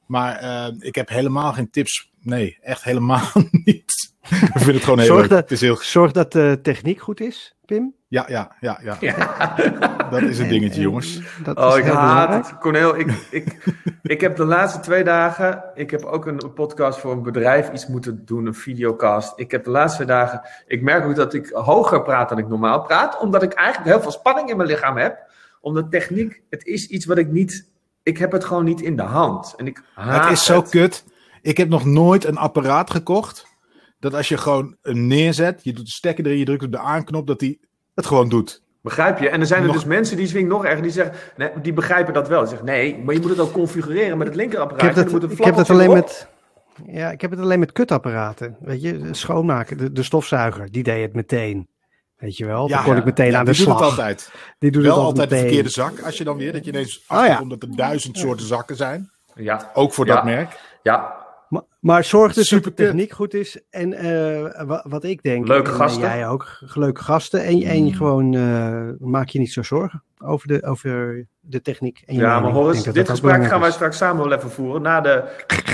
Maar 0.06 0.36
eh, 0.36 0.74
ik 0.80 0.95
heb 0.95 1.10
helemaal 1.10 1.54
geen 1.54 1.70
tips. 1.70 2.12
Nee, 2.22 2.58
echt 2.62 2.84
helemaal 2.84 3.32
niet. 3.66 3.87
Ik 4.56 4.62
vind 4.62 4.76
het 4.76 4.84
gewoon 4.84 5.00
heel 5.00 5.08
Zorg 5.08 5.20
leuk. 5.22 5.30
dat- 5.30 5.40
Het 5.40 5.52
is 5.52 5.62
heel... 5.62 5.76
Zorg 5.80 6.12
dat 6.12 6.32
de 6.32 6.60
techniek 6.62 7.00
goed 7.02 7.20
is, 7.22 7.56
Pim. 7.66 7.94
Ja, 8.08 8.26
ja, 8.28 8.56
ja, 8.60 8.80
ja. 8.84 8.98
Ja. 9.00 9.56
Dat 10.12 10.22
is 10.22 10.38
een 10.40 10.44
En- 10.44 10.50
dingetje, 10.52 10.76
en 10.76 10.82
jongens. 10.82 11.22
Dat 11.44 11.58
Oh, 11.58 11.70
is 11.70 11.76
ik 11.76 11.84
heel 11.84 11.94
haat 11.94 12.26
belangrijk. 12.28 12.46
het. 12.52 12.60
Cornel, 12.60 12.98
ik, 12.98 13.12
ik, 13.32 13.58
ik 14.02 14.22
heb 14.22 14.36
de 14.36 14.46
laatste 14.46 14.80
twee 14.80 15.04
dagen... 15.04 15.64
Ik 15.76 15.92
heb 15.92 16.04
ook 16.04 16.26
een 16.26 16.54
podcast 16.54 17.00
voor 17.00 17.12
een 17.12 17.24
bedrijf 17.24 17.72
iets 17.72 17.88
moeten 17.88 18.26
doen, 18.26 18.46
een 18.46 18.54
videocast. 18.54 19.34
Ik 19.40 19.52
heb 19.52 19.64
de 19.64 19.70
laatste 19.70 20.04
twee 20.04 20.18
dagen... 20.18 20.42
Ik 20.68 20.82
merk 20.82 21.06
ook 21.06 21.16
dat 21.16 21.34
ik 21.34 21.50
hoger 21.54 22.02
praat 22.02 22.30
dan 22.30 22.38
ik 22.38 22.48
normaal 22.48 22.82
praat. 22.82 23.20
Omdat 23.20 23.44
ik 23.44 23.54
eigenlijk 23.54 23.90
heel 23.90 24.02
veel 24.02 24.12
spanning 24.12 24.50
in 24.50 24.58
mijn 24.58 24.70
lichaam 24.70 24.98
heb. 24.98 25.18
Omdat 25.62 25.92
techniek, 25.92 26.42
het 26.50 26.66
is 26.66 26.88
iets 26.88 27.06
wat 27.06 27.18
ik 27.18 27.32
niet... 27.32 27.70
Ik 28.04 28.18
heb 28.18 28.32
het 28.32 28.46
gewoon 28.46 28.64
niet 28.66 28.82
in 28.82 28.96
de 28.96 29.02
hand. 29.02 29.54
En 29.58 29.68
ik 29.68 29.82
haat 29.94 30.24
Het 30.24 30.32
is 30.34 30.46
zo 30.46 30.62
kut. 30.62 31.04
Ik 31.42 31.58
heb 31.58 31.70
nog 31.70 31.86
nooit 31.86 32.26
een 32.26 32.38
apparaat 32.38 32.90
gekocht. 32.92 33.46
Dat 34.00 34.14
als 34.14 34.28
je 34.30 34.38
gewoon 34.38 34.76
hem 34.82 35.08
neerzet, 35.08 35.60
je 35.64 35.74
doet 35.74 35.86
de 35.86 35.91
stekker 35.91 36.26
erin, 36.26 36.38
je 36.38 36.45
drukt 36.45 36.64
op 36.64 36.72
de 36.72 36.80
aanknop, 36.80 37.28
dat 37.28 37.41
hij 37.41 37.60
het 37.95 38.06
gewoon 38.06 38.30
doet. 38.30 38.62
Begrijp 38.82 39.20
je? 39.20 39.30
En 39.30 39.39
er 39.39 39.45
zijn 39.45 39.60
er 39.62 39.66
Nog- 39.68 39.76
dus 39.76 39.86
mensen 39.86 40.18
die 40.18 40.28
zwingen 40.28 40.50
nog 40.50 40.66
erger. 40.66 40.82
Die 40.82 40.91
zeggen, 40.91 41.16
nee, 41.38 41.50
die 41.62 41.74
begrijpen 41.74 42.14
dat 42.14 42.28
wel. 42.28 42.39
Die 42.39 42.48
zeggen, 42.50 42.68
nee, 42.68 42.98
maar 43.04 43.14
je 43.14 43.20
moet 43.22 43.30
het 43.30 43.39
ook 43.39 43.52
configureren 43.52 44.18
met 44.18 44.28
het 44.28 44.36
Ik 44.36 44.41
linkerapparaat. 44.41 44.82
heb 44.86 44.95
dat, 44.95 45.04
Je 45.06 45.12
moet 45.12 45.24
een 45.24 45.32
ik 45.32 45.43
heb 45.43 45.56
dat 45.56 45.70
alleen 45.70 45.91
met. 45.93 46.28
Ja, 46.88 47.12
ik 47.12 47.22
heb 47.22 47.32
het 47.32 47.39
alleen 47.39 47.60
met 47.60 47.72
kutapparaten. 47.72 48.58
Weet 48.60 48.82
je, 48.82 49.08
schoonmaken. 49.12 49.78
De, 49.78 49.91
de 49.91 50.04
stofzuiger, 50.04 50.72
die 50.72 50.84
deed 50.84 51.02
het 51.02 51.14
meteen. 51.14 51.68
Weet 52.18 52.38
je 52.38 52.45
wel? 52.45 52.68
Dan 52.68 52.84
kon 52.84 52.93
ja. 52.93 53.00
ik 53.00 53.06
meteen 53.06 53.32
Ja, 53.32 53.39
aan 53.39 53.45
de 53.45 53.52
die 53.56 53.66
doet 53.66 53.76
slag. 53.78 53.80
het 53.89 53.89
altijd. 53.89 54.32
Die 54.60 54.72
doet 54.72 54.84
Wel 54.84 54.95
het 54.95 55.04
altijd 55.06 55.30
de 55.30 55.38
verkeerde 55.38 55.70
zak. 55.70 56.00
Als 56.02 56.18
je 56.18 56.24
dan 56.24 56.38
weer, 56.38 56.52
dat 56.54 56.66
je 56.66 56.72
ineens 56.72 57.04
Oh, 57.08 57.18
achterkomt 57.18 57.52
ja. 57.52 57.58
dat 57.58 57.70
er 57.70 57.76
duizend 57.76 58.18
soorten 58.18 58.45
zakken 58.45 58.76
zijn. 58.76 59.10
Ja, 59.36 59.72
Ook 59.74 59.93
voor 59.93 60.06
Ja. 60.08 60.16
dat 60.16 60.24
merk. 60.24 60.60
ja. 60.84 61.16
Maar, 61.50 61.62
maar 61.80 62.04
zorg 62.04 62.34
dus 62.34 62.50
dat 62.50 62.64
de 62.64 62.74
techniek 62.74 63.12
goed 63.12 63.34
is. 63.34 63.60
En 63.70 63.93
eh, 63.93 64.66
wa- 64.66 64.86
wat 64.88 65.04
ik 65.04 65.24
denk. 65.24 65.48
Leuke 65.48 65.70
en 65.70 65.76
gasten. 65.76 66.02
jij 66.02 66.28
ook. 66.28 66.58
Leuke 66.74 67.04
gasten. 67.04 67.43
En, 67.43 67.62
en 67.64 67.80
Mm. 67.80 67.86
je 67.88 67.93
gewoon 67.93 68.34
eh, 68.36 68.89
maak 69.00 69.30
je 69.30 69.39
niet 69.39 69.52
zo 69.54 69.64
zorgen 69.64 70.04
over 70.20 70.48
de, 70.48 70.64
over 70.64 71.26
de 71.39 71.62
techniek. 71.62 72.04
En 72.06 72.16
Ja, 72.16 72.39
maar 72.39 72.54
dat 72.54 72.74
dit 72.84 72.93
dat 72.95 73.10
gesprek 73.10 73.45
gaan 73.45 73.60
wij 73.60 73.72
straks 73.72 73.98
samen 73.98 74.24
wel 74.30 74.38
even 74.38 74.52
voeren. 74.52 74.82
Na 74.82 75.02
de... 75.02 75.24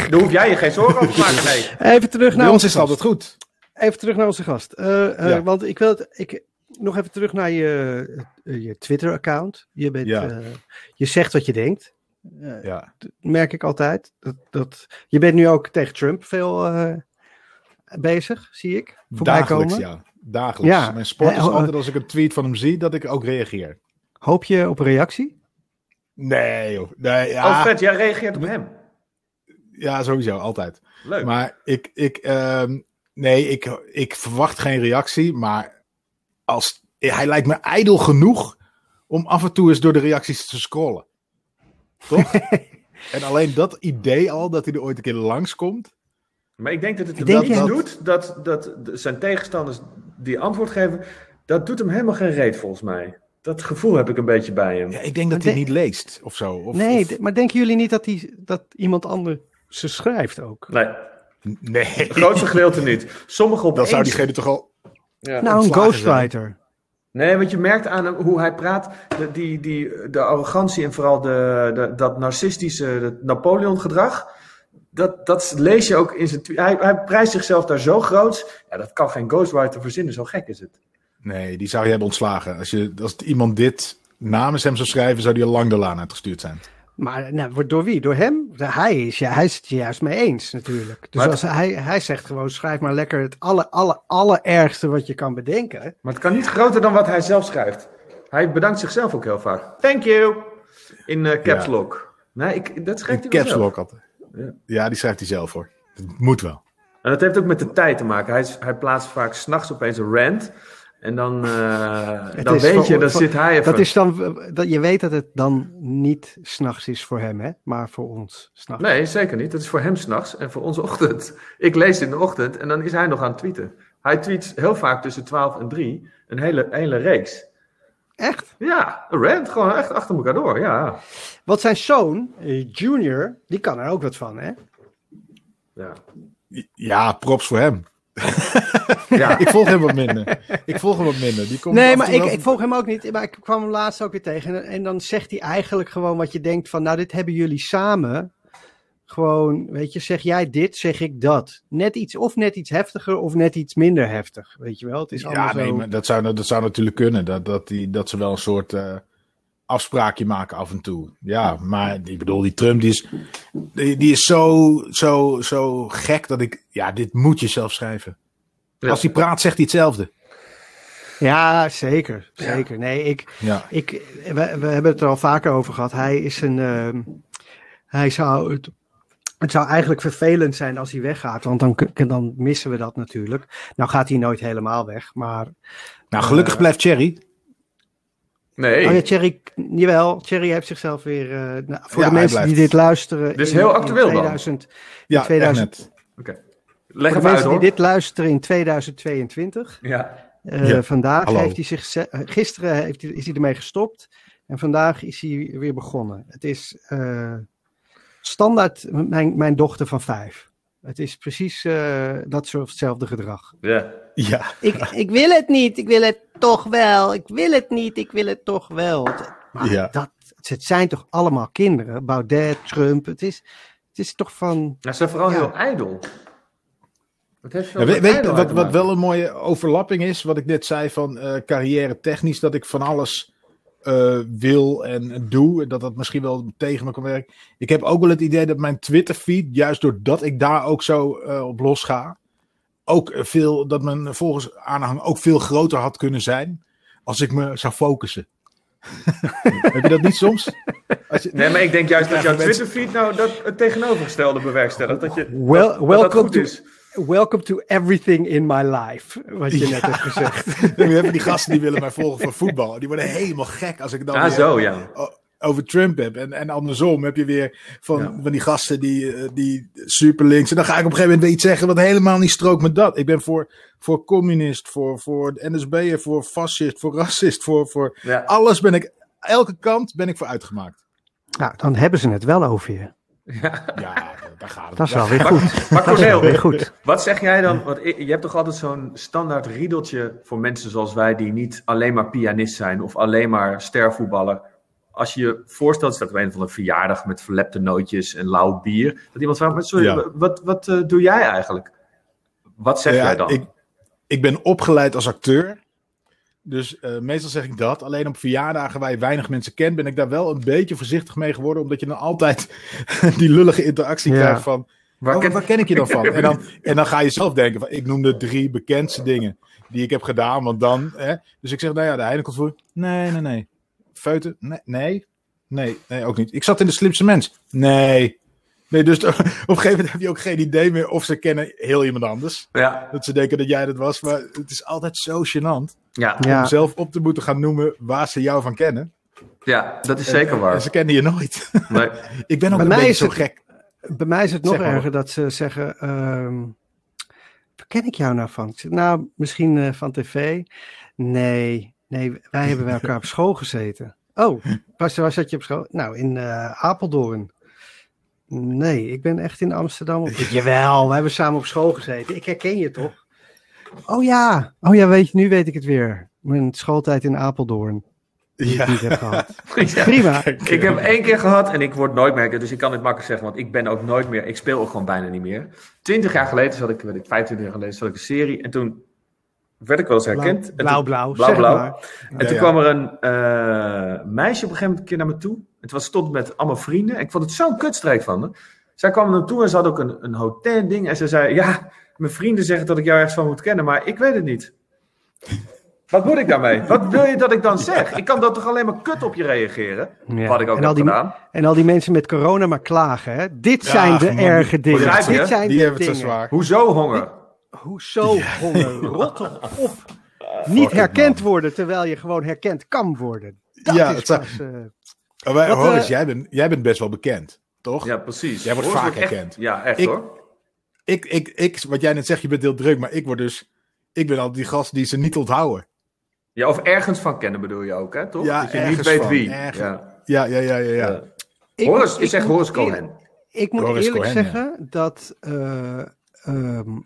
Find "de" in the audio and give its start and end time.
39.94-40.00, 55.54-55.60, 69.18-69.32, 70.10-70.22, 71.22-71.72, 71.74-71.94, 85.70-85.78, 107.60-107.72, 122.10-122.20, 192.10-192.14, 197.10-197.16, 318.02-318.18, 321.96-322.02, 326.66-326.72, 403.98-404.06, 405.58-405.64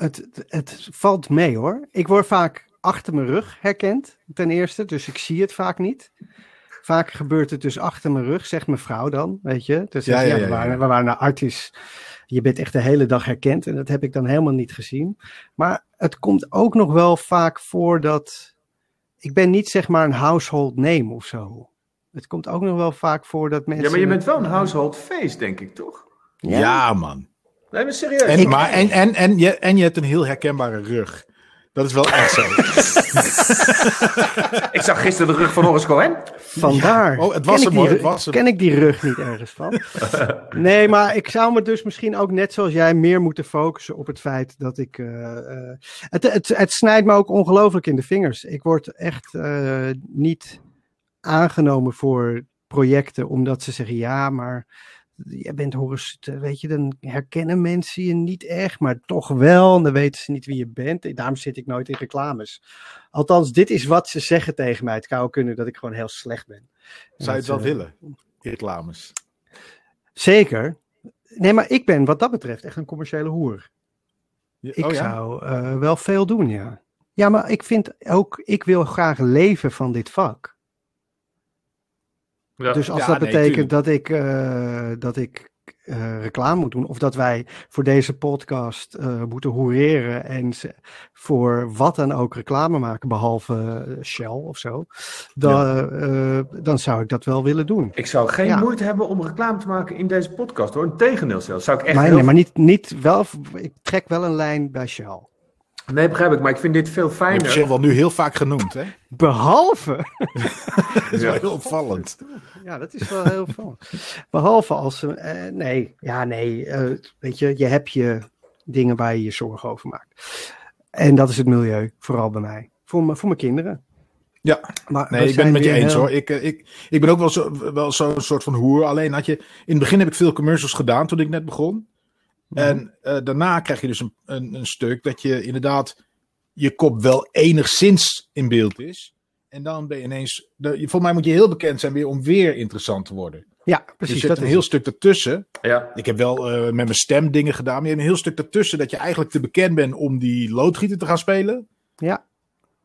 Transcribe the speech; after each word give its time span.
het, 0.00 0.44
het 0.48 0.88
valt 0.92 1.28
mee 1.28 1.56
hoor. 1.56 1.88
Ik 1.90 2.08
word 2.08 2.26
vaak 2.26 2.68
achter 2.80 3.14
mijn 3.14 3.26
rug 3.26 3.56
herkend, 3.60 4.18
ten 4.34 4.50
eerste. 4.50 4.84
Dus 4.84 5.08
ik 5.08 5.18
zie 5.18 5.40
het 5.40 5.52
vaak 5.52 5.78
niet. 5.78 6.12
Vaak 6.82 7.10
gebeurt 7.10 7.50
het 7.50 7.60
dus 7.60 7.78
achter 7.78 8.12
mijn 8.12 8.24
rug, 8.24 8.46
zegt 8.46 8.66
mijn 8.66 8.78
vrouw 8.78 9.08
dan, 9.08 9.38
weet 9.42 9.66
je. 9.66 9.86
Dus 9.88 10.04
Ja, 10.04 10.20
ja, 10.20 10.36
ja, 10.36 10.42
we, 10.42 10.48
waren, 10.48 10.78
we 10.78 10.86
waren 10.86 11.04
naar 11.04 11.16
Artis. 11.16 11.74
Je 12.26 12.40
bent 12.40 12.58
echt 12.58 12.72
de 12.72 12.80
hele 12.80 13.06
dag 13.06 13.24
herkend 13.24 13.66
en 13.66 13.76
dat 13.76 13.88
heb 13.88 14.02
ik 14.02 14.12
dan 14.12 14.26
helemaal 14.26 14.52
niet 14.52 14.72
gezien. 14.72 15.18
Maar 15.54 15.84
het 15.96 16.18
komt 16.18 16.52
ook 16.52 16.74
nog 16.74 16.92
wel 16.92 17.16
vaak 17.16 17.60
voor 17.60 18.00
dat... 18.00 18.54
Ik 19.18 19.34
ben 19.34 19.50
niet 19.50 19.68
zeg 19.68 19.88
maar 19.88 20.04
een 20.04 20.12
household 20.12 20.76
name 20.76 21.14
of 21.14 21.24
zo. 21.24 21.70
Het 22.12 22.26
komt 22.26 22.48
ook 22.48 22.62
nog 22.62 22.76
wel 22.76 22.92
vaak 22.92 23.24
voor 23.24 23.50
dat 23.50 23.66
mensen... 23.66 23.84
Ja, 23.84 23.90
maar 23.90 24.00
je 24.00 24.06
bent 24.06 24.24
wel 24.24 24.36
een 24.36 24.44
household 24.44 24.96
face, 24.96 25.38
denk 25.38 25.60
ik, 25.60 25.74
toch? 25.74 26.06
Ja, 26.36 26.92
man. 26.92 27.29
Nee, 27.70 27.84
maar 27.84 27.92
serieus. 27.92 28.22
En, 28.22 28.48
maar, 28.48 28.70
en, 28.70 28.90
en, 28.90 29.14
en, 29.14 29.38
je, 29.38 29.58
en 29.58 29.76
je 29.76 29.82
hebt 29.82 29.96
een 29.96 30.04
heel 30.04 30.26
herkenbare 30.26 30.82
rug. 30.82 31.24
Dat 31.72 31.84
is 31.84 31.92
wel 31.92 32.10
echt 32.10 32.32
zo. 32.32 32.42
Ik 34.78 34.82
zag 34.82 35.00
gisteren 35.00 35.34
de 35.34 35.40
rug 35.40 35.52
van 35.52 35.64
Horace 35.64 35.86
Cohen. 35.86 36.16
Vandaar. 36.36 37.18
Oh, 37.18 37.34
het 37.34 37.46
was 37.46 37.62
ken 37.62 37.74
hoor, 37.74 37.88
hem. 37.88 38.16
Ken 38.30 38.46
ik 38.46 38.58
die 38.58 38.74
rug 38.74 39.02
niet 39.02 39.18
ergens 39.18 39.50
van? 39.50 39.80
nee, 40.56 40.88
maar 40.88 41.16
ik 41.16 41.28
zou 41.28 41.52
me 41.52 41.62
dus 41.62 41.82
misschien 41.82 42.16
ook 42.16 42.30
net 42.30 42.52
zoals 42.52 42.72
jij 42.72 42.94
meer 42.94 43.20
moeten 43.20 43.44
focussen 43.44 43.96
op 43.96 44.06
het 44.06 44.20
feit 44.20 44.54
dat 44.58 44.78
ik. 44.78 44.98
eh, 44.98 45.36
eh, 45.36 45.76
het, 46.08 46.32
het, 46.32 46.48
het 46.48 46.72
snijdt 46.72 47.06
me 47.06 47.12
ook 47.12 47.28
ongelooflijk 47.28 47.86
in 47.86 47.96
de 47.96 48.02
vingers. 48.02 48.44
Ik 48.44 48.62
word 48.62 48.88
echt 48.88 49.34
eh, 49.34 49.88
niet 50.08 50.60
aangenomen 51.20 51.92
voor 51.92 52.42
projecten 52.66 53.28
omdat 53.28 53.62
ze 53.62 53.72
zeggen 53.72 53.96
ja, 53.96 54.30
maar. 54.30 54.66
Jij 55.24 55.54
bent 55.54 55.74
Horus, 55.74 56.18
weet 56.20 56.60
je, 56.60 56.68
dan 56.68 56.96
herkennen 57.00 57.60
mensen 57.60 58.02
je 58.02 58.14
niet 58.14 58.44
echt, 58.44 58.80
maar 58.80 59.00
toch 59.00 59.28
wel. 59.28 59.76
En 59.76 59.82
dan 59.82 59.92
weten 59.92 60.20
ze 60.20 60.32
niet 60.32 60.46
wie 60.46 60.56
je 60.56 60.66
bent. 60.66 61.16
Daarom 61.16 61.36
zit 61.36 61.56
ik 61.56 61.66
nooit 61.66 61.88
in 61.88 61.96
reclames. 61.98 62.62
Althans, 63.10 63.52
dit 63.52 63.70
is 63.70 63.84
wat 63.84 64.08
ze 64.08 64.20
zeggen 64.20 64.54
tegen 64.54 64.84
mij. 64.84 64.94
Het 64.94 65.04
zou 65.04 65.22
ook 65.22 65.32
kunnen 65.32 65.56
dat 65.56 65.66
ik 65.66 65.76
gewoon 65.76 65.94
heel 65.94 66.08
slecht 66.08 66.46
ben. 66.46 66.68
Zou 67.16 67.30
je 67.30 67.36
het 67.36 67.46
wel 67.46 67.56
eh, 67.56 67.62
willen? 67.62 67.94
Reclames. 68.40 69.12
Zeker. 70.12 70.76
Nee, 71.28 71.52
maar 71.52 71.70
ik 71.70 71.86
ben 71.86 72.04
wat 72.04 72.18
dat 72.18 72.30
betreft 72.30 72.64
echt 72.64 72.76
een 72.76 72.84
commerciële 72.84 73.28
hoer. 73.28 73.70
Ja, 74.58 74.72
Ik 74.74 74.84
oh 74.84 74.92
ja? 74.92 75.10
zou 75.10 75.44
eh, 75.44 75.78
wel 75.78 75.96
veel 75.96 76.26
doen, 76.26 76.48
ja. 76.48 76.82
Ja, 77.12 77.28
maar 77.28 77.50
ik 77.50 77.62
vind 77.62 78.06
ook, 78.06 78.42
ik 78.44 78.64
wil 78.64 78.84
graag 78.84 79.18
leven 79.18 79.72
van 79.72 79.92
dit 79.92 80.10
vak. 80.10 80.56
Ja. 82.62 82.72
Dus 82.72 82.90
als 82.90 83.00
Ja, 83.00 83.06
dat 83.06 83.20
nee, 83.20 83.30
betekent 83.30 83.52
tuurlijk. 83.52 83.70
dat 83.70 83.86
ik, 83.86 84.08
eh, 84.08 84.90
dat 84.98 85.16
ik 85.16 85.48
eh, 85.84 86.22
reclame 86.22 86.60
moet 86.60 86.70
doen, 86.70 86.86
of 86.86 86.98
dat 86.98 87.14
wij 87.14 87.46
voor 87.68 87.84
deze 87.84 88.16
podcast 88.16 88.94
eh, 88.94 89.22
moeten 89.28 89.50
hoereren 89.50 90.24
en 90.24 90.52
voor 91.12 91.72
wat 91.76 91.96
dan 91.96 92.12
ook 92.12 92.34
reclame 92.34 92.78
maken, 92.78 93.08
behalve 93.08 93.84
eh, 93.96 94.02
Shell 94.04 94.26
of 94.26 94.58
zo, 94.58 94.84
dan, 95.34 95.90
eh, 95.90 96.40
dan 96.62 96.78
zou 96.78 97.02
ik 97.02 97.08
dat 97.08 97.24
wel 97.24 97.44
willen 97.44 97.66
doen. 97.66 97.90
Ik 97.94 98.06
zou 98.06 98.28
geen 98.28 98.46
Ja. 98.46 98.58
moeite 98.58 98.84
hebben 98.84 99.08
om 99.08 99.22
reclame 99.22 99.58
te 99.58 99.68
maken 99.68 99.96
in 99.96 100.06
deze 100.06 100.30
podcast, 100.30 100.74
hoor. 100.74 100.84
Integendeel 100.84 101.40
zelfs. 101.40 101.64
Zou 101.64 101.78
ik 101.78 101.84
echt 101.84 101.94
Maar, 101.96 102.04
heel... 102.04 102.14
nee, 102.14 102.24
maar 102.24 102.34
niet, 102.34 102.56
niet 102.56 103.00
wel, 103.00 103.24
ik 103.54 103.72
trek 103.82 104.08
wel 104.08 104.24
een 104.24 104.34
lijn 104.34 104.70
bij 104.70 104.86
Shell. 104.86 105.28
Nee, 105.92 106.08
begrijp 106.08 106.32
ik. 106.32 106.40
Maar 106.40 106.50
ik 106.50 106.56
vind 106.58 106.74
dit 106.74 106.88
veel 106.88 107.02
Je 107.02 107.08
hebt 107.08 107.22
fijner. 107.22 107.50
zich 107.50 107.66
wel 107.66 107.80
nu 107.80 107.92
heel 107.92 108.10
vaak 108.10 108.34
genoemd, 108.34 108.72
hè? 108.74 108.82
Behalve 109.08 109.96
Dat 110.94 111.12
is 111.12 111.20
Ja. 111.20 111.30
wel 111.30 111.40
heel 111.40 111.52
opvallend. 111.52 112.16
Ja, 112.64 112.78
dat 112.78 112.94
is 112.94 113.08
wel 113.10 113.24
heel 113.24 113.46
veel. 113.54 113.78
Behalve 114.30 114.74
als 114.74 114.98
ze. 114.98 115.12
eh, 115.14 115.52
nee, 115.52 115.94
ja, 115.98 116.24
nee. 116.24 116.66
eh, 116.66 116.98
weet 117.18 117.38
je, 117.38 117.54
je 117.56 117.66
hebt 117.66 117.90
je 117.90 118.18
dingen 118.64 118.96
waar 118.96 119.16
je 119.16 119.22
je 119.22 119.30
zorgen 119.30 119.68
over 119.68 119.88
maakt. 119.88 120.22
En 120.90 121.14
dat 121.14 121.28
is 121.28 121.36
het 121.36 121.46
milieu, 121.46 121.90
vooral 121.98 122.30
bij 122.30 122.40
mij. 122.40 122.70
Voor, 122.84 123.16
voor 123.16 123.28
mijn 123.28 123.40
kinderen. 123.40 123.84
Ja, 124.42 124.60
Maar 124.88 125.06
nee, 125.10 125.28
ik 125.28 125.36
ben 125.36 125.44
het 125.44 125.52
met 125.54 125.64
je 125.64 125.72
eens 125.72 125.92
heel- 125.92 126.00
hoor. 126.00 126.10
Ik, 126.10 126.30
eh, 126.30 126.44
ik, 126.44 126.86
ik 126.90 127.00
ben 127.00 127.10
ook 127.10 127.18
wel 127.18 127.28
zo'n 127.30 127.72
wel 127.74 127.92
zo'n 127.92 128.20
soort 128.20 128.42
van 128.42 128.54
hoer. 128.54 128.84
Alleen 128.84 129.12
had 129.12 129.26
je. 129.26 129.36
In 129.36 129.42
het 129.66 129.78
begin 129.78 129.98
heb 129.98 130.08
ik 130.08 130.14
veel 130.14 130.32
commercials 130.32 130.72
gedaan 130.72 131.06
toen 131.06 131.20
ik 131.20 131.28
net 131.28 131.44
begon. 131.44 131.86
En 132.54 132.94
eh, 133.02 133.18
daarna 133.24 133.60
krijg 133.60 133.80
je 133.80 133.86
dus 133.86 134.00
een, 134.00 134.14
een, 134.24 134.54
een 134.54 134.66
stuk 134.66 135.02
dat 135.02 135.22
je 135.22 135.42
inderdaad. 135.42 135.96
je 136.52 136.74
kop 136.74 137.02
wel 137.02 137.28
enigszins 137.30 138.28
in 138.32 138.48
beeld 138.48 138.78
is. 138.80 139.14
En 139.48 139.62
dan 139.62 139.86
ben 139.86 139.98
je 139.98 140.04
ineens. 140.04 140.48
De, 140.56 140.68
volgens 140.76 141.02
mij 141.02 141.12
moet 141.12 141.24
je 141.24 141.30
heel 141.30 141.48
bekend 141.48 141.80
zijn 141.80 141.92
weer 141.92 142.06
om 142.06 142.22
weer 142.22 142.56
interessant 142.56 143.06
te 143.06 143.14
worden. 143.14 143.44
Ja, 143.64 143.82
Dus 143.86 143.94
precies. 143.96 144.20
je 144.20 144.26
hebt 144.26 144.34
dat 144.34 144.38
een 144.44 144.50
heel 144.50 144.56
het. 144.60 144.66
stuk 144.66 144.86
ertussen. 144.86 145.46
Ja. 145.62 145.90
Ik 145.94 146.06
heb 146.06 146.16
wel 146.16 146.50
eh, 146.50 146.62
met 146.62 146.74
mijn 146.74 146.94
stem 146.94 147.30
dingen 147.30 147.54
gedaan. 147.54 147.74
Maar 147.74 147.82
je 147.82 147.88
hebt 147.88 148.00
een 148.00 148.06
heel 148.08 148.16
stuk 148.16 148.38
ertussen 148.38 148.78
dat 148.78 148.90
je 148.90 148.96
eigenlijk 148.96 149.30
te 149.30 149.40
bekend 149.40 149.74
bent 149.74 149.94
om 149.94 150.18
die 150.18 150.50
loodgieter 150.52 150.98
te 150.98 151.06
gaan 151.06 151.18
spelen. 151.18 151.68
Ja, 151.96 152.24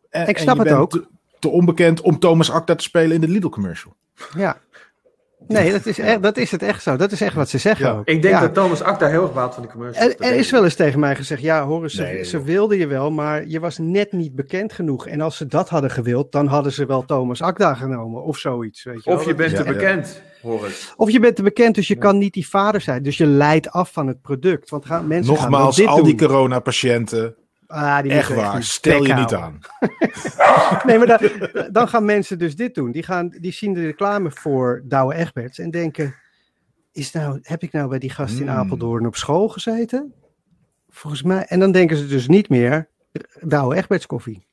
En, 0.10 0.28
Ik 0.28 0.36
en 0.36 0.42
snap 0.42 0.56
je 0.56 0.62
het 0.62 0.70
bent 0.70 0.82
ook. 0.82 0.92
Te, 0.92 1.08
te 1.40 1.50
onbekend 1.50 2.02
om 2.02 2.20
Thomas 2.20 2.52
Acta 2.52 2.76
te 2.76 2.84
spelen 2.84 3.12
in 3.16 3.22
de 3.22 3.28
Lidl 3.28 3.50
commercial. 3.50 3.96
ja. 4.38 4.62
Nee, 5.48 5.72
dat 5.72 5.86
is, 5.86 6.00
echt, 6.00 6.22
dat 6.24 6.38
is 6.38 6.52
het 6.52 6.62
echt 6.64 6.84
zo. 6.84 6.96
Dat 6.96 7.12
is 7.12 7.22
echt 7.22 7.36
wat 7.36 7.50
ze 7.50 7.58
zeggen 7.58 7.86
Ja. 7.86 7.92
ook. 7.92 8.08
Ik 8.08 8.22
denk 8.22 8.34
Ja. 8.34 8.40
dat 8.42 8.54
Thomas 8.54 8.82
Acta 8.82 9.08
heel 9.08 9.22
erg 9.22 9.34
baat 9.34 9.54
van 9.54 9.64
die 9.64 9.72
commercial. 9.72 10.10
Er, 10.10 10.16
er 10.20 10.34
is 10.36 10.52
wel 10.52 10.64
eens 10.64 10.76
tegen 10.76 11.00
mij 11.00 11.16
gezegd, 11.16 11.42
ja, 11.42 11.66
horen 11.66 11.92
ze, 11.92 12.02
Nee, 12.02 12.24
ze 12.24 12.44
wilden 12.44 12.78
je 12.78 12.88
wel, 12.88 13.12
maar 13.12 13.48
je 13.48 13.60
was 13.60 13.78
net 13.78 14.12
niet 14.12 14.36
bekend 14.36 14.74
genoeg. 14.74 15.08
En 15.08 15.22
als 15.22 15.38
ze 15.38 15.46
dat 15.46 15.70
hadden 15.70 15.92
gewild, 15.92 16.32
dan 16.32 16.48
hadden 16.48 16.72
ze 16.72 16.86
wel 16.86 17.06
Thomas 17.06 17.42
Akda 17.42 17.74
genomen 17.74 18.24
of 18.24 18.38
zoiets. 18.38 18.84
Weet 18.84 19.04
je 19.04 19.10
wel. 19.10 19.20
Of 19.20 19.26
je 19.26 19.36
bent 19.36 19.56
te 19.56 19.64
bekend. 19.64 20.22
Of 20.96 21.10
je 21.12 21.20
bent 21.20 21.36
te 21.36 21.44
bekend, 21.44 21.76
dus 21.76 21.88
je 21.88 21.96
kan 21.96 22.18
niet 22.18 22.34
die 22.34 22.48
vader 22.50 22.82
zijn. 22.82 23.04
Dus 23.04 23.18
je 23.18 23.26
leidt 23.26 23.70
af 23.70 23.92
van 23.94 24.08
het 24.08 24.22
product. 24.22 24.70
Want 24.70 24.86
gaan, 24.86 25.08
mensen 25.08 25.36
gaan 25.38 25.50
Nogmaals, 25.52 25.78
wel 25.78 25.86
dit 25.88 25.96
al 25.96 26.04
die 26.04 26.16
coronapatiënten. 26.18 27.36
Ah, 27.68 28.02
die 28.02 28.12
Echt 28.12 28.34
waar, 28.34 28.56
een 28.56 28.64
stel 28.64 29.06
je 29.06 29.14
niet 29.14 29.34
aan. 29.34 29.60
Nee, 30.86 30.98
maar 30.98 31.08
dan, 31.08 31.20
dan 31.72 31.88
gaan 31.88 32.06
mensen 32.06 32.38
dus 32.40 32.56
dit 32.56 32.76
doen. 32.76 32.92
Die, 32.92 33.04
gaan, 33.04 33.30
die 33.40 33.52
zien 33.52 33.74
de 33.74 33.82
reclame 33.86 34.32
voor 34.32 34.82
Douwe 34.84 35.14
Egberts 35.16 35.60
en 35.60 35.72
denken... 35.72 36.16
Is 36.92 37.12
nou, 37.12 37.40
heb 37.42 37.62
ik 37.64 37.72
nou 37.72 37.90
bij 37.90 38.00
die 38.00 38.10
gast 38.10 38.40
in 38.40 38.48
Hmm. 38.48 38.58
Apeldoorn 38.58 39.06
op 39.06 39.16
school 39.16 39.48
gezeten? 39.48 40.14
Volgens 40.90 41.24
mij. 41.24 41.46
En 41.48 41.60
dan 41.60 41.72
denken 41.72 41.98
ze 41.98 42.08
dus 42.08 42.28
niet 42.28 42.50
meer 42.50 42.88
Douwe 43.42 43.76
Egberts 43.76 44.06
koffie. 44.06 44.46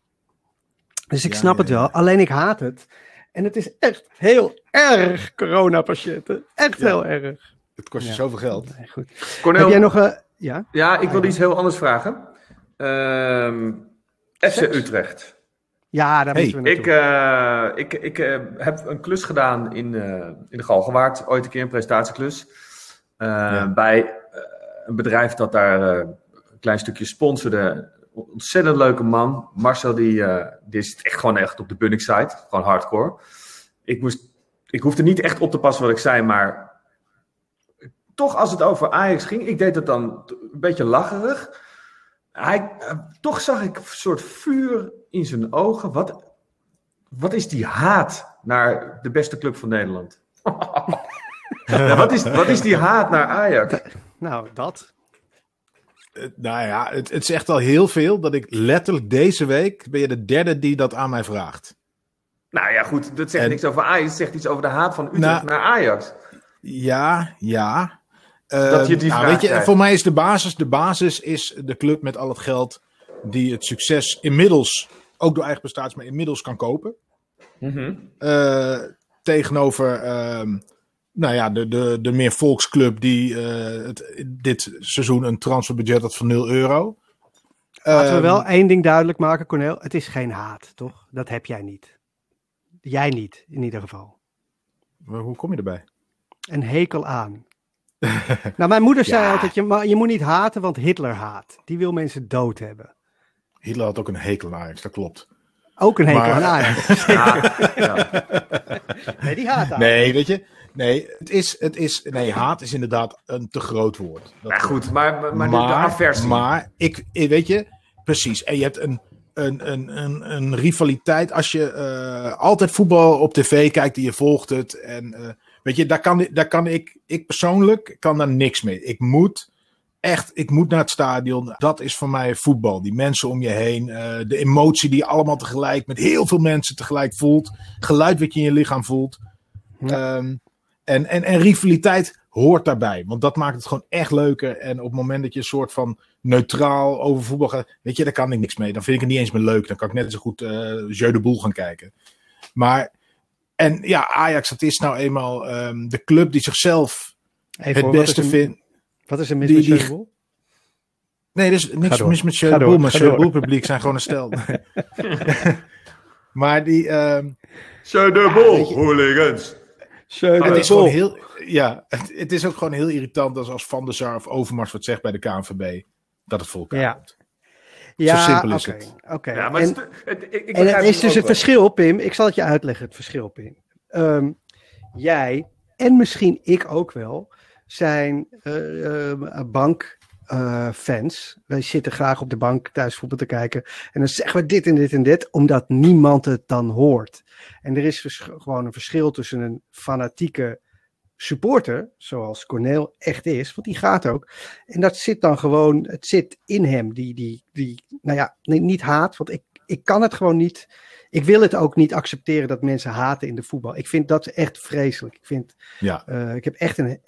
Dus 1.06 1.24
ik 1.24 1.32
Ja, 1.32 1.38
snap 1.38 1.54
ja, 1.54 1.60
het 1.60 1.70
wel. 1.70 1.80
ja. 1.82 1.88
Alleen 1.92 2.20
ik 2.20 2.28
haat 2.28 2.60
het. 2.60 2.86
En 3.32 3.44
het 3.44 3.56
is 3.56 3.78
echt 3.78 4.08
heel 4.16 4.60
erg, 4.70 5.34
coronapatiënten. 5.34 6.44
Echt 6.54 6.78
Ja. 6.78 6.86
heel 6.86 7.06
erg. 7.06 7.54
Het 7.74 7.88
kost 7.88 8.02
je 8.04 8.08
Ja. 8.10 8.14
zoveel 8.16 8.38
geld. 8.38 8.78
Nee, 8.78 8.88
goed. 8.88 9.38
Cornel, 9.42 9.60
Heb 9.62 9.70
jij 9.70 9.78
nog... 9.78 9.96
eh, 9.96 10.10
ja? 10.36 10.66
ja, 10.72 10.98
ik 10.98 11.08
wil 11.08 11.24
iets 11.24 11.38
heel 11.38 11.56
anders 11.56 11.76
vragen. 11.76 12.28
Ehm 12.82 13.72
FC? 14.38 14.60
Utrecht. 14.60 15.40
Ja, 15.88 16.24
daar 16.24 16.34
Hey, 16.34 16.42
moeten 16.42 16.62
we 16.62 16.70
Ik, 16.70 16.86
eh, 16.86 17.68
ik, 17.74 17.92
ik 17.94 18.18
eh, 18.18 18.38
heb 18.56 18.86
een 18.86 19.00
klus 19.00 19.24
gedaan 19.24 19.72
in, 19.74 19.94
eh, 19.94 20.26
in 20.48 20.58
de 20.58 20.62
Galgenwaard. 20.62 21.26
Ooit 21.26 21.44
een 21.44 21.50
keer 21.50 21.62
een 21.62 21.68
presentatieklus. 21.68 22.46
Eh, 23.16 23.28
Ja. 23.28 23.68
Bij 23.68 24.14
een 24.86 24.96
bedrijf 24.96 25.34
dat 25.34 25.52
daar 25.52 25.90
eh, 26.00 26.08
een 26.50 26.58
klein 26.60 26.78
stukje 26.78 27.04
sponsorde. 27.04 27.90
Ontzettend 28.12 28.76
leuke 28.76 29.02
man. 29.02 29.48
Marcel, 29.54 29.94
die, 29.94 30.24
eh, 30.24 30.46
die 30.64 30.80
is 30.80 31.02
echt 31.02 31.18
gewoon 31.20 31.36
echt 31.36 31.60
op 31.60 31.68
de 31.68 31.76
Bunnik 31.76 32.00
site. 32.00 32.36
Gewoon 32.48 32.64
hardcore. 32.64 33.14
Ik, 33.84 34.00
moest, 34.00 34.30
ik 34.66 34.82
hoefde 34.82 35.02
niet 35.02 35.20
echt 35.20 35.40
op 35.40 35.50
te 35.50 35.58
passen 35.58 35.82
wat 35.82 35.92
ik 35.92 35.98
zei, 35.98 36.22
maar 36.22 36.80
toch 38.14 38.36
als 38.36 38.50
het 38.50 38.62
over 38.62 38.90
Ajax 38.90 39.24
ging, 39.24 39.46
ik 39.46 39.58
deed 39.58 39.74
het 39.74 39.86
dan 39.86 40.02
een 40.52 40.60
beetje 40.60 40.84
lacherig. 40.84 41.70
Hij, 42.32 42.70
eh, 42.78 42.98
toch 43.20 43.40
zag 43.40 43.62
ik 43.62 43.76
een 43.76 43.82
soort 43.84 44.22
vuur 44.22 44.92
in 45.10 45.24
zijn 45.26 45.52
ogen. 45.52 45.92
Wat, 45.92 46.24
wat 47.08 47.32
is 47.32 47.48
die 47.48 47.66
haat 47.66 48.36
naar 48.42 48.98
de 49.02 49.10
beste 49.10 49.38
club 49.38 49.56
van 49.56 49.68
Nederland? 49.68 50.20
Ja, 51.64 51.96
wat, 51.96 52.12
is, 52.12 52.22
wat 52.22 52.48
is 52.48 52.60
die 52.60 52.76
haat 52.76 53.10
naar 53.10 53.26
Ajax? 53.26 53.74
Nou, 54.18 54.48
dat. 54.54 54.94
Eh, 56.12 56.26
nou 56.36 56.66
ja, 56.66 56.88
het, 56.90 57.10
het 57.10 57.24
zegt 57.24 57.48
al 57.48 57.56
heel 57.58 57.88
veel 57.88 58.20
dat 58.20 58.34
ik 58.34 58.46
letterlijk 58.48 59.10
deze 59.10 59.44
week 59.44 59.90
ben 59.90 60.00
je 60.00 60.08
de 60.08 60.24
derde 60.24 60.58
die 60.58 60.76
dat 60.76 60.94
aan 60.94 61.10
mij 61.10 61.24
vraagt. 61.24 61.76
Nou 62.50 62.72
ja, 62.72 62.82
goed, 62.82 63.16
dat 63.16 63.30
zegt 63.30 63.44
En- 63.44 63.50
niks 63.50 63.64
over 63.64 63.82
Ajax. 63.82 64.08
Het 64.08 64.16
zegt 64.16 64.34
iets 64.34 64.46
over 64.46 64.62
de 64.62 64.68
haat 64.68 64.94
van 64.94 65.04
Utrecht 65.04 65.22
Nou, 65.24 65.44
naar 65.44 65.60
Ajax. 65.60 66.12
Ja, 66.60 67.34
ja. 67.38 68.00
Dat 68.52 68.86
je 68.86 68.96
die 68.96 69.08
nou, 69.08 69.20
vraag 69.20 69.32
weet 69.32 69.40
je, 69.40 69.46
krijgt. 69.46 69.64
voor 69.64 69.76
mij 69.76 69.92
is 69.92 70.02
de 70.02 70.12
basis, 70.12 70.54
de 70.54 70.66
basis 70.66 71.20
is 71.20 71.54
de 71.64 71.76
club 71.76 72.02
met 72.02 72.16
al 72.16 72.28
het 72.28 72.38
geld 72.38 72.82
die 73.22 73.52
het 73.52 73.64
succes 73.64 74.18
inmiddels, 74.20 74.88
ook 75.16 75.34
door 75.34 75.44
eigen 75.44 75.60
prestaties, 75.60 75.94
maar 75.94 76.06
inmiddels 76.06 76.40
kan 76.40 76.56
kopen. 76.56 76.94
Mhm. 77.58 77.94
Eh, 78.18 78.78
tegenover 79.22 79.94
ehm, 79.94 80.58
nou 81.12 81.34
ja, 81.34 81.50
de, 81.50 81.68
de, 81.68 81.98
de 82.00 82.12
meer 82.12 82.32
volksclub 82.32 83.00
die 83.00 83.40
eh, 83.40 83.86
het, 83.86 84.24
dit 84.26 84.76
seizoen 84.78 85.24
een 85.24 85.38
transferbudget 85.38 86.02
had 86.02 86.16
van 86.16 86.26
0 86.26 86.48
euro. 86.48 86.96
Laten 87.82 88.08
we 88.08 88.14
Ehm, 88.14 88.22
wel 88.22 88.44
één 88.44 88.66
ding 88.66 88.82
duidelijk 88.82 89.18
maken, 89.18 89.46
Cornel. 89.46 89.76
Het 89.78 89.94
is 89.94 90.08
geen 90.08 90.30
haat, 90.30 90.72
toch? 90.76 91.06
Dat 91.10 91.28
heb 91.28 91.46
jij 91.46 91.62
niet. 91.62 91.98
Jij 92.80 93.08
niet, 93.08 93.44
in 93.48 93.62
ieder 93.62 93.80
geval. 93.80 94.18
maar 94.98 95.20
Hoe 95.20 95.36
kom 95.36 95.50
je 95.50 95.56
erbij? 95.56 95.84
Een 96.50 96.62
hekel 96.62 97.06
aan. 97.06 97.46
nou, 98.56 98.68
mijn 98.68 98.82
moeder 98.82 99.04
zei 99.04 99.22
Ja. 99.22 99.32
altijd, 99.32 99.54
je, 99.54 99.82
je 99.88 99.96
moet 99.96 100.08
niet 100.08 100.20
haten, 100.22 100.60
want 100.62 100.76
Hitler 100.76 101.12
haat. 101.12 101.56
Die 101.64 101.78
wil 101.78 101.92
mensen 101.92 102.28
dood 102.28 102.58
hebben. 102.58 102.94
Hitler 103.58 103.84
had 103.86 103.98
ook 103.98 104.08
een 104.08 104.16
hekel 104.16 104.54
aan 104.54 104.60
Ajax, 104.60 104.82
dat 104.82 104.92
klopt. 104.92 105.28
Ook 105.76 105.98
een 105.98 106.06
hekel 106.06 106.20
Maar- 106.20 106.32
aan 106.32 106.42
Ajax. 106.42 107.06
Ja, 107.06 107.54
ja. 107.76 108.08
Nee, 109.20 109.34
die 109.34 109.48
haat 109.48 109.72
aan. 109.72 109.78
Nee, 109.78 110.12
weet 110.12 110.26
je, 110.26 110.44
nee, 110.72 111.06
het 111.18 111.30
is, 111.30 111.56
het 111.58 111.76
is, 111.76 112.02
nee, 112.10 112.32
haat 112.32 112.60
is 112.60 112.72
inderdaad 112.72 113.22
een 113.26 113.48
te 113.48 113.60
groot 113.60 113.96
woord. 113.96 114.22
Dat 114.42 114.50
Maar 114.50 114.60
goed, 114.60 114.90
maar, 114.92 115.20
maar, 115.20 115.36
maar 115.36 115.50
de- 115.50 115.56
de 115.66 115.72
aversie. 115.72 116.26
Maar 116.28 116.70
ik, 116.76 117.04
ik- 117.12 117.28
weet 117.28 117.46
je, 117.46 117.66
precies. 118.04 118.44
En 118.44 118.56
je 118.56 118.62
hebt 118.62 118.78
een, 118.80 119.00
een, 119.34 119.72
een, 119.72 119.96
een, 120.02 120.30
een 120.32 120.56
rivaliteit. 120.56 121.32
Als 121.32 121.52
je 121.52 121.72
eh, 121.72 122.38
altijd 122.38 122.70
voetbal 122.70 123.18
op 123.18 123.34
tv 123.34 123.70
kijkt 123.70 123.96
en 123.96 124.02
je 124.02 124.12
volgt 124.12 124.48
het. 124.48 124.80
En 124.80 125.14
eh, 125.14 125.28
weet 125.62 125.76
je, 125.76 125.86
daar 125.86 126.00
kan, 126.00 126.28
daar 126.32 126.48
kan 126.48 126.66
ik, 126.66 126.96
ik 127.06 127.26
persoonlijk 127.26 127.96
kan 127.98 128.18
daar 128.18 128.28
niks 128.28 128.62
mee. 128.62 128.82
Ik 128.82 129.00
moet 129.00 129.50
echt, 130.00 130.30
ik 130.34 130.50
moet 130.50 130.68
naar 130.68 130.78
het 130.80 130.90
stadion. 130.90 131.54
Dat 131.58 131.80
is 131.80 131.96
voor 131.96 132.10
mij 132.10 132.34
voetbal. 132.34 132.82
Die 132.82 132.94
mensen 132.94 133.28
om 133.28 133.42
je 133.42 133.48
heen. 133.48 133.88
eh, 133.88 134.18
de 134.26 134.36
emotie 134.36 134.90
die 134.90 134.98
je 134.98 135.06
allemaal 135.06 135.36
tegelijk 135.36 135.86
met 135.86 135.98
heel 135.98 136.26
veel 136.26 136.38
mensen 136.38 136.76
tegelijk 136.76 137.14
voelt. 137.14 137.50
Geluid 137.78 138.20
wat 138.20 138.34
je 138.34 138.40
in 138.40 138.46
je 138.46 138.52
lichaam 138.52 138.84
voelt. 138.84 139.18
Ehm, 139.86 140.36
en, 140.84 141.06
en, 141.06 141.24
en 141.24 141.40
rivaliteit 141.40 142.20
hoort 142.28 142.64
daarbij. 142.64 143.04
Want 143.06 143.20
dat 143.20 143.36
maakt 143.36 143.56
het 143.56 143.66
gewoon 143.66 143.84
echt 143.88 144.10
leuker. 144.10 144.56
En 144.56 144.78
op 144.78 144.86
het 144.86 144.94
moment 144.94 145.22
dat 145.22 145.32
je 145.32 145.38
een 145.38 145.44
soort 145.44 145.72
van 145.72 145.98
neutraal 146.20 147.02
over 147.02 147.24
voetbal 147.24 147.48
gaat. 147.48 147.76
Weet 147.82 147.96
je, 147.96 148.04
daar 148.04 148.12
kan 148.12 148.32
ik 148.32 148.38
niks 148.38 148.56
mee. 148.56 148.72
Dan 148.72 148.82
vind 148.82 148.96
ik 148.96 149.02
het 149.02 149.10
niet 149.10 149.20
eens 149.20 149.30
meer 149.30 149.42
leuk. 149.42 149.68
Dan 149.68 149.76
kan 149.76 149.88
ik 149.88 149.94
net 149.94 150.12
zo 150.12 150.18
goed 150.18 150.40
eh 150.40 150.88
Jeu 150.88 151.12
de 151.12 151.20
Boel 151.20 151.40
gaan 151.40 151.52
kijken. 151.52 151.92
Maar, 152.54 152.92
en 153.56 153.78
ja, 153.82 154.08
Ajax, 154.08 154.48
dat 154.48 154.62
is 154.62 154.78
nou 154.78 154.96
eenmaal 154.96 155.48
ehm, 155.48 155.88
de 155.88 156.04
club 156.04 156.32
die 156.32 156.40
zichzelf 156.40 157.14
Even 157.60 157.82
het 157.82 157.90
beste 157.90 158.24
vindt. 158.24 158.60
Wat 159.06 159.20
is 159.20 159.30
er 159.30 159.36
mis 159.36 159.48
Die- 159.48 159.68
met 159.70 159.86
die-? 159.86 160.06
Nee, 161.32 161.46
er 161.46 161.52
is 161.52 161.72
niks 161.72 162.02
mis 162.02 162.22
met 162.22 162.38
door, 162.40 162.58
Boel. 162.58 162.78
Maar 162.78 163.30
publiek 163.30 163.64
zijn 163.64 163.80
gewoon 163.80 163.94
een 163.94 164.00
stel. 164.00 164.32
maar 166.42 166.64
die, 166.64 166.88
ehm, 166.88 167.30
Jeu 167.82 168.10
de 168.12 168.30
Boel, 168.34 168.74
hooligans. 168.74 169.54
Het 170.08 170.56
is 170.56 170.66
gewoon 170.66 170.88
heel, 170.88 171.18
ja, 171.46 171.84
het, 171.88 172.12
het 172.14 172.32
is 172.32 172.44
ook 172.44 172.56
gewoon 172.56 172.72
heel 172.72 172.88
irritant 172.88 173.36
als, 173.36 173.48
als 173.48 173.66
Van 173.66 173.84
der 173.84 173.94
Sar 173.94 174.14
of 174.16 174.26
Overmars 174.26 174.72
wat 174.72 174.84
zegt 174.84 175.02
bij 175.02 175.12
de 175.12 175.18
KNVB. 175.18 175.82
Dat 176.24 176.40
het 176.40 176.48
voor 176.48 176.60
elkaar 176.60 176.80
Ja. 176.80 176.92
komt. 176.92 177.16
Ja, 177.96 178.16
simpel 178.16 178.54
is 178.56 178.68
oké, 178.68 178.76
het. 178.76 178.94
oké. 179.10 179.32
Ja, 179.32 179.48
maar 179.48 179.60
En- 179.60 179.68
het, 179.68 179.88
het, 180.04 180.22
ik, 180.22 180.46
ik 180.46 180.56
En 180.56 180.66
het 180.66 180.84
is 180.84 181.00
dus 181.00 181.10
ook 181.10 181.14
het 181.14 181.14
wel. 181.14 181.24
verschil, 181.24 181.68
Pim. 181.68 181.98
Ik 181.98 182.14
zal 182.14 182.26
het 182.26 182.34
je 182.34 182.42
uitleggen, 182.42 182.84
het 182.86 182.94
verschil, 182.94 183.28
Pim. 183.28 183.56
Ehm, 183.88 184.30
jij, 184.94 185.48
en 185.76 185.96
misschien 185.96 186.38
ik 186.42 186.70
ook 186.72 186.92
wel, 186.92 187.32
zijn 187.66 188.26
eh, 188.42 189.10
eh, 189.10 189.40
bankfans. 189.46 191.38
Wij 191.46 191.60
zitten 191.62 191.92
graag 191.92 192.20
op 192.20 192.30
de 192.30 192.36
bank 192.36 192.68
thuis 192.68 192.94
voetbal 192.96 193.18
te 193.18 193.26
kijken. 193.26 193.62
En 193.92 194.00
dan 194.00 194.08
zeggen 194.08 194.40
we 194.40 194.46
dit 194.46 194.66
en 194.66 194.74
dit 194.74 194.92
en 194.92 195.02
dit, 195.02 195.30
omdat 195.30 195.68
niemand 195.68 196.24
het 196.24 196.42
dan 196.46 196.70
hoort. 196.70 197.22
En 197.62 197.76
er 197.76 197.84
is 197.84 198.00
dus 198.00 198.18
gewoon 198.38 198.66
een 198.66 198.72
verschil 198.72 199.10
tussen 199.10 199.40
een 199.40 199.62
fanatieke 199.70 200.60
supporter, 201.22 201.90
zoals 201.96 202.46
Corneel 202.46 202.94
echt 202.98 203.26
is, 203.26 203.54
want 203.54 203.66
die 203.66 203.76
gaat 203.76 204.06
ook. 204.06 204.30
En 204.66 204.80
dat 204.80 204.96
zit 204.96 205.20
dan 205.20 205.38
gewoon, 205.38 205.86
het 205.88 206.06
zit 206.06 206.38
in 206.44 206.64
hem, 206.64 206.94
die, 206.94 207.14
die, 207.14 207.44
die 207.52 207.82
nou 208.02 208.18
ja, 208.18 208.36
niet 208.42 208.80
haat, 208.80 209.16
want 209.16 209.30
ik, 209.30 209.42
ik 209.66 209.84
kan 209.84 210.02
het 210.02 210.14
gewoon 210.14 210.36
niet. 210.36 210.68
Ik 211.10 211.24
wil 211.24 211.40
het 211.40 211.54
ook 211.54 211.76
niet 211.76 211.94
accepteren 211.94 212.48
dat 212.48 212.62
mensen 212.62 212.90
haten 212.90 213.28
in 213.28 213.34
de 213.34 213.42
voetbal. 213.42 213.76
Ik 213.76 213.88
vind 213.88 214.08
dat 214.08 214.26
echt 214.26 214.58
vreselijk. 214.58 215.14
Ik, 215.14 215.26
vind, 215.26 215.54
Ja. 215.78 216.06
eh, 216.06 216.34
ik 216.34 216.44
heb 216.44 216.54
echt 216.54 216.78
een, 216.78 217.00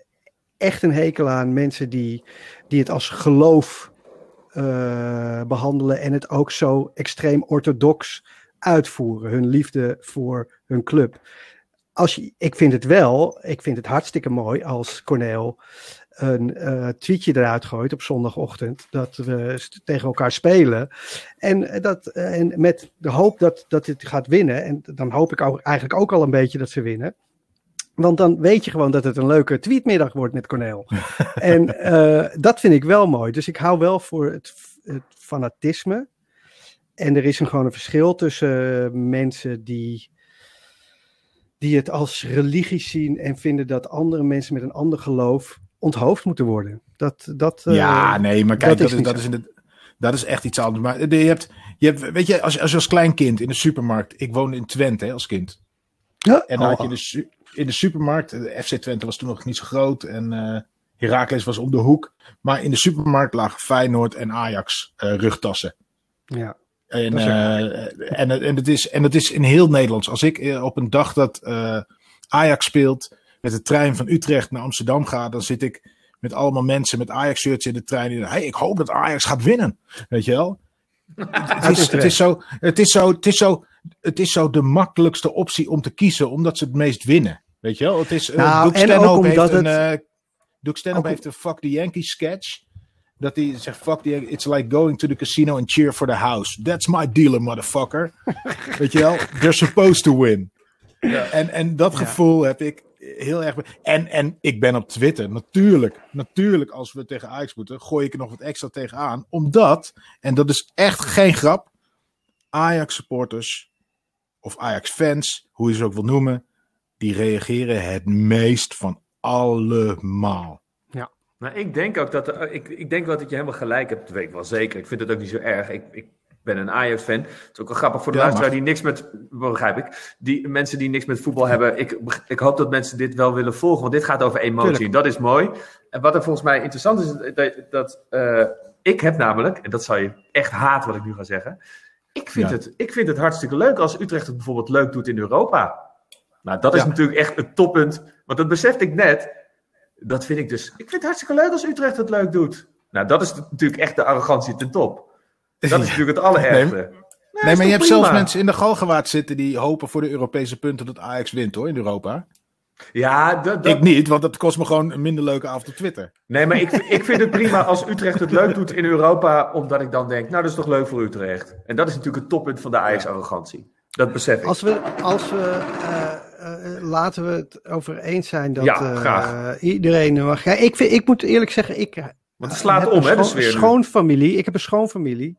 echt 0.56 0.82
een 0.82 0.92
hekel 0.92 1.28
aan 1.28 1.52
mensen 1.52 1.88
die, 1.90 2.24
die 2.68 2.78
het 2.78 2.90
als 2.90 3.08
geloof 3.08 3.92
eh, 4.50 5.42
behandelen 5.44 6.00
en 6.00 6.12
het 6.12 6.30
ook 6.30 6.50
zo 6.50 6.90
extreem 6.94 7.44
orthodox 7.44 8.24
uitvoeren. 8.58 9.30
Hun 9.30 9.46
liefde 9.46 9.96
voor 10.00 10.60
hun 10.66 10.82
club. 10.82 11.20
Als 11.94 12.14
je, 12.14 12.32
ik 12.38 12.56
vind 12.56 12.72
het 12.72 12.84
wel, 12.84 13.38
ik 13.42 13.62
vind 13.62 13.76
het 13.76 13.86
hartstikke 13.86 14.30
mooi 14.30 14.62
als 14.62 15.02
Corneel 15.02 15.60
een 16.10 16.54
eh, 16.54 16.88
tweetje 16.88 17.36
eruit 17.36 17.64
gooit 17.64 17.92
op 17.92 18.02
zondagochtend 18.02 18.86
dat 18.90 19.16
we 19.16 19.68
tegen 19.84 20.06
elkaar 20.06 20.32
spelen. 20.32 20.88
En, 21.38 21.68
eh, 21.68 21.80
dat, 21.80 22.06
eh, 22.06 22.38
en 22.38 22.52
met 22.56 22.92
de 22.96 23.10
hoop 23.10 23.38
dat, 23.38 23.64
dat 23.68 23.86
het 23.86 24.08
gaat 24.08 24.26
winnen. 24.26 24.64
En 24.64 24.80
dan 24.94 25.10
hoop 25.10 25.32
ik 25.32 25.40
ook, 25.40 25.60
eigenlijk 25.60 26.00
ook 26.00 26.12
al 26.12 26.22
een 26.22 26.30
beetje 26.30 26.58
dat 26.58 26.70
ze 26.70 26.80
winnen. 26.80 27.14
Want 27.94 28.16
dan 28.16 28.40
weet 28.40 28.64
je 28.64 28.70
gewoon 28.70 28.90
dat 28.90 29.04
het 29.04 29.16
een 29.16 29.26
leuke 29.26 29.58
tweetmiddag 29.58 30.12
wordt 30.12 30.34
met 30.34 30.46
Corneel. 30.46 30.86
en 31.34 31.78
eh, 31.78 32.36
dat 32.40 32.60
vind 32.60 32.74
ik 32.74 32.84
wel 32.84 33.06
mooi. 33.06 33.32
Dus 33.32 33.48
ik 33.48 33.56
hou 33.56 33.78
wel 33.78 34.00
voor 34.00 34.32
het, 34.32 34.54
het 34.82 35.02
fanatisme. 35.08 36.08
En 36.94 37.16
er 37.16 37.24
is 37.24 37.40
een, 37.40 37.46
gewoon 37.46 37.64
een 37.64 37.72
verschil 37.72 38.14
tussen 38.14 39.08
mensen 39.08 39.64
die, 39.64 40.10
die 41.64 41.76
het 41.76 41.90
als 41.90 42.24
religie 42.24 42.80
zien 42.80 43.18
en 43.18 43.36
vinden 43.36 43.66
dat 43.66 43.88
andere 43.88 44.22
mensen 44.22 44.54
met 44.54 44.62
een 44.62 44.72
ander 44.72 44.98
geloof 44.98 45.58
onthoofd 45.78 46.24
moeten 46.24 46.44
worden. 46.44 46.82
Dat, 46.96 47.32
dat, 47.36 47.62
eh, 47.66 47.74
ja, 47.74 48.18
nee, 48.18 48.44
maar 48.44 48.56
kijk, 48.56 48.70
dat 48.70 48.78
dat 48.78 48.86
is 48.90 48.94
is, 48.94 49.02
dat 49.02 49.18
is, 49.18 49.24
in 49.24 49.30
de, 49.30 49.62
dat 49.98 50.14
is 50.14 50.24
echt 50.24 50.44
iets 50.44 50.58
anders. 50.58 50.84
Maar 50.84 51.08
je 51.08 51.16
hebt, 51.16 51.50
je 51.78 51.86
hebt 51.86 52.10
weet 52.10 52.26
je, 52.26 52.42
als, 52.42 52.60
als 52.60 52.70
je 52.70 52.76
als 52.76 52.86
klein 52.86 53.14
kind 53.14 53.40
in 53.40 53.48
de 53.48 53.54
supermarkt, 53.54 54.20
ik 54.20 54.34
woonde 54.34 54.56
in 54.56 54.64
Twente 54.64 55.04
hè, 55.04 55.12
als 55.12 55.26
kind. 55.26 55.62
Ja, 56.18 56.44
En 56.46 56.58
dan 56.58 56.68
had 56.68 56.76
je 56.76 56.82
oh, 56.84 56.88
in 56.88 56.94
de, 56.94 57.00
su- 57.00 57.28
in 57.52 57.66
de 57.66 57.72
supermarkt, 57.72 58.30
de 58.30 58.60
FC 58.64 58.74
Twente 58.74 59.06
was 59.06 59.16
toen 59.16 59.28
nog 59.28 59.44
niet 59.44 59.56
zo 59.56 59.64
groot 59.64 60.02
en 60.02 60.32
eh 60.32 60.60
Heracles 60.96 61.44
was 61.44 61.58
om 61.58 61.70
de 61.70 61.76
hoek. 61.76 62.14
Maar 62.40 62.62
in 62.62 62.70
de 62.70 62.76
supermarkt 62.76 63.34
lagen 63.34 63.60
Feyenoord 63.60 64.14
en 64.14 64.32
Ajax 64.32 64.92
eh, 64.96 65.14
rugtassen. 65.14 65.74
ja. 66.24 66.56
En, 66.86 67.10
Dat 67.10 67.20
eh, 67.20 68.20
en, 68.20 68.30
en, 68.30 68.56
het 68.56 68.68
is, 68.68 68.88
en 68.88 69.02
het 69.02 69.14
is 69.14 69.30
in 69.30 69.42
heel 69.42 69.68
Nederlands. 69.68 70.08
Als 70.10 70.22
ik 70.22 70.38
eh, 70.38 70.64
op 70.64 70.76
een 70.76 70.90
dag 70.90 71.12
dat 71.12 71.38
eh, 71.42 71.80
Ajax 72.28 72.66
speelt 72.66 73.16
met 73.40 73.52
de 73.52 73.62
trein 73.62 73.96
van 73.96 74.08
Utrecht 74.08 74.50
naar 74.50 74.62
Amsterdam 74.62 75.04
ga, 75.06 75.28
dan 75.28 75.42
zit 75.42 75.62
ik 75.62 75.90
met 76.20 76.32
allemaal 76.32 76.62
mensen 76.62 76.98
met 76.98 77.10
Ajax-shirts 77.10 77.66
in 77.66 77.74
de 77.74 77.84
trein. 77.84 78.10
Die 78.10 78.24
hey, 78.26 78.44
ik 78.44 78.54
hoop 78.54 78.76
dat 78.76 78.90
Ajax 78.90 79.24
gaat 79.24 79.42
winnen. 79.42 79.78
Weet 80.08 80.24
je 80.24 80.30
wel? 80.30 80.60
het, 81.14 81.78
is, 81.78 81.90
het, 81.90 82.04
is 82.04 82.16
zo, 82.16 82.42
het, 82.60 82.78
is 82.78 82.90
zo, 82.90 83.08
het, 83.10 83.26
is 83.26 83.36
zo, 83.36 83.64
het 84.00 84.18
is 84.18 84.32
zo 84.32 84.50
de 84.50 84.62
makkelijkste 84.62 85.32
optie 85.32 85.70
om 85.70 85.80
te 85.80 85.90
kiezen, 85.90 86.30
omdat 86.30 86.58
ze 86.58 86.64
het 86.64 86.74
meest 86.74 87.04
winnen. 87.04 87.42
Weet 87.60 87.78
je 87.78 87.84
wel? 87.84 87.98
Het 87.98 88.10
is, 88.10 88.28
Nou, 88.28 88.74
en 88.74 88.92
ook 88.92 89.16
omdat 89.16 89.52
een, 89.52 89.64
het- 89.64 90.04
ook- 90.96 91.06
heeft 91.06 91.24
een 91.24 91.32
Fuck 91.32 91.58
the 91.60 91.70
Yankees 91.70 92.08
sketch. 92.10 92.62
Dat 93.18 93.36
hij 93.36 93.54
zegt, 93.58 93.76
fuck 93.76 94.02
die, 94.02 94.28
it's 94.28 94.44
like 94.44 94.76
going 94.76 94.98
to 94.98 95.08
the 95.08 95.16
casino 95.16 95.56
and 95.56 95.70
cheer 95.70 95.92
for 95.92 96.06
the 96.06 96.12
house. 96.12 96.62
That's 96.62 96.86
my 96.86 97.12
dealer, 97.12 97.42
motherfucker. 97.42 98.12
Weet 98.78 98.92
je 98.92 98.98
wel? 98.98 99.16
They're 99.16 99.52
supposed 99.52 100.02
to 100.02 100.18
win. 100.18 100.52
En, 101.30 101.48
en 101.50 101.76
dat 101.76 101.96
gevoel 101.96 102.42
heb 102.42 102.60
ik 102.60 102.82
heel 102.98 103.44
erg. 103.44 103.56
En, 103.82 104.06
en 104.06 104.38
ik 104.40 104.60
ben 104.60 104.74
op 104.74 104.88
Twitter, 104.88 105.30
natuurlijk. 105.30 106.00
Natuurlijk, 106.10 106.70
als 106.70 106.92
we 106.92 107.04
tegen 107.04 107.28
Ajax 107.28 107.54
moeten, 107.54 107.80
gooi 107.80 108.06
ik 108.06 108.12
er 108.12 108.18
nog 108.18 108.30
wat 108.30 108.40
extra 108.40 108.68
tegenaan. 108.68 109.26
Omdat, 109.28 109.92
en 110.20 110.34
dat 110.34 110.50
is 110.50 110.70
echt 110.74 111.04
geen 111.04 111.34
grap, 111.34 111.70
Ajax 112.50 112.94
supporters 112.94 113.70
of 114.40 114.58
Ajax 114.58 114.90
fans, 114.90 115.48
hoe 115.50 115.70
je 115.70 115.76
ze 115.76 115.84
ook 115.84 115.92
wil 115.92 116.04
noemen, 116.04 116.46
die 116.96 117.14
reageren 117.14 117.92
het 117.92 118.04
meest 118.04 118.76
van 118.76 119.00
allemaal. 119.20 120.62
Nou, 121.44 121.56
ik 121.56 121.74
denk 121.74 121.98
ook 121.98 122.10
dat. 122.10 122.28
eh, 122.28 122.54
ik, 122.54 122.68
ik 122.68 122.90
denk 122.90 123.06
wel 123.06 123.16
dat 123.18 123.28
je 123.30 123.36
helemaal 123.36 123.58
gelijk 123.58 123.88
hebt. 123.88 124.00
Dat 124.06 124.10
weet 124.16 124.26
ik 124.26 124.32
wel 124.32 124.44
zeker. 124.44 124.78
Ik 124.78 124.86
vind 124.86 125.00
het 125.00 125.10
ook 125.10 125.18
niet 125.18 125.28
zo 125.28 125.36
erg. 125.36 125.68
Ik, 125.68 125.82
ik 125.90 126.06
ben 126.42 126.56
een 126.56 126.70
Ajax-fan. 126.70 127.20
Het 127.20 127.50
is 127.52 127.60
ook 127.60 127.68
wel 127.68 127.76
grappig 127.76 128.02
voor 128.02 128.12
de 128.12 128.18
Ja, 128.18 128.24
luisteraar 128.24 128.50
die 128.50 128.62
niks 128.62 128.80
met. 128.82 129.10
Begrijp 129.30 129.76
ik. 129.76 130.14
Die 130.18 130.48
mensen 130.48 130.78
die 130.78 130.88
niks 130.90 131.04
met 131.04 131.20
voetbal 131.20 131.46
hebben. 131.46 131.78
Ik, 131.78 131.98
ik 132.26 132.38
hoop 132.38 132.56
dat 132.56 132.70
mensen 132.70 132.98
dit 132.98 133.14
wel 133.14 133.34
willen 133.34 133.54
volgen. 133.54 133.80
Want 133.80 133.92
dit 133.92 134.04
gaat 134.04 134.22
over 134.22 134.40
emotie. 134.40 134.72
Tuurlijk. 134.72 134.92
Dat 134.92 135.06
is 135.06 135.18
mooi. 135.18 135.50
En 135.90 136.00
wat 136.00 136.14
er 136.14 136.22
volgens 136.22 136.44
mij 136.44 136.60
interessant 136.62 137.00
is. 137.00 137.32
Dat, 137.34 137.54
dat 137.70 138.00
eh, 138.10 138.44
ik 138.82 139.00
heb 139.00 139.16
namelijk. 139.16 139.58
En 139.58 139.70
dat 139.70 139.84
zou 139.84 140.02
je 140.02 140.12
echt 140.32 140.50
haten 140.50 140.88
wat 140.88 140.98
ik 140.98 141.04
nu 141.04 141.14
ga 141.14 141.22
zeggen. 141.22 141.58
Ik 142.12 142.30
vind, 142.30 142.48
Ja. 142.48 142.54
het, 142.54 142.74
ik 142.76 142.92
vind 142.92 143.08
het 143.08 143.18
hartstikke 143.18 143.56
leuk 143.56 143.78
als 143.78 144.00
Utrecht 144.00 144.26
het 144.26 144.36
bijvoorbeeld 144.36 144.68
leuk 144.68 144.92
doet 144.92 145.08
in 145.08 145.18
Europa. 145.18 145.90
Nou, 146.42 146.60
dat 146.60 146.74
is 146.74 146.82
Ja. 146.82 146.86
natuurlijk 146.88 147.18
echt 147.18 147.36
het 147.36 147.56
toppunt. 147.56 148.02
Want 148.26 148.38
dat 148.38 148.48
besefte 148.48 148.84
ik 148.84 148.94
net. 148.94 149.42
Dat 149.94 150.24
vind 150.24 150.38
ik 150.38 150.48
dus. 150.48 150.66
Ik 150.66 150.74
vind 150.76 150.90
het 150.92 151.02
hartstikke 151.02 151.34
leuk 151.34 151.50
als 151.52 151.64
Utrecht 151.64 151.96
het 151.96 152.10
leuk 152.10 152.32
doet. 152.32 152.68
Nou, 152.90 153.06
dat 153.06 153.22
is 153.22 153.34
natuurlijk 153.50 153.80
echt 153.80 153.96
de 153.96 154.04
arrogantie 154.04 154.54
ten 154.56 154.70
top. 154.70 155.12
Dat 155.58 155.70
is 155.70 155.76
natuurlijk 155.88 156.16
het 156.16 156.26
allerergste. 156.26 156.74
Nee, 156.74 156.84
Nee, 156.84 157.42
Nee, 157.42 157.52
is 157.52 157.58
maar 157.58 157.66
je 157.66 157.72
hebt 157.72 157.86
zelfs 157.86 158.10
mensen 158.10 158.40
in 158.40 158.46
de 158.46 158.52
galgenwaard 158.52 159.08
zitten 159.08 159.36
die 159.36 159.58
hopen 159.58 159.88
voor 159.88 160.00
de 160.00 160.10
Europese 160.10 160.58
punten 160.58 160.86
dat 160.86 160.98
Ajax 160.98 161.32
wint 161.32 161.54
hoor, 161.54 161.68
in 161.68 161.76
Europa. 161.76 162.26
Ja, 162.92 163.34
dat, 163.34 163.62
dat- 163.62 163.66
Ik 163.72 163.80
niet, 163.80 164.08
want 164.08 164.22
dat 164.22 164.36
kost 164.36 164.58
me 164.58 164.64
gewoon 164.64 164.92
een 164.92 165.00
minder 165.02 165.24
leuke 165.24 165.48
avond 165.48 165.68
op 165.68 165.74
Twitter. 165.74 166.12
nee, 166.26 166.46
maar 166.46 166.60
ik, 166.60 166.72
ik 166.72 167.04
vind 167.04 167.20
het 167.20 167.30
prima 167.30 167.62
als 167.64 167.86
Utrecht 167.88 168.20
het 168.20 168.30
leuk 168.30 168.54
doet 168.54 168.72
in 168.72 168.84
Europa. 168.84 169.50
Omdat 169.52 169.80
ik 169.80 169.92
dan 169.92 170.08
denk, 170.08 170.30
nou, 170.30 170.42
dat 170.42 170.50
is 170.50 170.56
toch 170.56 170.66
leuk 170.66 170.86
voor 170.86 171.02
Utrecht. 171.02 171.56
En 171.66 171.76
dat 171.76 171.88
is 171.88 171.94
natuurlijk 171.94 172.22
het 172.22 172.30
toppunt 172.30 172.60
van 172.60 172.70
de 172.70 172.78
Ajax-arrogantie. 172.78 173.72
Dat 173.90 174.12
besef 174.12 174.38
ik. 174.40 174.44
Als 174.46 174.60
we, 174.60 174.80
als 175.02 175.30
we 175.30 175.60
eh, 175.82 176.12
laten 176.80 177.24
we 177.26 177.30
het 177.30 177.64
over 177.64 177.98
eens 177.98 178.28
zijn 178.28 178.52
dat 178.52 178.64
Ja, 178.64 178.80
eh, 179.54 179.62
iedereen 179.62 180.24
mag. 180.24 180.46
Ik, 180.46 180.76
vind, 180.76 180.92
ik 180.92 181.06
moet 181.06 181.22
eerlijk 181.22 181.50
zeggen, 181.50 181.80
ik 181.80 181.94
Want 182.36 182.52
het 182.52 182.60
slaat 182.60 182.80
heb 182.80 182.90
om, 182.90 183.06
een 183.06 183.16
hè, 183.18 183.42
schoonfamilie. 183.42 184.36
Ik 184.36 184.44
heb 184.44 184.54
een 184.54 184.60
schoonfamilie. 184.60 185.38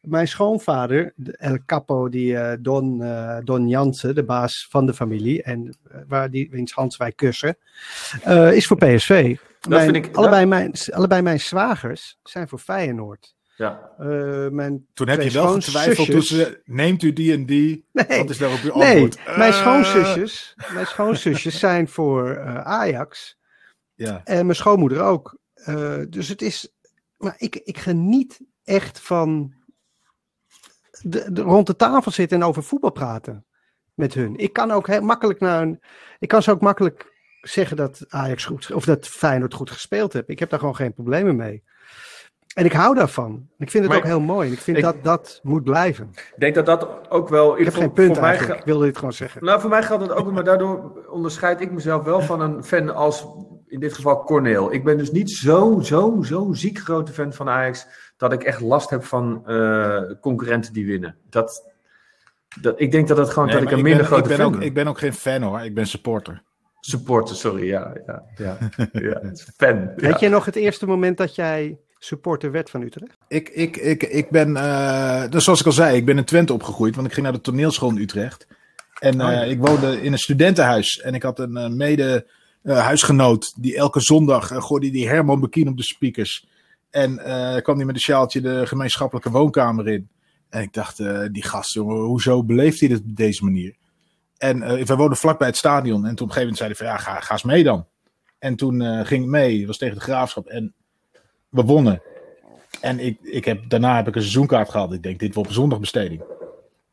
Mijn 0.00 0.28
schoonvader, 0.28 1.12
de 1.16 1.36
El 1.36 1.58
Capo, 1.66 2.08
die 2.08 2.36
eh, 2.38 2.56
Don, 2.60 3.02
eh, 3.02 3.36
Don 3.44 3.68
Jansen, 3.68 4.14
de 4.14 4.24
baas 4.24 4.66
van 4.70 4.86
de 4.86 4.94
familie, 4.94 5.42
en 5.42 5.76
eh, 5.90 5.98
waar 6.08 6.30
die 6.30 6.48
wiens 6.50 6.72
hand 6.72 6.96
wij 6.96 7.12
kussen, 7.12 7.56
eh, 8.22 8.52
is 8.52 8.66
voor 8.66 8.76
PSV. 8.76 9.36
Mijn- 9.68 9.92
vind 9.92 10.06
ik- 10.06 10.16
allebei, 10.16 10.46
mijn, 10.46 10.72
allebei 10.90 11.22
mijn 11.22 11.40
zwagers 11.40 12.18
zijn 12.22 12.48
voor 12.48 12.58
Feyenoord. 12.58 13.34
Ja. 13.56 13.90
Eh, 13.98 14.48
mijn 14.48 14.86
Toen 14.94 15.08
heb 15.08 15.22
je 15.22 15.30
wel 15.30 15.52
getwijfeld 15.60 16.24
ze, 16.24 16.60
neemt 16.64 17.02
u 17.02 17.12
die 17.12 17.32
en 17.32 17.46
die? 17.46 17.84
Nee. 17.92 18.18
Wat 18.18 18.30
is 18.30 18.38
daarop 18.38 18.60
uw 18.60 18.74
Nee, 18.74 18.90
antwoord? 18.90 19.36
mijn 19.36 19.52
Eh, 19.52 19.58
schoonzusjes, 19.58 20.54
mijn 20.72 20.86
schoonzusjes 20.86 21.58
zijn 21.58 21.88
voor 21.88 22.30
eh, 22.30 22.60
Ajax. 22.60 23.38
Ja. 23.94 24.20
En 24.24 24.44
mijn 24.46 24.56
schoonmoeder 24.56 25.02
ook. 25.02 25.38
Eh, 25.54 25.98
dus 26.08 26.28
het 26.28 26.42
is. 26.42 26.72
Maar 27.16 27.34
ik, 27.38 27.56
ik 27.56 27.78
geniet 27.78 28.40
echt 28.64 29.00
van. 29.00 29.54
De, 31.02 31.32
de- 31.32 31.42
rond 31.42 31.66
de 31.66 31.76
tafel 31.76 32.10
zitten 32.10 32.40
en 32.40 32.46
over 32.46 32.62
voetbal 32.62 32.90
praten. 32.92 33.44
Met 33.94 34.14
hun. 34.14 34.36
Ik 34.36 34.52
kan 34.52 34.70
ook 34.70 34.86
heel 34.86 35.00
makkelijk 35.02 35.40
naar 35.40 35.62
een. 35.62 35.80
Ik 36.18 36.28
kan 36.28 36.42
ze 36.42 36.50
ook 36.50 36.60
makkelijk 36.60 37.14
zeggen 37.40 37.76
dat 37.76 38.04
Ajax 38.08 38.44
goed. 38.44 38.72
Of 38.72 38.84
dat 38.84 39.08
Feyenoord 39.08 39.54
goed 39.54 39.70
gespeeld 39.70 40.12
heeft. 40.12 40.28
Ik 40.28 40.38
heb 40.38 40.50
daar 40.50 40.58
gewoon 40.58 40.76
geen 40.76 40.94
problemen 40.94 41.36
mee. 41.36 41.62
En 42.56 42.64
ik 42.64 42.72
hou 42.72 42.94
daarvan. 42.94 43.48
Ik 43.58 43.70
vind 43.70 43.84
het 43.84 43.92
Maar 43.92 44.02
ook 44.02 44.08
heel 44.08 44.20
mooi. 44.20 44.46
En 44.46 44.52
ik 44.52 44.58
vind 44.60 44.76
ik- 44.76 44.82
dat 44.82 44.96
dat 45.02 45.40
moet 45.42 45.64
blijven. 45.64 46.08
Ik 46.12 46.34
denk 46.38 46.54
dat 46.54 46.66
dat 46.66 46.88
ook 47.10 47.28
wel... 47.28 47.58
Ik 47.58 47.64
heb 47.64 47.74
geen 47.74 47.92
punt 47.92 48.12
voor 48.12 48.22
mij 48.22 48.36
Ik 48.36 48.64
wilde 48.64 48.84
dit 48.84 48.96
gewoon 48.96 49.12
zeggen. 49.12 49.44
Nou, 49.44 49.60
voor 49.60 49.70
mij 49.70 49.82
geldt 49.82 50.02
het 50.02 50.12
ook, 50.12 50.32
maar 50.32 50.44
daardoor 50.44 51.04
onderscheid 51.10 51.60
ik 51.60 51.70
mezelf 51.72 52.04
wel 52.04 52.20
van 52.20 52.40
een 52.40 52.64
fan 52.64 52.94
als 52.94 53.26
in 53.66 53.80
dit 53.80 53.94
geval 53.94 54.22
Corneel. 54.24 54.72
Ik 54.72 54.84
ben 54.84 54.98
dus 54.98 55.10
niet 55.10 55.30
zo, 55.30 55.80
zo, 55.82 56.18
zo 56.22 56.52
ziek 56.52 56.78
grote 56.78 57.12
fan 57.12 57.32
van 57.32 57.48
Ajax 57.48 57.86
dat 58.16 58.32
ik 58.32 58.42
echt 58.42 58.60
last 58.60 58.90
heb 58.90 59.04
van 59.04 59.46
eh, 59.46 60.00
concurrenten 60.20 60.72
die 60.72 60.86
winnen. 60.86 61.16
Dat, 61.30 61.72
dat, 62.60 62.80
ik 62.80 62.90
denk 62.92 63.08
dat 63.08 63.16
het 63.16 63.30
gewoon 63.30 63.48
Nee, 63.48 63.54
dat 63.54 63.64
ik 63.64 63.70
een 63.70 63.82
minder 63.82 63.92
ben, 63.92 64.06
ik, 64.10 64.12
grote 64.12 64.28
ben 64.28 64.36
fan 64.36 64.46
ook, 64.46 64.52
ben. 64.58 64.62
ik 64.62 64.74
ben 64.74 64.86
ook 64.86 64.98
geen 64.98 65.14
fan 65.14 65.42
hoor, 65.42 65.60
ik 65.60 65.74
ben 65.74 65.86
supporter. 65.86 66.42
Supporter, 66.80 67.36
sorry, 67.36 67.66
ja, 67.66 67.92
ja, 68.06 68.22
ja, 68.36 68.58
ja. 68.92 69.20
fan. 69.56 69.76
Ja. 69.76 69.92
Weet 69.96 70.20
je 70.20 70.28
nog 70.28 70.44
het 70.44 70.56
eerste 70.56 70.86
moment 70.86 71.16
dat 71.16 71.34
jij 71.34 71.78
supporter 71.98 72.50
werd 72.50 72.70
van 72.70 72.82
Utrecht? 72.82 73.16
Ik, 73.28 73.48
ik, 73.48 73.76
ik, 73.76 74.02
ik 74.02 74.30
ben, 74.30 74.56
eh, 74.56 75.30
dus 75.30 75.44
zoals 75.44 75.60
ik 75.60 75.66
al 75.66 75.72
zei, 75.72 75.96
ik 75.96 76.04
ben 76.04 76.16
in 76.18 76.24
Twente 76.24 76.52
opgegroeid, 76.52 76.94
want 76.94 77.06
ik 77.06 77.12
ging 77.12 77.24
naar 77.26 77.34
de 77.34 77.40
toneelschool 77.40 77.90
in 77.90 77.96
Utrecht. 77.96 78.46
En 78.98 79.14
Oh, 79.14 79.30
ja. 79.30 79.42
eh, 79.42 79.50
ik 79.50 79.58
woonde 79.58 80.02
in 80.02 80.12
een 80.12 80.18
studentenhuis 80.18 81.00
en 81.00 81.14
ik 81.14 81.22
had 81.22 81.38
een 81.38 81.56
eh, 81.56 81.68
mede 81.68 82.26
huisgenoot 82.62 83.54
die 83.56 83.76
elke 83.76 84.00
zondag 84.00 84.48
gooide 84.48 84.90
die 84.90 85.08
Herman 85.08 85.40
Bekien 85.40 85.68
op 85.68 85.76
de 85.76 85.82
speakers. 85.82 86.46
En 86.90 87.20
kwam 87.62 87.76
die 87.76 87.86
met 87.86 87.94
een 87.94 88.00
sjaaltje 88.00 88.40
de 88.40 88.66
gemeenschappelijke 88.66 89.30
woonkamer 89.30 89.88
in. 89.88 90.08
En 90.48 90.62
ik 90.62 90.72
dacht, 90.72 90.96
die 91.32 91.42
gast, 91.42 91.72
jongen, 91.72 91.96
hoezo 91.96 92.44
beleeft 92.44 92.80
hij 92.80 92.88
dit 92.88 92.98
op 92.98 93.16
deze 93.16 93.44
manier? 93.44 93.74
En 94.38 94.58
wij 94.58 94.96
woonden 94.96 95.16
vlakbij 95.18 95.46
het 95.46 95.56
stadion. 95.56 96.06
En 96.06 96.14
toen 96.14 96.28
op 96.28 96.36
een 96.36 96.40
gegeven 96.40 96.40
moment 96.40 96.56
zei 96.58 96.68
hij 96.68 96.78
van, 96.78 96.86
ja, 96.86 96.96
ga, 96.96 97.20
ga 97.20 97.32
eens 97.32 97.42
mee 97.42 97.64
dan. 97.64 97.86
En 98.38 98.56
toen 98.56 99.06
ging 99.06 99.24
ik 99.24 99.30
mee, 99.30 99.66
was 99.66 99.78
tegen 99.78 99.94
de 99.94 100.00
Graafschap. 100.02 100.46
En 100.46 100.74
we 101.48 101.62
wonnen. 101.62 102.02
En 102.80 102.98
ik, 102.98 103.18
ik 103.22 103.44
heb, 103.44 103.68
daarna 103.68 103.96
heb 103.96 104.08
ik 104.08 104.14
een 104.14 104.20
seizoenkaart 104.20 104.70
gehad. 104.70 104.92
Ik 104.92 105.02
denk, 105.02 105.18
dit 105.18 105.34
wordt 105.34 105.48
op 105.50 105.54
zondagbesteding. 105.56 106.22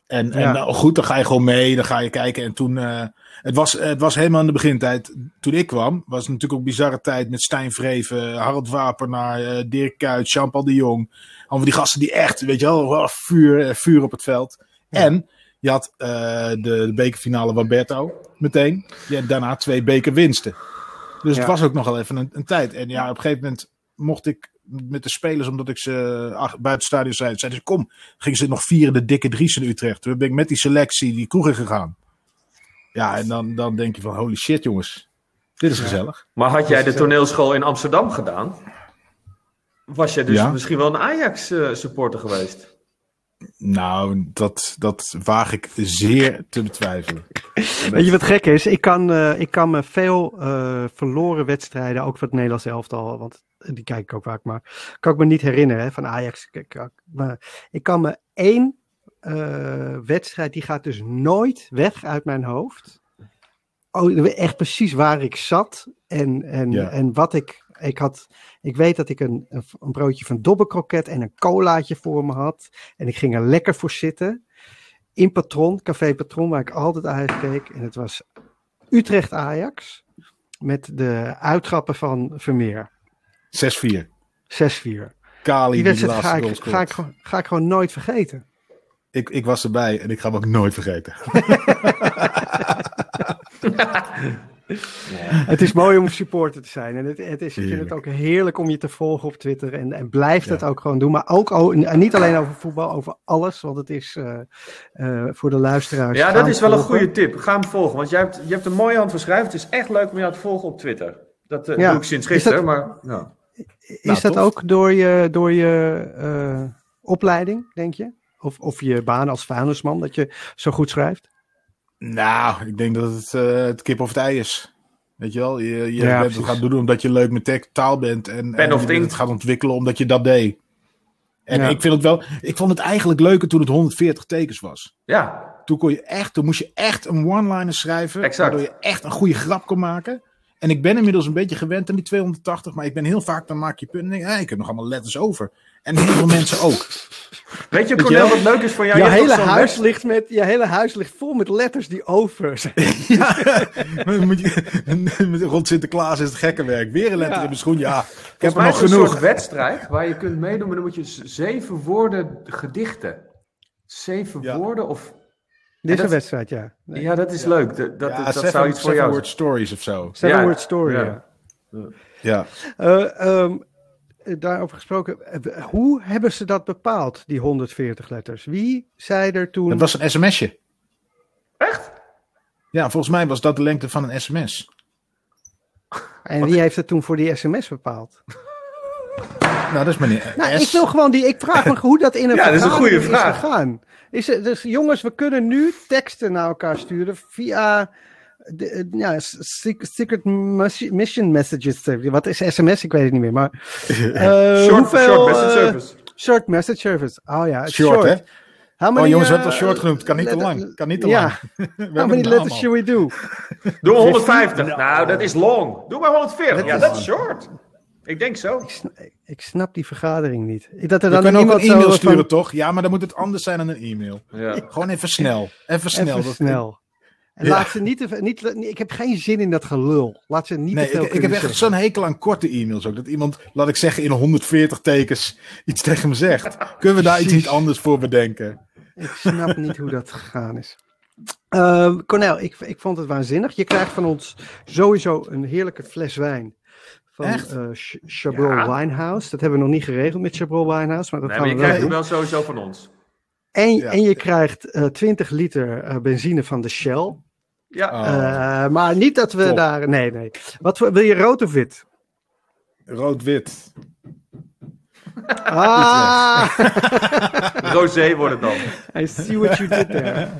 En, 0.07 0.31
en 0.31 0.39
Ja. 0.39 0.51
nou, 0.51 0.73
goed, 0.73 0.95
dan 0.95 1.03
ga 1.03 1.17
je 1.17 1.25
gewoon 1.25 1.43
mee, 1.43 1.75
dan 1.75 1.85
ga 1.85 1.99
je 1.99 2.09
kijken. 2.09 2.43
En 2.43 2.53
toen, 2.53 2.77
eh, 2.77 3.05
het, 3.41 3.55
was, 3.55 3.71
het 3.71 3.99
was 3.99 4.15
helemaal 4.15 4.39
in 4.39 4.45
de 4.45 4.51
begintijd. 4.53 5.15
Toen 5.39 5.53
ik 5.53 5.67
kwam, 5.67 6.03
was 6.05 6.19
het 6.19 6.27
natuurlijk 6.27 6.53
ook 6.53 6.59
een 6.59 6.65
bizarre 6.65 7.01
tijd 7.01 7.29
met 7.29 7.41
Stijn 7.41 7.71
Vreven, 7.71 8.33
Harold 8.33 8.69
Wapenaar, 8.69 9.43
eh, 9.43 9.63
Dirk 9.67 9.97
Kuyt, 9.97 10.31
Jean-Paul 10.31 10.63
de 10.63 10.73
Jong. 10.73 11.11
Allemaal 11.47 11.69
die 11.69 11.77
gasten 11.77 11.99
die 11.99 12.11
echt, 12.11 12.41
weet 12.41 12.59
je 12.59 12.65
wel, 12.65 13.07
vuur, 13.11 13.67
eh, 13.67 13.75
vuur 13.75 14.03
op 14.03 14.11
het 14.11 14.23
veld. 14.23 14.63
En 14.89 15.29
je 15.59 15.69
had 15.69 15.93
de, 15.97 16.57
de 16.61 16.91
bekerfinale 16.95 17.53
van 17.53 17.67
Berto 17.67 18.11
meteen. 18.37 18.85
Je 19.09 19.15
had 19.15 19.27
daarna 19.27 19.55
twee 19.55 19.83
bekerwinsten. 19.83 20.55
Dus 21.21 21.33
Ja. 21.33 21.39
het 21.39 21.49
was 21.49 21.61
ook 21.63 21.73
nogal 21.73 21.99
even 21.99 22.15
een, 22.15 22.29
een 22.33 22.43
tijd. 22.45 22.73
En 22.73 22.89
ja, 22.89 23.09
op 23.09 23.15
een 23.15 23.21
gegeven 23.21 23.43
moment 23.43 23.71
mocht 24.03 24.25
ik 24.25 24.51
met 24.69 25.03
de 25.03 25.09
spelers, 25.09 25.47
omdat 25.47 25.69
ik 25.69 25.77
ze 25.79 25.91
ach, 26.35 26.51
buiten 26.51 26.71
het 26.71 26.83
stadion 26.83 27.13
zei, 27.13 27.35
zeiden 27.35 27.59
ze 27.59 27.65
kom, 27.65 27.91
gingen 28.17 28.37
ze 28.37 28.47
nog 28.47 28.63
vieren 28.63 28.93
de 28.93 29.05
dikke 29.05 29.29
Dries 29.29 29.55
in 29.55 29.69
Utrecht. 29.69 30.01
Toen 30.01 30.17
ben 30.17 30.27
ik 30.27 30.33
met 30.33 30.47
die 30.47 30.57
selectie 30.57 31.13
die 31.13 31.27
kroeg 31.27 31.47
in 31.47 31.55
gegaan. 31.55 31.95
Ja, 32.91 33.17
en 33.17 33.27
dan, 33.27 33.55
dan 33.55 33.75
denk 33.75 33.95
je 33.95 34.01
van 34.01 34.15
holy 34.15 34.35
shit 34.35 34.63
jongens, 34.63 35.09
dit 35.55 35.71
is 35.71 35.79
gezellig. 35.79 36.27
Maar 36.33 36.49
had 36.49 36.67
jij 36.67 36.83
de 36.83 36.93
toneelschool 36.93 37.53
in 37.53 37.63
Amsterdam 37.63 38.09
gedaan? 38.11 38.55
Was 39.85 40.13
jij 40.13 40.23
dus 40.23 40.35
Ja. 40.35 40.51
misschien 40.51 40.77
wel 40.77 40.87
een 40.87 41.01
Ajax-supporter 41.01 42.19
geweest? 42.19 42.71
Nou, 43.57 44.23
dat, 44.33 44.75
dat 44.77 45.15
waag 45.23 45.51
ik 45.51 45.69
zeer 45.75 46.45
te 46.49 46.63
betwijfelen. 46.63 47.23
Weet 47.91 48.05
je 48.05 48.11
wat 48.11 48.23
gek 48.23 48.45
is? 48.45 48.65
Ik 48.65 48.81
kan, 48.81 49.11
eh, 49.11 49.39
ik 49.39 49.51
kan 49.51 49.69
me 49.69 49.83
veel 49.83 50.35
eh, 50.39 50.83
verloren 50.93 51.45
wedstrijden, 51.45 52.03
ook 52.03 52.17
van 52.17 52.27
het 52.27 52.35
Nederlands 52.35 52.65
elftal, 52.65 53.17
want 53.17 53.43
die 53.73 53.83
kijk 53.83 54.01
ik 54.01 54.13
ook 54.13 54.23
vaak 54.23 54.43
maar, 54.43 54.95
kan 54.99 55.11
ik 55.13 55.17
me 55.17 55.25
niet 55.25 55.41
herinneren 55.41 55.83
hè, 55.83 55.91
van 55.91 56.05
Ajax. 56.07 56.47
Ik, 56.51 56.73
ik- 56.75 56.89
maar 57.03 57.67
ik 57.71 57.83
kan 57.83 58.01
me 58.01 58.17
één 58.33 58.77
eh, 59.19 59.97
wedstrijd, 60.05 60.53
die 60.53 60.61
gaat 60.61 60.83
dus 60.83 61.01
nooit 61.05 61.67
weg 61.69 62.03
uit 62.05 62.25
mijn 62.25 62.43
hoofd. 62.43 63.01
Oh, 63.91 64.27
echt 64.27 64.55
precies 64.55 64.93
waar 64.93 65.21
ik 65.21 65.35
zat 65.35 65.87
en, 66.07 66.43
en, 66.43 66.71
Ja. 66.71 66.89
en 66.89 67.13
wat 67.13 67.33
ik, 67.33 67.65
ik 67.79 67.97
had. 67.97 68.27
Ik 68.61 68.75
weet 68.75 68.95
dat 68.95 69.09
ik 69.09 69.19
een, 69.19 69.45
een, 69.49 69.91
broodje 69.91 70.25
van 70.25 70.41
dobbelkroket 70.41 71.07
en 71.07 71.21
een 71.21 71.33
colaatje 71.35 71.95
voor 71.95 72.25
me 72.25 72.33
had. 72.33 72.69
En 72.97 73.07
ik 73.07 73.15
ging 73.15 73.35
er 73.35 73.41
lekker 73.41 73.75
voor 73.75 73.91
zitten 73.91 74.45
in 75.13 75.31
Patron, 75.31 75.81
Café 75.81 76.15
Patron, 76.15 76.49
waar 76.49 76.59
ik 76.61 76.69
altijd 76.71 77.05
uit 77.05 77.39
keek. 77.39 77.69
En 77.69 77.81
het 77.81 77.95
was 77.95 78.23
Utrecht-Ajax 78.89 80.05
met 80.59 80.97
de 80.97 81.35
uittrappen 81.39 81.95
van 81.95 82.31
Vermeer. 82.35 82.91
6-4. 83.53 84.07
6-4. 84.47 85.11
Kali 85.43 85.81
Die 85.81 85.83
die 85.83 85.93
de 86.01 86.07
wedstrijd 86.07 86.43
laatste 86.43 86.63
ga 86.63 86.69
ik, 86.69 86.75
ga, 86.75 86.81
ik, 86.81 86.89
gewoon- 86.89 87.15
ga 87.23 87.37
ik 87.37 87.47
gewoon 87.47 87.67
nooit 87.67 87.91
vergeten. 87.91 88.45
Ik, 89.11 89.29
ik 89.29 89.45
was 89.45 89.63
erbij 89.63 89.99
en 89.99 90.09
ik 90.09 90.19
ga 90.19 90.27
hem 90.27 90.37
ook 90.37 90.45
nooit 90.45 90.73
vergeten. 90.73 91.13
Het 95.45 95.61
is 95.61 95.73
mooi 95.73 95.97
om 95.97 96.07
supporter 96.07 96.61
te 96.61 96.69
zijn. 96.69 96.97
En 96.97 97.05
het, 97.05 97.17
het 97.17 97.41
is, 97.41 97.57
ik 97.57 97.67
vind 97.67 97.79
het 97.79 97.91
ook 97.91 98.05
heerlijk 98.05 98.57
om 98.57 98.69
je 98.69 98.77
te 98.77 98.89
volgen 98.89 99.27
op 99.27 99.35
Twitter. 99.35 99.73
En, 99.73 99.93
en 99.93 100.09
blijf 100.09 100.45
dat 100.47 100.63
ook 100.63 100.79
gewoon 100.79 100.99
doen. 100.99 101.11
Maar 101.11 101.27
ook 101.27 101.73
en 101.73 101.99
niet 101.99 102.15
alleen 102.15 102.35
over 102.35 102.53
voetbal, 102.53 102.91
over 102.91 103.15
alles. 103.23 103.61
Want 103.61 103.77
het 103.77 103.89
is 103.89 104.15
eh, 104.15 104.39
eh, 104.93 105.25
voor 105.31 105.49
de 105.49 105.57
luisteraars. 105.57 106.17
Ja, 106.17 106.31
dat 106.31 106.47
is 106.47 106.59
wel 106.59 106.71
een 106.73 106.79
goede 106.79 107.11
tip. 107.11 107.35
Ga 107.35 107.53
hem 107.53 107.63
volgen, 107.63 107.97
want 107.97 108.09
jij 108.09 108.19
hebt, 108.19 108.41
je 108.45 108.53
hebt 108.53 108.65
een 108.65 108.73
mooie 108.73 108.97
hand 108.97 109.11
van 109.11 109.19
schrijven. 109.19 109.45
Het 109.45 109.53
is 109.55 109.67
echt 109.69 109.89
leuk 109.89 110.11
om 110.11 110.17
jou 110.17 110.33
te 110.33 110.39
volgen 110.39 110.67
op 110.69 110.79
Twitter. 110.79 111.17
Dat 111.47 111.69
eh, 111.69 111.77
Ja. 111.77 111.89
doe 111.89 111.97
ik 111.97 112.03
sinds 112.03 112.27
Is 112.27 112.31
gisteren, 112.33 112.63
maar... 112.63 112.87
Is 113.87 113.99
Nou, 114.03 114.21
dat 114.21 114.33
tof. 114.33 114.43
ook 114.43 114.61
door 114.67 114.91
je, 114.93 115.27
door 115.31 115.51
je 115.51 115.95
eh, 116.17 116.63
opleiding, 117.01 117.73
denk 117.73 117.93
je? 117.93 118.11
Of, 118.39 118.59
of 118.59 118.81
je 118.81 119.01
baan 119.03 119.29
als 119.29 119.45
vuilnisman, 119.45 119.99
dat 119.99 120.15
je 120.15 120.33
zo 120.55 120.71
goed 120.71 120.89
schrijft? 120.89 121.27
Nou, 121.97 122.65
ik 122.67 122.77
denk 122.77 122.95
dat 122.95 123.13
het 123.13 123.33
eh, 123.33 123.53
het 123.65 123.81
kip 123.81 123.99
of 123.99 124.07
het 124.07 124.17
ei 124.17 124.39
is. 124.39 124.75
Weet 125.15 125.33
je 125.33 125.39
wel, 125.39 125.59
je, 125.59 125.75
je 125.75 125.91
Ja, 125.91 126.21
bent 126.21 126.35
het 126.35 126.45
gaan 126.45 126.59
doen 126.59 126.73
omdat 126.73 127.01
je 127.01 127.11
leuk 127.11 127.31
met 127.31 127.43
tek- 127.43 127.69
taal 127.71 127.97
bent. 127.99 128.27
En, 128.27 128.51
Pen 128.51 128.59
en 128.65 128.73
of 128.73 128.81
je 128.81 128.87
bent 128.87 128.97
inkt. 128.99 129.11
het 129.11 129.19
gaat 129.21 129.29
ontwikkelen 129.29 129.75
omdat 129.75 129.97
je 129.97 130.05
dat 130.05 130.23
deed. 130.23 130.57
En 131.43 131.61
Ja. 131.61 131.67
ik 131.67 131.81
vind 131.81 131.93
het 131.93 132.03
wel, 132.03 132.23
ik 132.41 132.57
vond 132.57 132.69
het 132.69 132.79
eigenlijk 132.79 133.19
leuker 133.19 133.47
toen 133.47 133.59
het 133.59 133.69
140 133.69 134.23
tekens 134.23 134.59
was. 134.59 134.97
ja, 135.05 135.51
Toen, 135.65 135.77
kon 135.77 135.89
je 135.91 136.01
echt, 136.03 136.33
toen 136.33 136.45
moest 136.45 136.59
je 136.59 136.71
echt 136.73 137.05
een 137.07 137.25
one-liner 137.27 137.73
schrijven. 137.73 138.23
Exact. 138.23 138.49
Waardoor 138.53 138.69
je 138.69 138.79
echt 138.79 139.03
een 139.03 139.11
goede 139.11 139.33
grap 139.33 139.65
kon 139.65 139.79
maken. 139.79 140.21
En 140.63 140.69
ik 140.69 140.81
ben 140.81 140.97
inmiddels 140.97 141.25
een 141.25 141.33
beetje 141.33 141.55
gewend 141.55 141.89
aan 141.89 141.95
die 141.95 142.03
280. 142.05 142.73
Maar 142.73 142.85
ik 142.85 142.93
ben 142.93 143.05
heel 143.05 143.21
vaak, 143.21 143.47
dan 143.47 143.59
maak 143.59 143.79
je 143.79 143.85
punten. 143.85 144.11
En 144.11 144.17
denk, 144.17 144.29
ik, 144.29 144.35
"Hé, 144.35 144.41
ik 144.41 144.49
heb 144.49 144.57
nog 144.57 144.67
allemaal 144.67 144.87
letters 144.87 145.17
over. 145.17 145.51
En 145.81 145.97
heel 145.97 146.13
veel 146.13 146.25
mensen 146.25 146.61
ook. 146.61 146.87
Weet 147.69 147.87
je, 147.87 147.95
Cornel, 147.95 148.27
wat 148.29 148.41
leuk 148.43 148.61
is 148.61 148.71
van 148.71 148.85
jou? 148.85 148.99
je, 148.99 149.09
hele 149.09 149.33
huis 149.35 149.77
ligt 149.77 150.03
met, 150.03 150.25
je 150.29 150.43
hele 150.43 150.65
huis 150.65 150.93
ligt 150.93 151.13
vol 151.17 151.33
met 151.33 151.49
letters 151.49 151.87
die 151.87 152.05
over 152.05 152.57
zijn. 152.57 152.73
ja, 153.07 153.35
moet 154.25 154.39
je, 154.39 155.45
rond 155.49 155.67
Sinterklaas 155.67 156.19
is 156.19 156.27
het 156.29 156.37
gekke 156.37 156.63
werk. 156.65 156.91
Weer 156.91 157.11
een 157.11 157.17
letter 157.17 157.35
Ja. 157.35 157.41
in 157.41 157.45
mijn 157.47 157.57
schoen. 157.59 157.77
Ja, 157.77 157.99
ik 158.35 158.41
heb 158.41 158.55
er 158.55 158.61
nog 158.63 158.67
is 158.67 158.73
het 158.73 158.81
een 158.83 158.89
genoeg. 158.89 159.07
soort 159.07 159.19
wedstrijd 159.19 159.87
waar 159.87 160.07
je 160.07 160.17
kunt 160.17 160.39
meedoen, 160.39 160.67
maar 160.67 160.75
dan 160.75 160.85
moet 160.85 160.95
je 160.95 161.03
zeven 161.23 161.75
woorden 161.75 162.37
gedichten. 162.43 163.17
Zeven 163.85 164.41
Ja. 164.41 164.57
woorden 164.57 164.87
of... 164.87 165.13
Dit 165.83 165.91
is 165.91 165.97
dat- 165.97 166.05
een 166.05 166.11
wedstrijd, 166.11 166.49
ja. 166.49 166.73
Ja, 166.83 167.15
dat 167.15 167.31
is 167.31 167.45
leuk. 167.45 167.75
Dat, 167.75 167.99
dat, 167.99 168.11
ja, 168.11 168.23
dat 168.23 168.33
seven, 168.33 168.49
zou 168.51 168.67
iets 168.69 168.81
voor 168.81 168.93
jou 168.95 169.11
word 169.11 169.27
stories 169.27 169.71
of 169.71 169.81
zo. 169.81 170.09
Seven 170.13 170.37
Ja, 170.37 170.43
word 170.43 170.59
story, 170.59 170.93
ja. 170.95 171.23
ja. 171.71 171.79
Ja. 172.21 172.45
Eh, 172.77 173.19
ehm, 173.19 173.57
eh, 174.23 174.35
daarover 174.39 174.75
gesproken, 174.75 175.25
eh, 175.43 175.63
hoe 175.63 176.01
hebben 176.03 176.31
ze 176.31 176.45
dat 176.45 176.63
bepaald, 176.65 177.23
die 177.27 177.39
140 177.39 178.09
letters? 178.09 178.45
Wie 178.45 178.91
zei 178.95 179.31
er 179.31 179.51
toen... 179.51 179.69
Dat 179.69 179.79
was 179.79 179.99
een 179.99 180.09
sms'je. 180.09 180.59
Echt? 181.57 181.91
Ja, 182.71 182.89
volgens 182.89 183.11
mij 183.13 183.27
was 183.27 183.41
dat 183.41 183.55
de 183.55 183.61
lengte 183.63 183.89
van 183.89 184.09
een 184.09 184.21
sms. 184.21 184.69
En 186.23 186.45
wie 186.45 186.59
heeft 186.59 186.75
het 186.75 186.87
toen 186.87 187.03
voor 187.03 187.15
die 187.15 187.35
sms 187.35 187.67
bepaald? 187.67 188.23
Nou, 189.39 189.73
dat 189.73 189.87
is 189.87 189.97
meneer 189.97 190.33
Nou, 190.37 190.57
S. 190.59 190.61
ik 190.65 190.71
wil 190.71 190.87
gewoon 190.87 191.11
die. 191.11 191.27
Ik 191.27 191.39
vraag 191.39 191.65
me 191.65 191.75
hoe 191.87 191.99
dat 191.99 192.15
in 192.15 192.29
een 192.29 192.35
Ja, 192.35 192.45
dat 192.45 192.53
is 192.53 192.61
een 192.61 192.69
goede 192.69 193.01
vraag. 193.01 193.33
is 193.35 193.39
gegaan. 193.41 193.81
Is 194.13 194.27
het, 194.27 194.43
dus 194.43 194.61
jongens, 194.61 195.01
we 195.01 195.15
kunnen 195.15 195.47
nu 195.47 195.73
teksten 195.87 196.31
naar 196.31 196.47
elkaar 196.47 196.77
sturen 196.77 197.15
via. 197.27 197.89
De, 198.37 198.69
eh, 198.69 198.83
ja, 198.91 199.15
secret 199.79 200.23
mission 200.91 201.31
messages. 201.31 201.83
Wat 202.01 202.25
is 202.25 202.37
sms? 202.37 202.83
Ik 202.83 202.91
weet 202.91 203.03
het 203.03 203.11
niet 203.11 203.21
meer. 203.21 203.33
Maar. 203.33 203.49
eh, 204.13 204.63
Short, 204.63 204.69
hoeveel, 204.69 205.05
short 205.05 205.25
message 205.25 205.59
eh, 205.59 205.65
service. 205.65 205.95
short 206.15 206.47
message 206.47 206.77
service. 206.79 207.21
Oh 207.25 207.47
ja, 207.47 207.61
het 207.61 207.71
Short, 207.71 208.03
hè? 208.03 208.15
How 208.77 208.89
Oh 208.89 208.93
many, 208.93 209.09
jongens, 209.09 209.29
we 209.29 209.35
hebben 209.35 209.53
het 209.53 209.61
al 209.61 209.67
short 209.67 209.79
genoemd. 209.79 210.03
Kan 210.03 210.15
niet 210.15 210.27
te 210.27 210.35
lang. 210.35 210.75
Kan 210.75 210.87
niet 210.87 211.01
te 211.01 211.07
lang. 211.07 211.31
We 211.75 211.89
How 211.93 212.07
many 212.07 212.21
letters 212.21 212.57
should 212.57 212.75
we 212.75 212.83
do? 212.83 213.09
Doe 213.81 213.95
150. 213.95 214.75
Nou, 214.75 215.07
dat 215.07 215.21
is 215.21 215.33
long. 215.33 215.89
Doe 215.89 215.99
maar 215.99 216.11
140. 216.11 216.57
Dat 216.57 216.65
ja, 216.65 216.77
dat 216.77 216.97
is 216.97 217.03
short. 217.03 217.49
Ik 218.03 218.19
denk 218.19 218.37
zo. 218.37 218.57
Ik 218.57 218.69
sna- 218.69 218.91
Ik 219.25 219.41
snap 219.41 219.73
die 219.73 219.85
vergadering 219.85 220.45
niet. 220.45 220.69
Dat 220.71 221.03
er 221.03 221.09
We 221.09 221.15
dan 221.15 221.23
kunnen 221.23 221.41
ook 221.41 221.47
iemand 221.47 221.61
een 221.63 221.71
e-mail 221.71 221.91
sturen, 221.91 222.17
van- 222.17 222.27
toch? 222.27 222.51
Ja, 222.51 222.71
maar 222.71 222.81
dan 222.81 222.91
moet 222.91 223.01
het 223.01 223.15
anders 223.15 223.43
zijn 223.43 223.57
dan 223.57 223.67
een 223.69 223.81
e-mail. 223.81 224.21
Ja. 224.29 224.59
Gewoon 224.67 224.89
even 224.89 225.07
snel. 225.09 225.49
Even 225.67 225.91
snel. 225.91 226.17
Even 226.17 226.33
snel. 226.33 226.81
En 227.33 227.45
Ja. 227.45 227.51
laat 227.51 227.69
ze 227.69 227.81
niet, 227.81 227.97
te, 227.97 228.17
niet, 228.21 228.43
ik 228.57 228.77
heb 228.77 228.91
geen 228.91 229.17
zin 229.17 229.39
in 229.39 229.49
dat 229.49 229.65
gelul. 229.65 230.23
Laat 230.27 230.47
ze 230.47 230.57
niet 230.57 230.75
Nee, 230.75 230.85
te 230.85 230.91
veel 230.91 231.05
ik, 231.05 231.13
ik 231.13 231.21
heb 231.21 231.31
echt 231.31 231.55
zo'n 231.55 231.73
hekel 231.73 232.05
aan 232.05 232.17
korte 232.17 232.49
e-mails 232.49 232.85
ook. 232.85 232.95
Dat 232.95 233.07
iemand, 233.07 233.37
laat 233.53 233.67
ik 233.67 233.75
zeggen, 233.75 234.03
in 234.03 234.11
140 234.11 234.79
tekens 234.79 235.37
iets 235.65 235.81
tegen 235.81 236.09
me 236.09 236.15
zegt. 236.15 236.57
Kunnen 236.79 236.97
we 236.97 237.03
daar 237.03 237.21
iets 237.21 237.33
niet 237.33 237.47
anders 237.47 237.79
voor 237.79 237.97
bedenken? 237.99 238.67
Ik 238.95 239.09
snap 239.15 239.57
niet 239.57 239.77
hoe 239.77 239.89
dat 239.89 240.11
gegaan 240.11 240.57
is. 240.57 240.77
Ehm 241.49 241.99
Cornel, 242.05 242.39
ik, 242.39 242.55
ik 242.59 242.79
vond 242.79 242.97
het 242.97 243.07
waanzinnig. 243.07 243.55
Je 243.55 243.63
krijgt 243.63 243.91
van 243.91 244.05
ons 244.05 244.35
sowieso 244.65 245.25
een 245.29 245.43
heerlijke 245.43 245.83
fles 245.83 246.15
wijn. 246.15 246.55
Van 247.13 247.25
Echt? 247.25 247.51
eh 247.51 247.67
Ch- 247.73 247.95
Chabrol 248.05 248.49
Ja. 248.51 248.77
Winehouse. 248.79 249.29
Dat 249.29 249.41
hebben 249.41 249.59
we 249.59 249.65
nog 249.65 249.73
niet 249.73 249.83
geregeld 249.83 250.21
met 250.21 250.35
Chabrol 250.35 250.67
Winehouse. 250.77 251.09
Maar 251.11 251.21
dat 251.21 251.29
Nee, 251.29 251.39
gaan 251.39 251.47
maar 251.47 251.47
je 251.47 251.55
we 251.55 251.61
wel 251.61 251.69
krijgt 251.69 251.81
doen. 251.89 251.97
het 251.99 252.09
wel 252.09 252.17
sowieso 252.19 252.41
van 252.41 252.57
ons. 252.57 252.89
En, 253.51 253.75
Ja. 253.75 253.91
en 253.91 254.01
je 254.01 254.15
krijgt 254.15 254.71
eh 254.71 254.85
20 254.85 255.29
liter 255.29 255.83
eh, 255.83 255.97
benzine 255.99 256.43
van 256.43 256.61
de 256.61 256.69
Shell. 256.69 257.15
Ja. 257.67 257.91
Oh, 257.91 258.07
Eh, 258.65 258.71
maar 258.71 258.95
niet 258.95 259.15
dat 259.15 259.33
we 259.33 259.47
Top. 259.47 259.55
daar... 259.57 259.89
Nee, 259.89 260.11
nee. 260.11 260.31
Wat 260.61 260.77
voor- 260.77 260.91
wil 260.93 261.03
je 261.03 261.15
rood 261.15 261.41
of 261.41 261.53
wit? 261.53 261.85
Rood-wit. 262.85 263.73
Ah, 265.43 266.57
Rosé 267.73 268.15
wordt 268.15 268.33
het 268.33 268.41
dan. 268.41 268.55
I 269.03 269.07
see 269.07 269.37
what 269.39 269.57
you 269.57 269.69
did 269.69 269.89
there. 269.89 270.27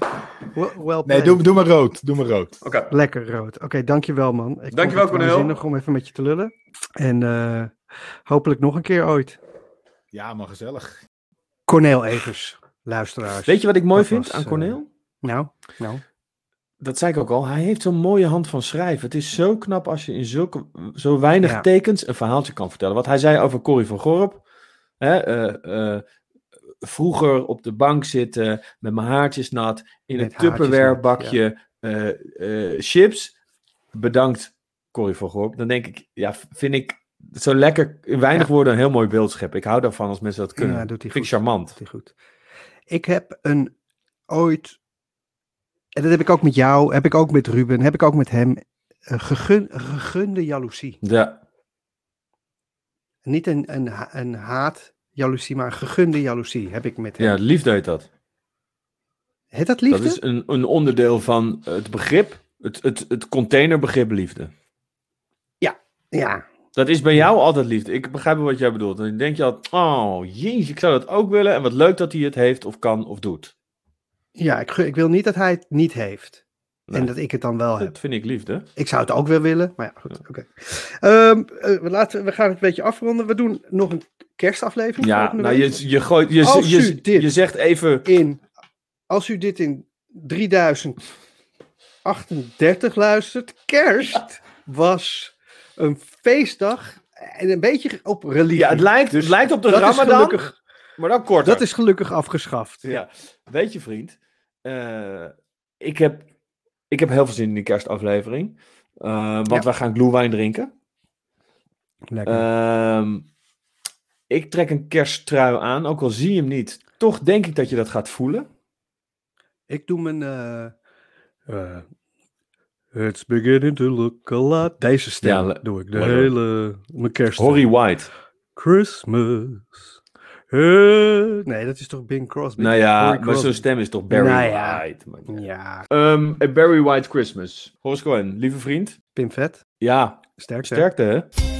Well, 0.56 0.70
well 0.86 1.04
Nee, 1.06 1.22
doe, 1.22 1.44
doe 1.44 1.54
maar 1.54 1.66
rood. 1.68 2.06
Doe 2.06 2.16
maar 2.16 2.26
rood. 2.26 2.58
Oké. 2.64 2.88
Lekker 2.90 3.32
rood. 3.32 3.60
Oké, 3.60 3.84
dankjewel 3.84 4.32
man. 4.34 4.52
Ik 4.52 4.58
vond 4.62 4.76
Dankjewel, 4.76 5.02
het 5.04 5.10
Cornel. 5.12 5.30
waanzinnig 5.30 5.64
om 5.64 5.76
even 5.76 5.92
met 5.94 6.08
je 6.08 6.14
te 6.14 6.22
lullen. 6.22 6.54
En 6.94 7.24
eh, 7.24 7.64
hopelijk 8.24 8.60
nog 8.60 8.76
een 8.76 8.82
keer 8.82 9.06
ooit. 9.06 9.40
Ja, 10.06 10.34
maar 10.34 10.48
gezellig. 10.48 11.04
Cornel 11.66 12.06
Evers, 12.06 12.60
luisteraars. 12.84 13.46
Weet 13.46 13.62
je 13.62 13.68
wat 13.68 13.76
ik 13.76 13.84
mooi 13.84 14.00
Dat 14.00 14.08
vind 14.08 14.26
was, 14.26 14.34
aan 14.36 14.42
eh, 14.42 14.48
Cornel? 14.48 14.92
Nou, 15.20 15.48
nou. 15.78 16.00
Dat 16.78 16.98
zei 16.98 17.12
ik 17.12 17.18
ook 17.18 17.30
al. 17.30 17.46
Hij 17.46 17.62
heeft 17.62 17.82
zo'n 17.82 17.96
mooie 17.96 18.28
hand 18.28 18.48
van 18.48 18.62
schrijven. 18.62 19.06
Het 19.06 19.16
is 19.16 19.34
zo 19.36 19.58
knap 19.58 19.88
als 19.88 20.06
je 20.06 20.14
in 20.14 20.26
zulke, 20.26 20.66
zo 20.94 21.20
weinig 21.20 21.52
Ja. 21.52 21.62
tekens 21.62 22.08
een 22.08 22.16
verhaaltje 22.16 22.54
kan 22.54 22.70
vertellen. 22.70 22.96
Wat 22.96 23.06
hij 23.06 23.18
zei 23.18 23.40
over 23.40 23.62
Corrie 23.62 23.88
van 23.88 24.00
Gorp. 24.00 24.50
Hè, 24.98 25.18
eh, 25.18 25.94
eh, 25.96 26.02
vroeger 26.80 27.46
op 27.46 27.64
de 27.64 27.74
bank 27.74 28.04
zitten 28.06 28.64
met 28.80 28.94
mijn 28.94 29.08
haartjes 29.08 29.52
nat. 29.52 29.84
In 30.06 30.18
Met 30.18 30.34
een 30.34 30.38
Tupperware 30.40 31.00
bakje 31.00 31.60
eh, 31.80 32.10
eh, 32.74 32.80
chips. 32.82 33.38
Bedankt 33.92 34.53
Corrie 34.94 35.16
van 35.16 35.30
Gorp. 35.30 35.58
Dan 35.58 35.68
denk 35.68 35.88
ik, 35.88 36.10
ja, 36.14 36.34
vind 36.52 36.74
ik 36.74 37.02
zo 37.34 37.56
lekker 37.56 38.00
in 38.04 38.20
weinig 38.20 38.48
Ja. 38.48 38.54
woorden 38.54 38.74
een 38.74 38.80
heel 38.80 38.90
mooi 38.90 39.08
beeld 39.08 39.32
scheppen. 39.32 39.58
Ik 39.60 39.64
hou 39.66 39.82
daarvan 39.82 40.08
als 40.08 40.20
mensen 40.20 40.42
dat 40.42 40.54
kunnen. 40.54 40.76
Ja, 40.76 40.86
doet 40.86 41.02
hij 41.02 41.12
vind 41.12 41.24
ik 41.24 41.30
charmant. 41.32 41.68
Doet 41.68 41.78
hij 41.78 41.88
goed. 41.88 42.16
Ik 42.86 43.06
heb 43.06 43.38
een 43.42 43.78
ooit, 44.26 44.80
en 45.90 46.02
dat 46.02 46.12
heb 46.12 46.20
ik 46.20 46.30
ook 46.30 46.42
met 46.42 46.56
jou, 46.56 46.94
heb 46.94 47.06
ik 47.06 47.14
ook 47.16 47.32
met 47.32 47.48
Ruben, 47.48 47.82
heb 47.82 47.94
ik 47.94 48.04
ook 48.04 48.14
met 48.16 48.30
hem, 48.30 48.56
een 49.00 49.20
gegun, 49.20 49.68
een 49.74 49.80
gegunde 49.80 50.46
jaloezie. 50.46 50.98
Ja, 51.02 51.48
Niet 53.22 53.48
een, 53.48 53.76
een, 53.76 53.92
een 54.18 54.34
haat 54.34 54.94
jaloezie, 55.10 55.56
maar 55.56 55.66
een 55.66 55.72
gegunde 55.74 56.22
jaloezie 56.22 56.70
heb 56.70 56.86
ik 56.86 56.98
met 56.98 57.18
hem. 57.18 57.28
ja, 57.28 57.34
liefde 57.34 57.72
heet 57.72 57.86
dat. 57.86 58.10
Heet 59.48 59.68
dat 59.68 59.82
liefde? 59.82 60.04
Dat 60.04 60.12
is 60.12 60.22
een, 60.22 60.44
een 60.48 60.66
onderdeel 60.66 61.20
van 61.20 61.62
het 61.64 61.92
begrip, 61.92 62.44
het, 62.60 62.82
het, 62.82 63.06
het 63.08 63.30
containerbegrip 63.30 64.12
liefde. 64.12 64.50
Ja, 66.18 66.46
Dat 66.72 66.90
is 66.90 67.02
bij 67.02 67.16
jou 67.16 67.38
altijd 67.38 67.66
liefde. 67.66 67.92
Ik 67.94 68.12
begrijp 68.12 68.38
wat 68.38 68.58
jij 68.60 68.72
bedoelt. 68.72 69.00
En 69.00 69.06
dan 69.06 69.18
denk 69.18 69.38
je 69.38 69.44
altijd, 69.44 69.74
oh 69.74 70.26
jezus, 70.36 70.70
ik 70.70 70.80
zou 70.80 71.00
dat 71.00 71.08
ook 71.08 71.30
willen. 71.30 71.54
En 71.54 71.62
wat 71.62 71.74
leuk 71.74 71.98
dat 71.98 72.12
hij 72.14 72.22
het 72.22 72.36
heeft 72.36 72.66
of 72.66 72.80
kan 72.80 73.06
of 73.08 73.20
doet. 73.20 73.58
ja 74.32 74.60
ik, 74.60 74.72
ik 74.72 74.96
wil 74.96 75.10
niet 75.10 75.24
dat 75.24 75.36
hij 75.36 75.50
het 75.52 75.66
niet 75.70 75.94
heeft. 75.94 76.46
Nee. 76.86 77.00
En 77.00 77.06
dat 77.08 77.18
ik 77.18 77.32
het 77.32 77.42
dan 77.42 77.58
wel 77.58 77.78
heb. 77.78 77.88
Dat 77.88 78.00
vind 78.00 78.14
ik 78.14 78.26
liefde. 78.26 78.64
Ik 78.76 78.88
zou 78.88 79.02
het 79.02 79.12
ook 79.12 79.28
wel 79.28 79.42
willen, 79.42 79.74
maar 79.76 79.92
ja, 79.96 80.00
goed. 80.02 80.20
oké. 80.30 80.48
Ehm, 81.00 81.44
eh, 81.60 81.82
we, 81.82 81.90
laten, 81.90 82.26
we 82.26 82.32
gaan 82.32 82.46
het 82.46 82.54
een 82.54 82.60
beetje 82.68 82.84
afronden. 82.84 83.26
We 83.28 83.36
doen 83.36 83.66
nog 83.70 83.92
een 83.92 84.04
kerstaflevering. 84.36 85.06
Ja, 85.06 85.34
nou 85.34 85.58
week. 85.58 85.72
je, 85.74 85.90
je 85.90 86.02
gooit, 86.02 86.30
je, 86.32 86.46
Als 86.46 86.70
je, 86.70 86.82
je, 86.82 87.02
dit- 87.02 87.34
zegt 87.34 87.56
even, 87.56 88.04
in, 88.04 88.42
als 89.06 89.30
u 89.30 89.38
dit 89.38 89.60
in 89.60 89.88
3038 90.08 92.96
luistert, 92.96 93.54
kerst 93.66 94.42
was 94.66 95.33
een 95.76 96.00
feestdag 96.00 97.02
en 97.14 97.50
een 97.52 97.60
beetje 97.60 98.00
op 98.04 98.24
religie. 98.24 98.58
ja, 98.60 98.70
het 98.70 98.80
lijkt, 98.80 99.12
Dus 99.12 99.22
het 99.22 99.30
lijkt 99.32 99.52
op 99.52 99.62
de 99.62 99.70
dat 99.72 99.80
Ramadan, 99.80 100.16
gelukkig, 100.16 100.62
maar 100.96 101.10
dan 101.10 101.24
korter. 101.24 101.54
dat 101.54 101.62
is 101.62 101.74
gelukkig 101.74 102.12
afgeschaft. 102.12 102.82
Ja, 102.82 103.10
weet 103.44 103.74
je 103.74 103.80
vriend, 103.80 104.18
eh, 104.62 105.26
ik, 105.78 105.98
heb, 105.98 106.24
ik 106.88 107.00
heb 107.00 107.10
heel 107.10 107.26
veel 107.26 107.36
zin 107.36 107.48
in 107.48 107.54
die 107.54 107.64
kerstaflevering. 107.64 108.60
Eh, 108.98 109.36
want 109.36 109.52
Ja. 109.52 109.62
wij 109.62 109.74
gaan 109.74 109.94
glühwein 109.96 110.32
drinken. 110.32 110.74
Lekker. 111.98 112.34
Ehm, 112.34 113.20
ik 114.28 114.52
trek 114.52 114.70
een 114.70 114.88
kersttrui 114.88 115.58
aan, 115.58 115.86
ook 115.86 116.02
al 116.02 116.10
zie 116.10 116.34
je 116.34 116.40
hem 116.40 116.48
niet. 116.50 116.80
Toch 116.98 117.20
denk 117.20 117.46
ik 117.46 117.56
dat 117.56 117.70
je 117.70 117.76
dat 117.76 117.90
gaat 117.90 118.10
voelen. 118.10 118.48
Ik 119.66 119.88
doe 119.88 120.02
mijn 120.02 120.24
eh, 121.46 121.78
It's 122.96 123.26
beginning 123.26 123.76
to 123.76 123.90
look 123.90 124.32
a 124.32 124.36
lot. 124.36 124.82
Deze 124.82 125.12
stem 125.12 125.48
Ja, 125.48 125.58
doe 125.62 125.82
ik 125.82 125.92
de 125.92 126.04
hele... 126.04 126.76
Mijn 126.94 127.12
kerst. 127.12 127.40
Horry 127.40 127.68
White. 127.68 128.04
Christmas. 128.54 130.02
Eh, 130.48 130.60
nee, 131.44 131.66
dat 131.66 131.80
is 131.80 131.88
toch 131.88 132.06
Bing 132.06 132.28
Crosby? 132.30 132.62
Nou 132.62 132.76
ja, 132.76 133.20
maar 133.24 133.36
zo'n 133.36 133.54
stem 133.54 133.80
is 133.80 133.90
toch 133.90 134.08
Barry 134.08 134.28
Nou 134.28 134.44
ja. 134.44 134.78
White. 134.80 135.06
man. 135.10 135.42
Ja, 135.42 135.86
Ehm, 135.88 136.34
A 136.44 136.48
Barry 136.48 136.82
White 136.82 137.10
Christmas. 137.10 137.78
Horace 137.80 138.04
Cohen, 138.04 138.38
lieve 138.38 138.58
vriend. 138.58 139.00
Pim 139.14 139.32
Vet. 139.32 139.66
Ja, 139.78 140.20
Sterkte. 140.36 140.76
sterkte 140.76 141.02
hè. 141.04 141.53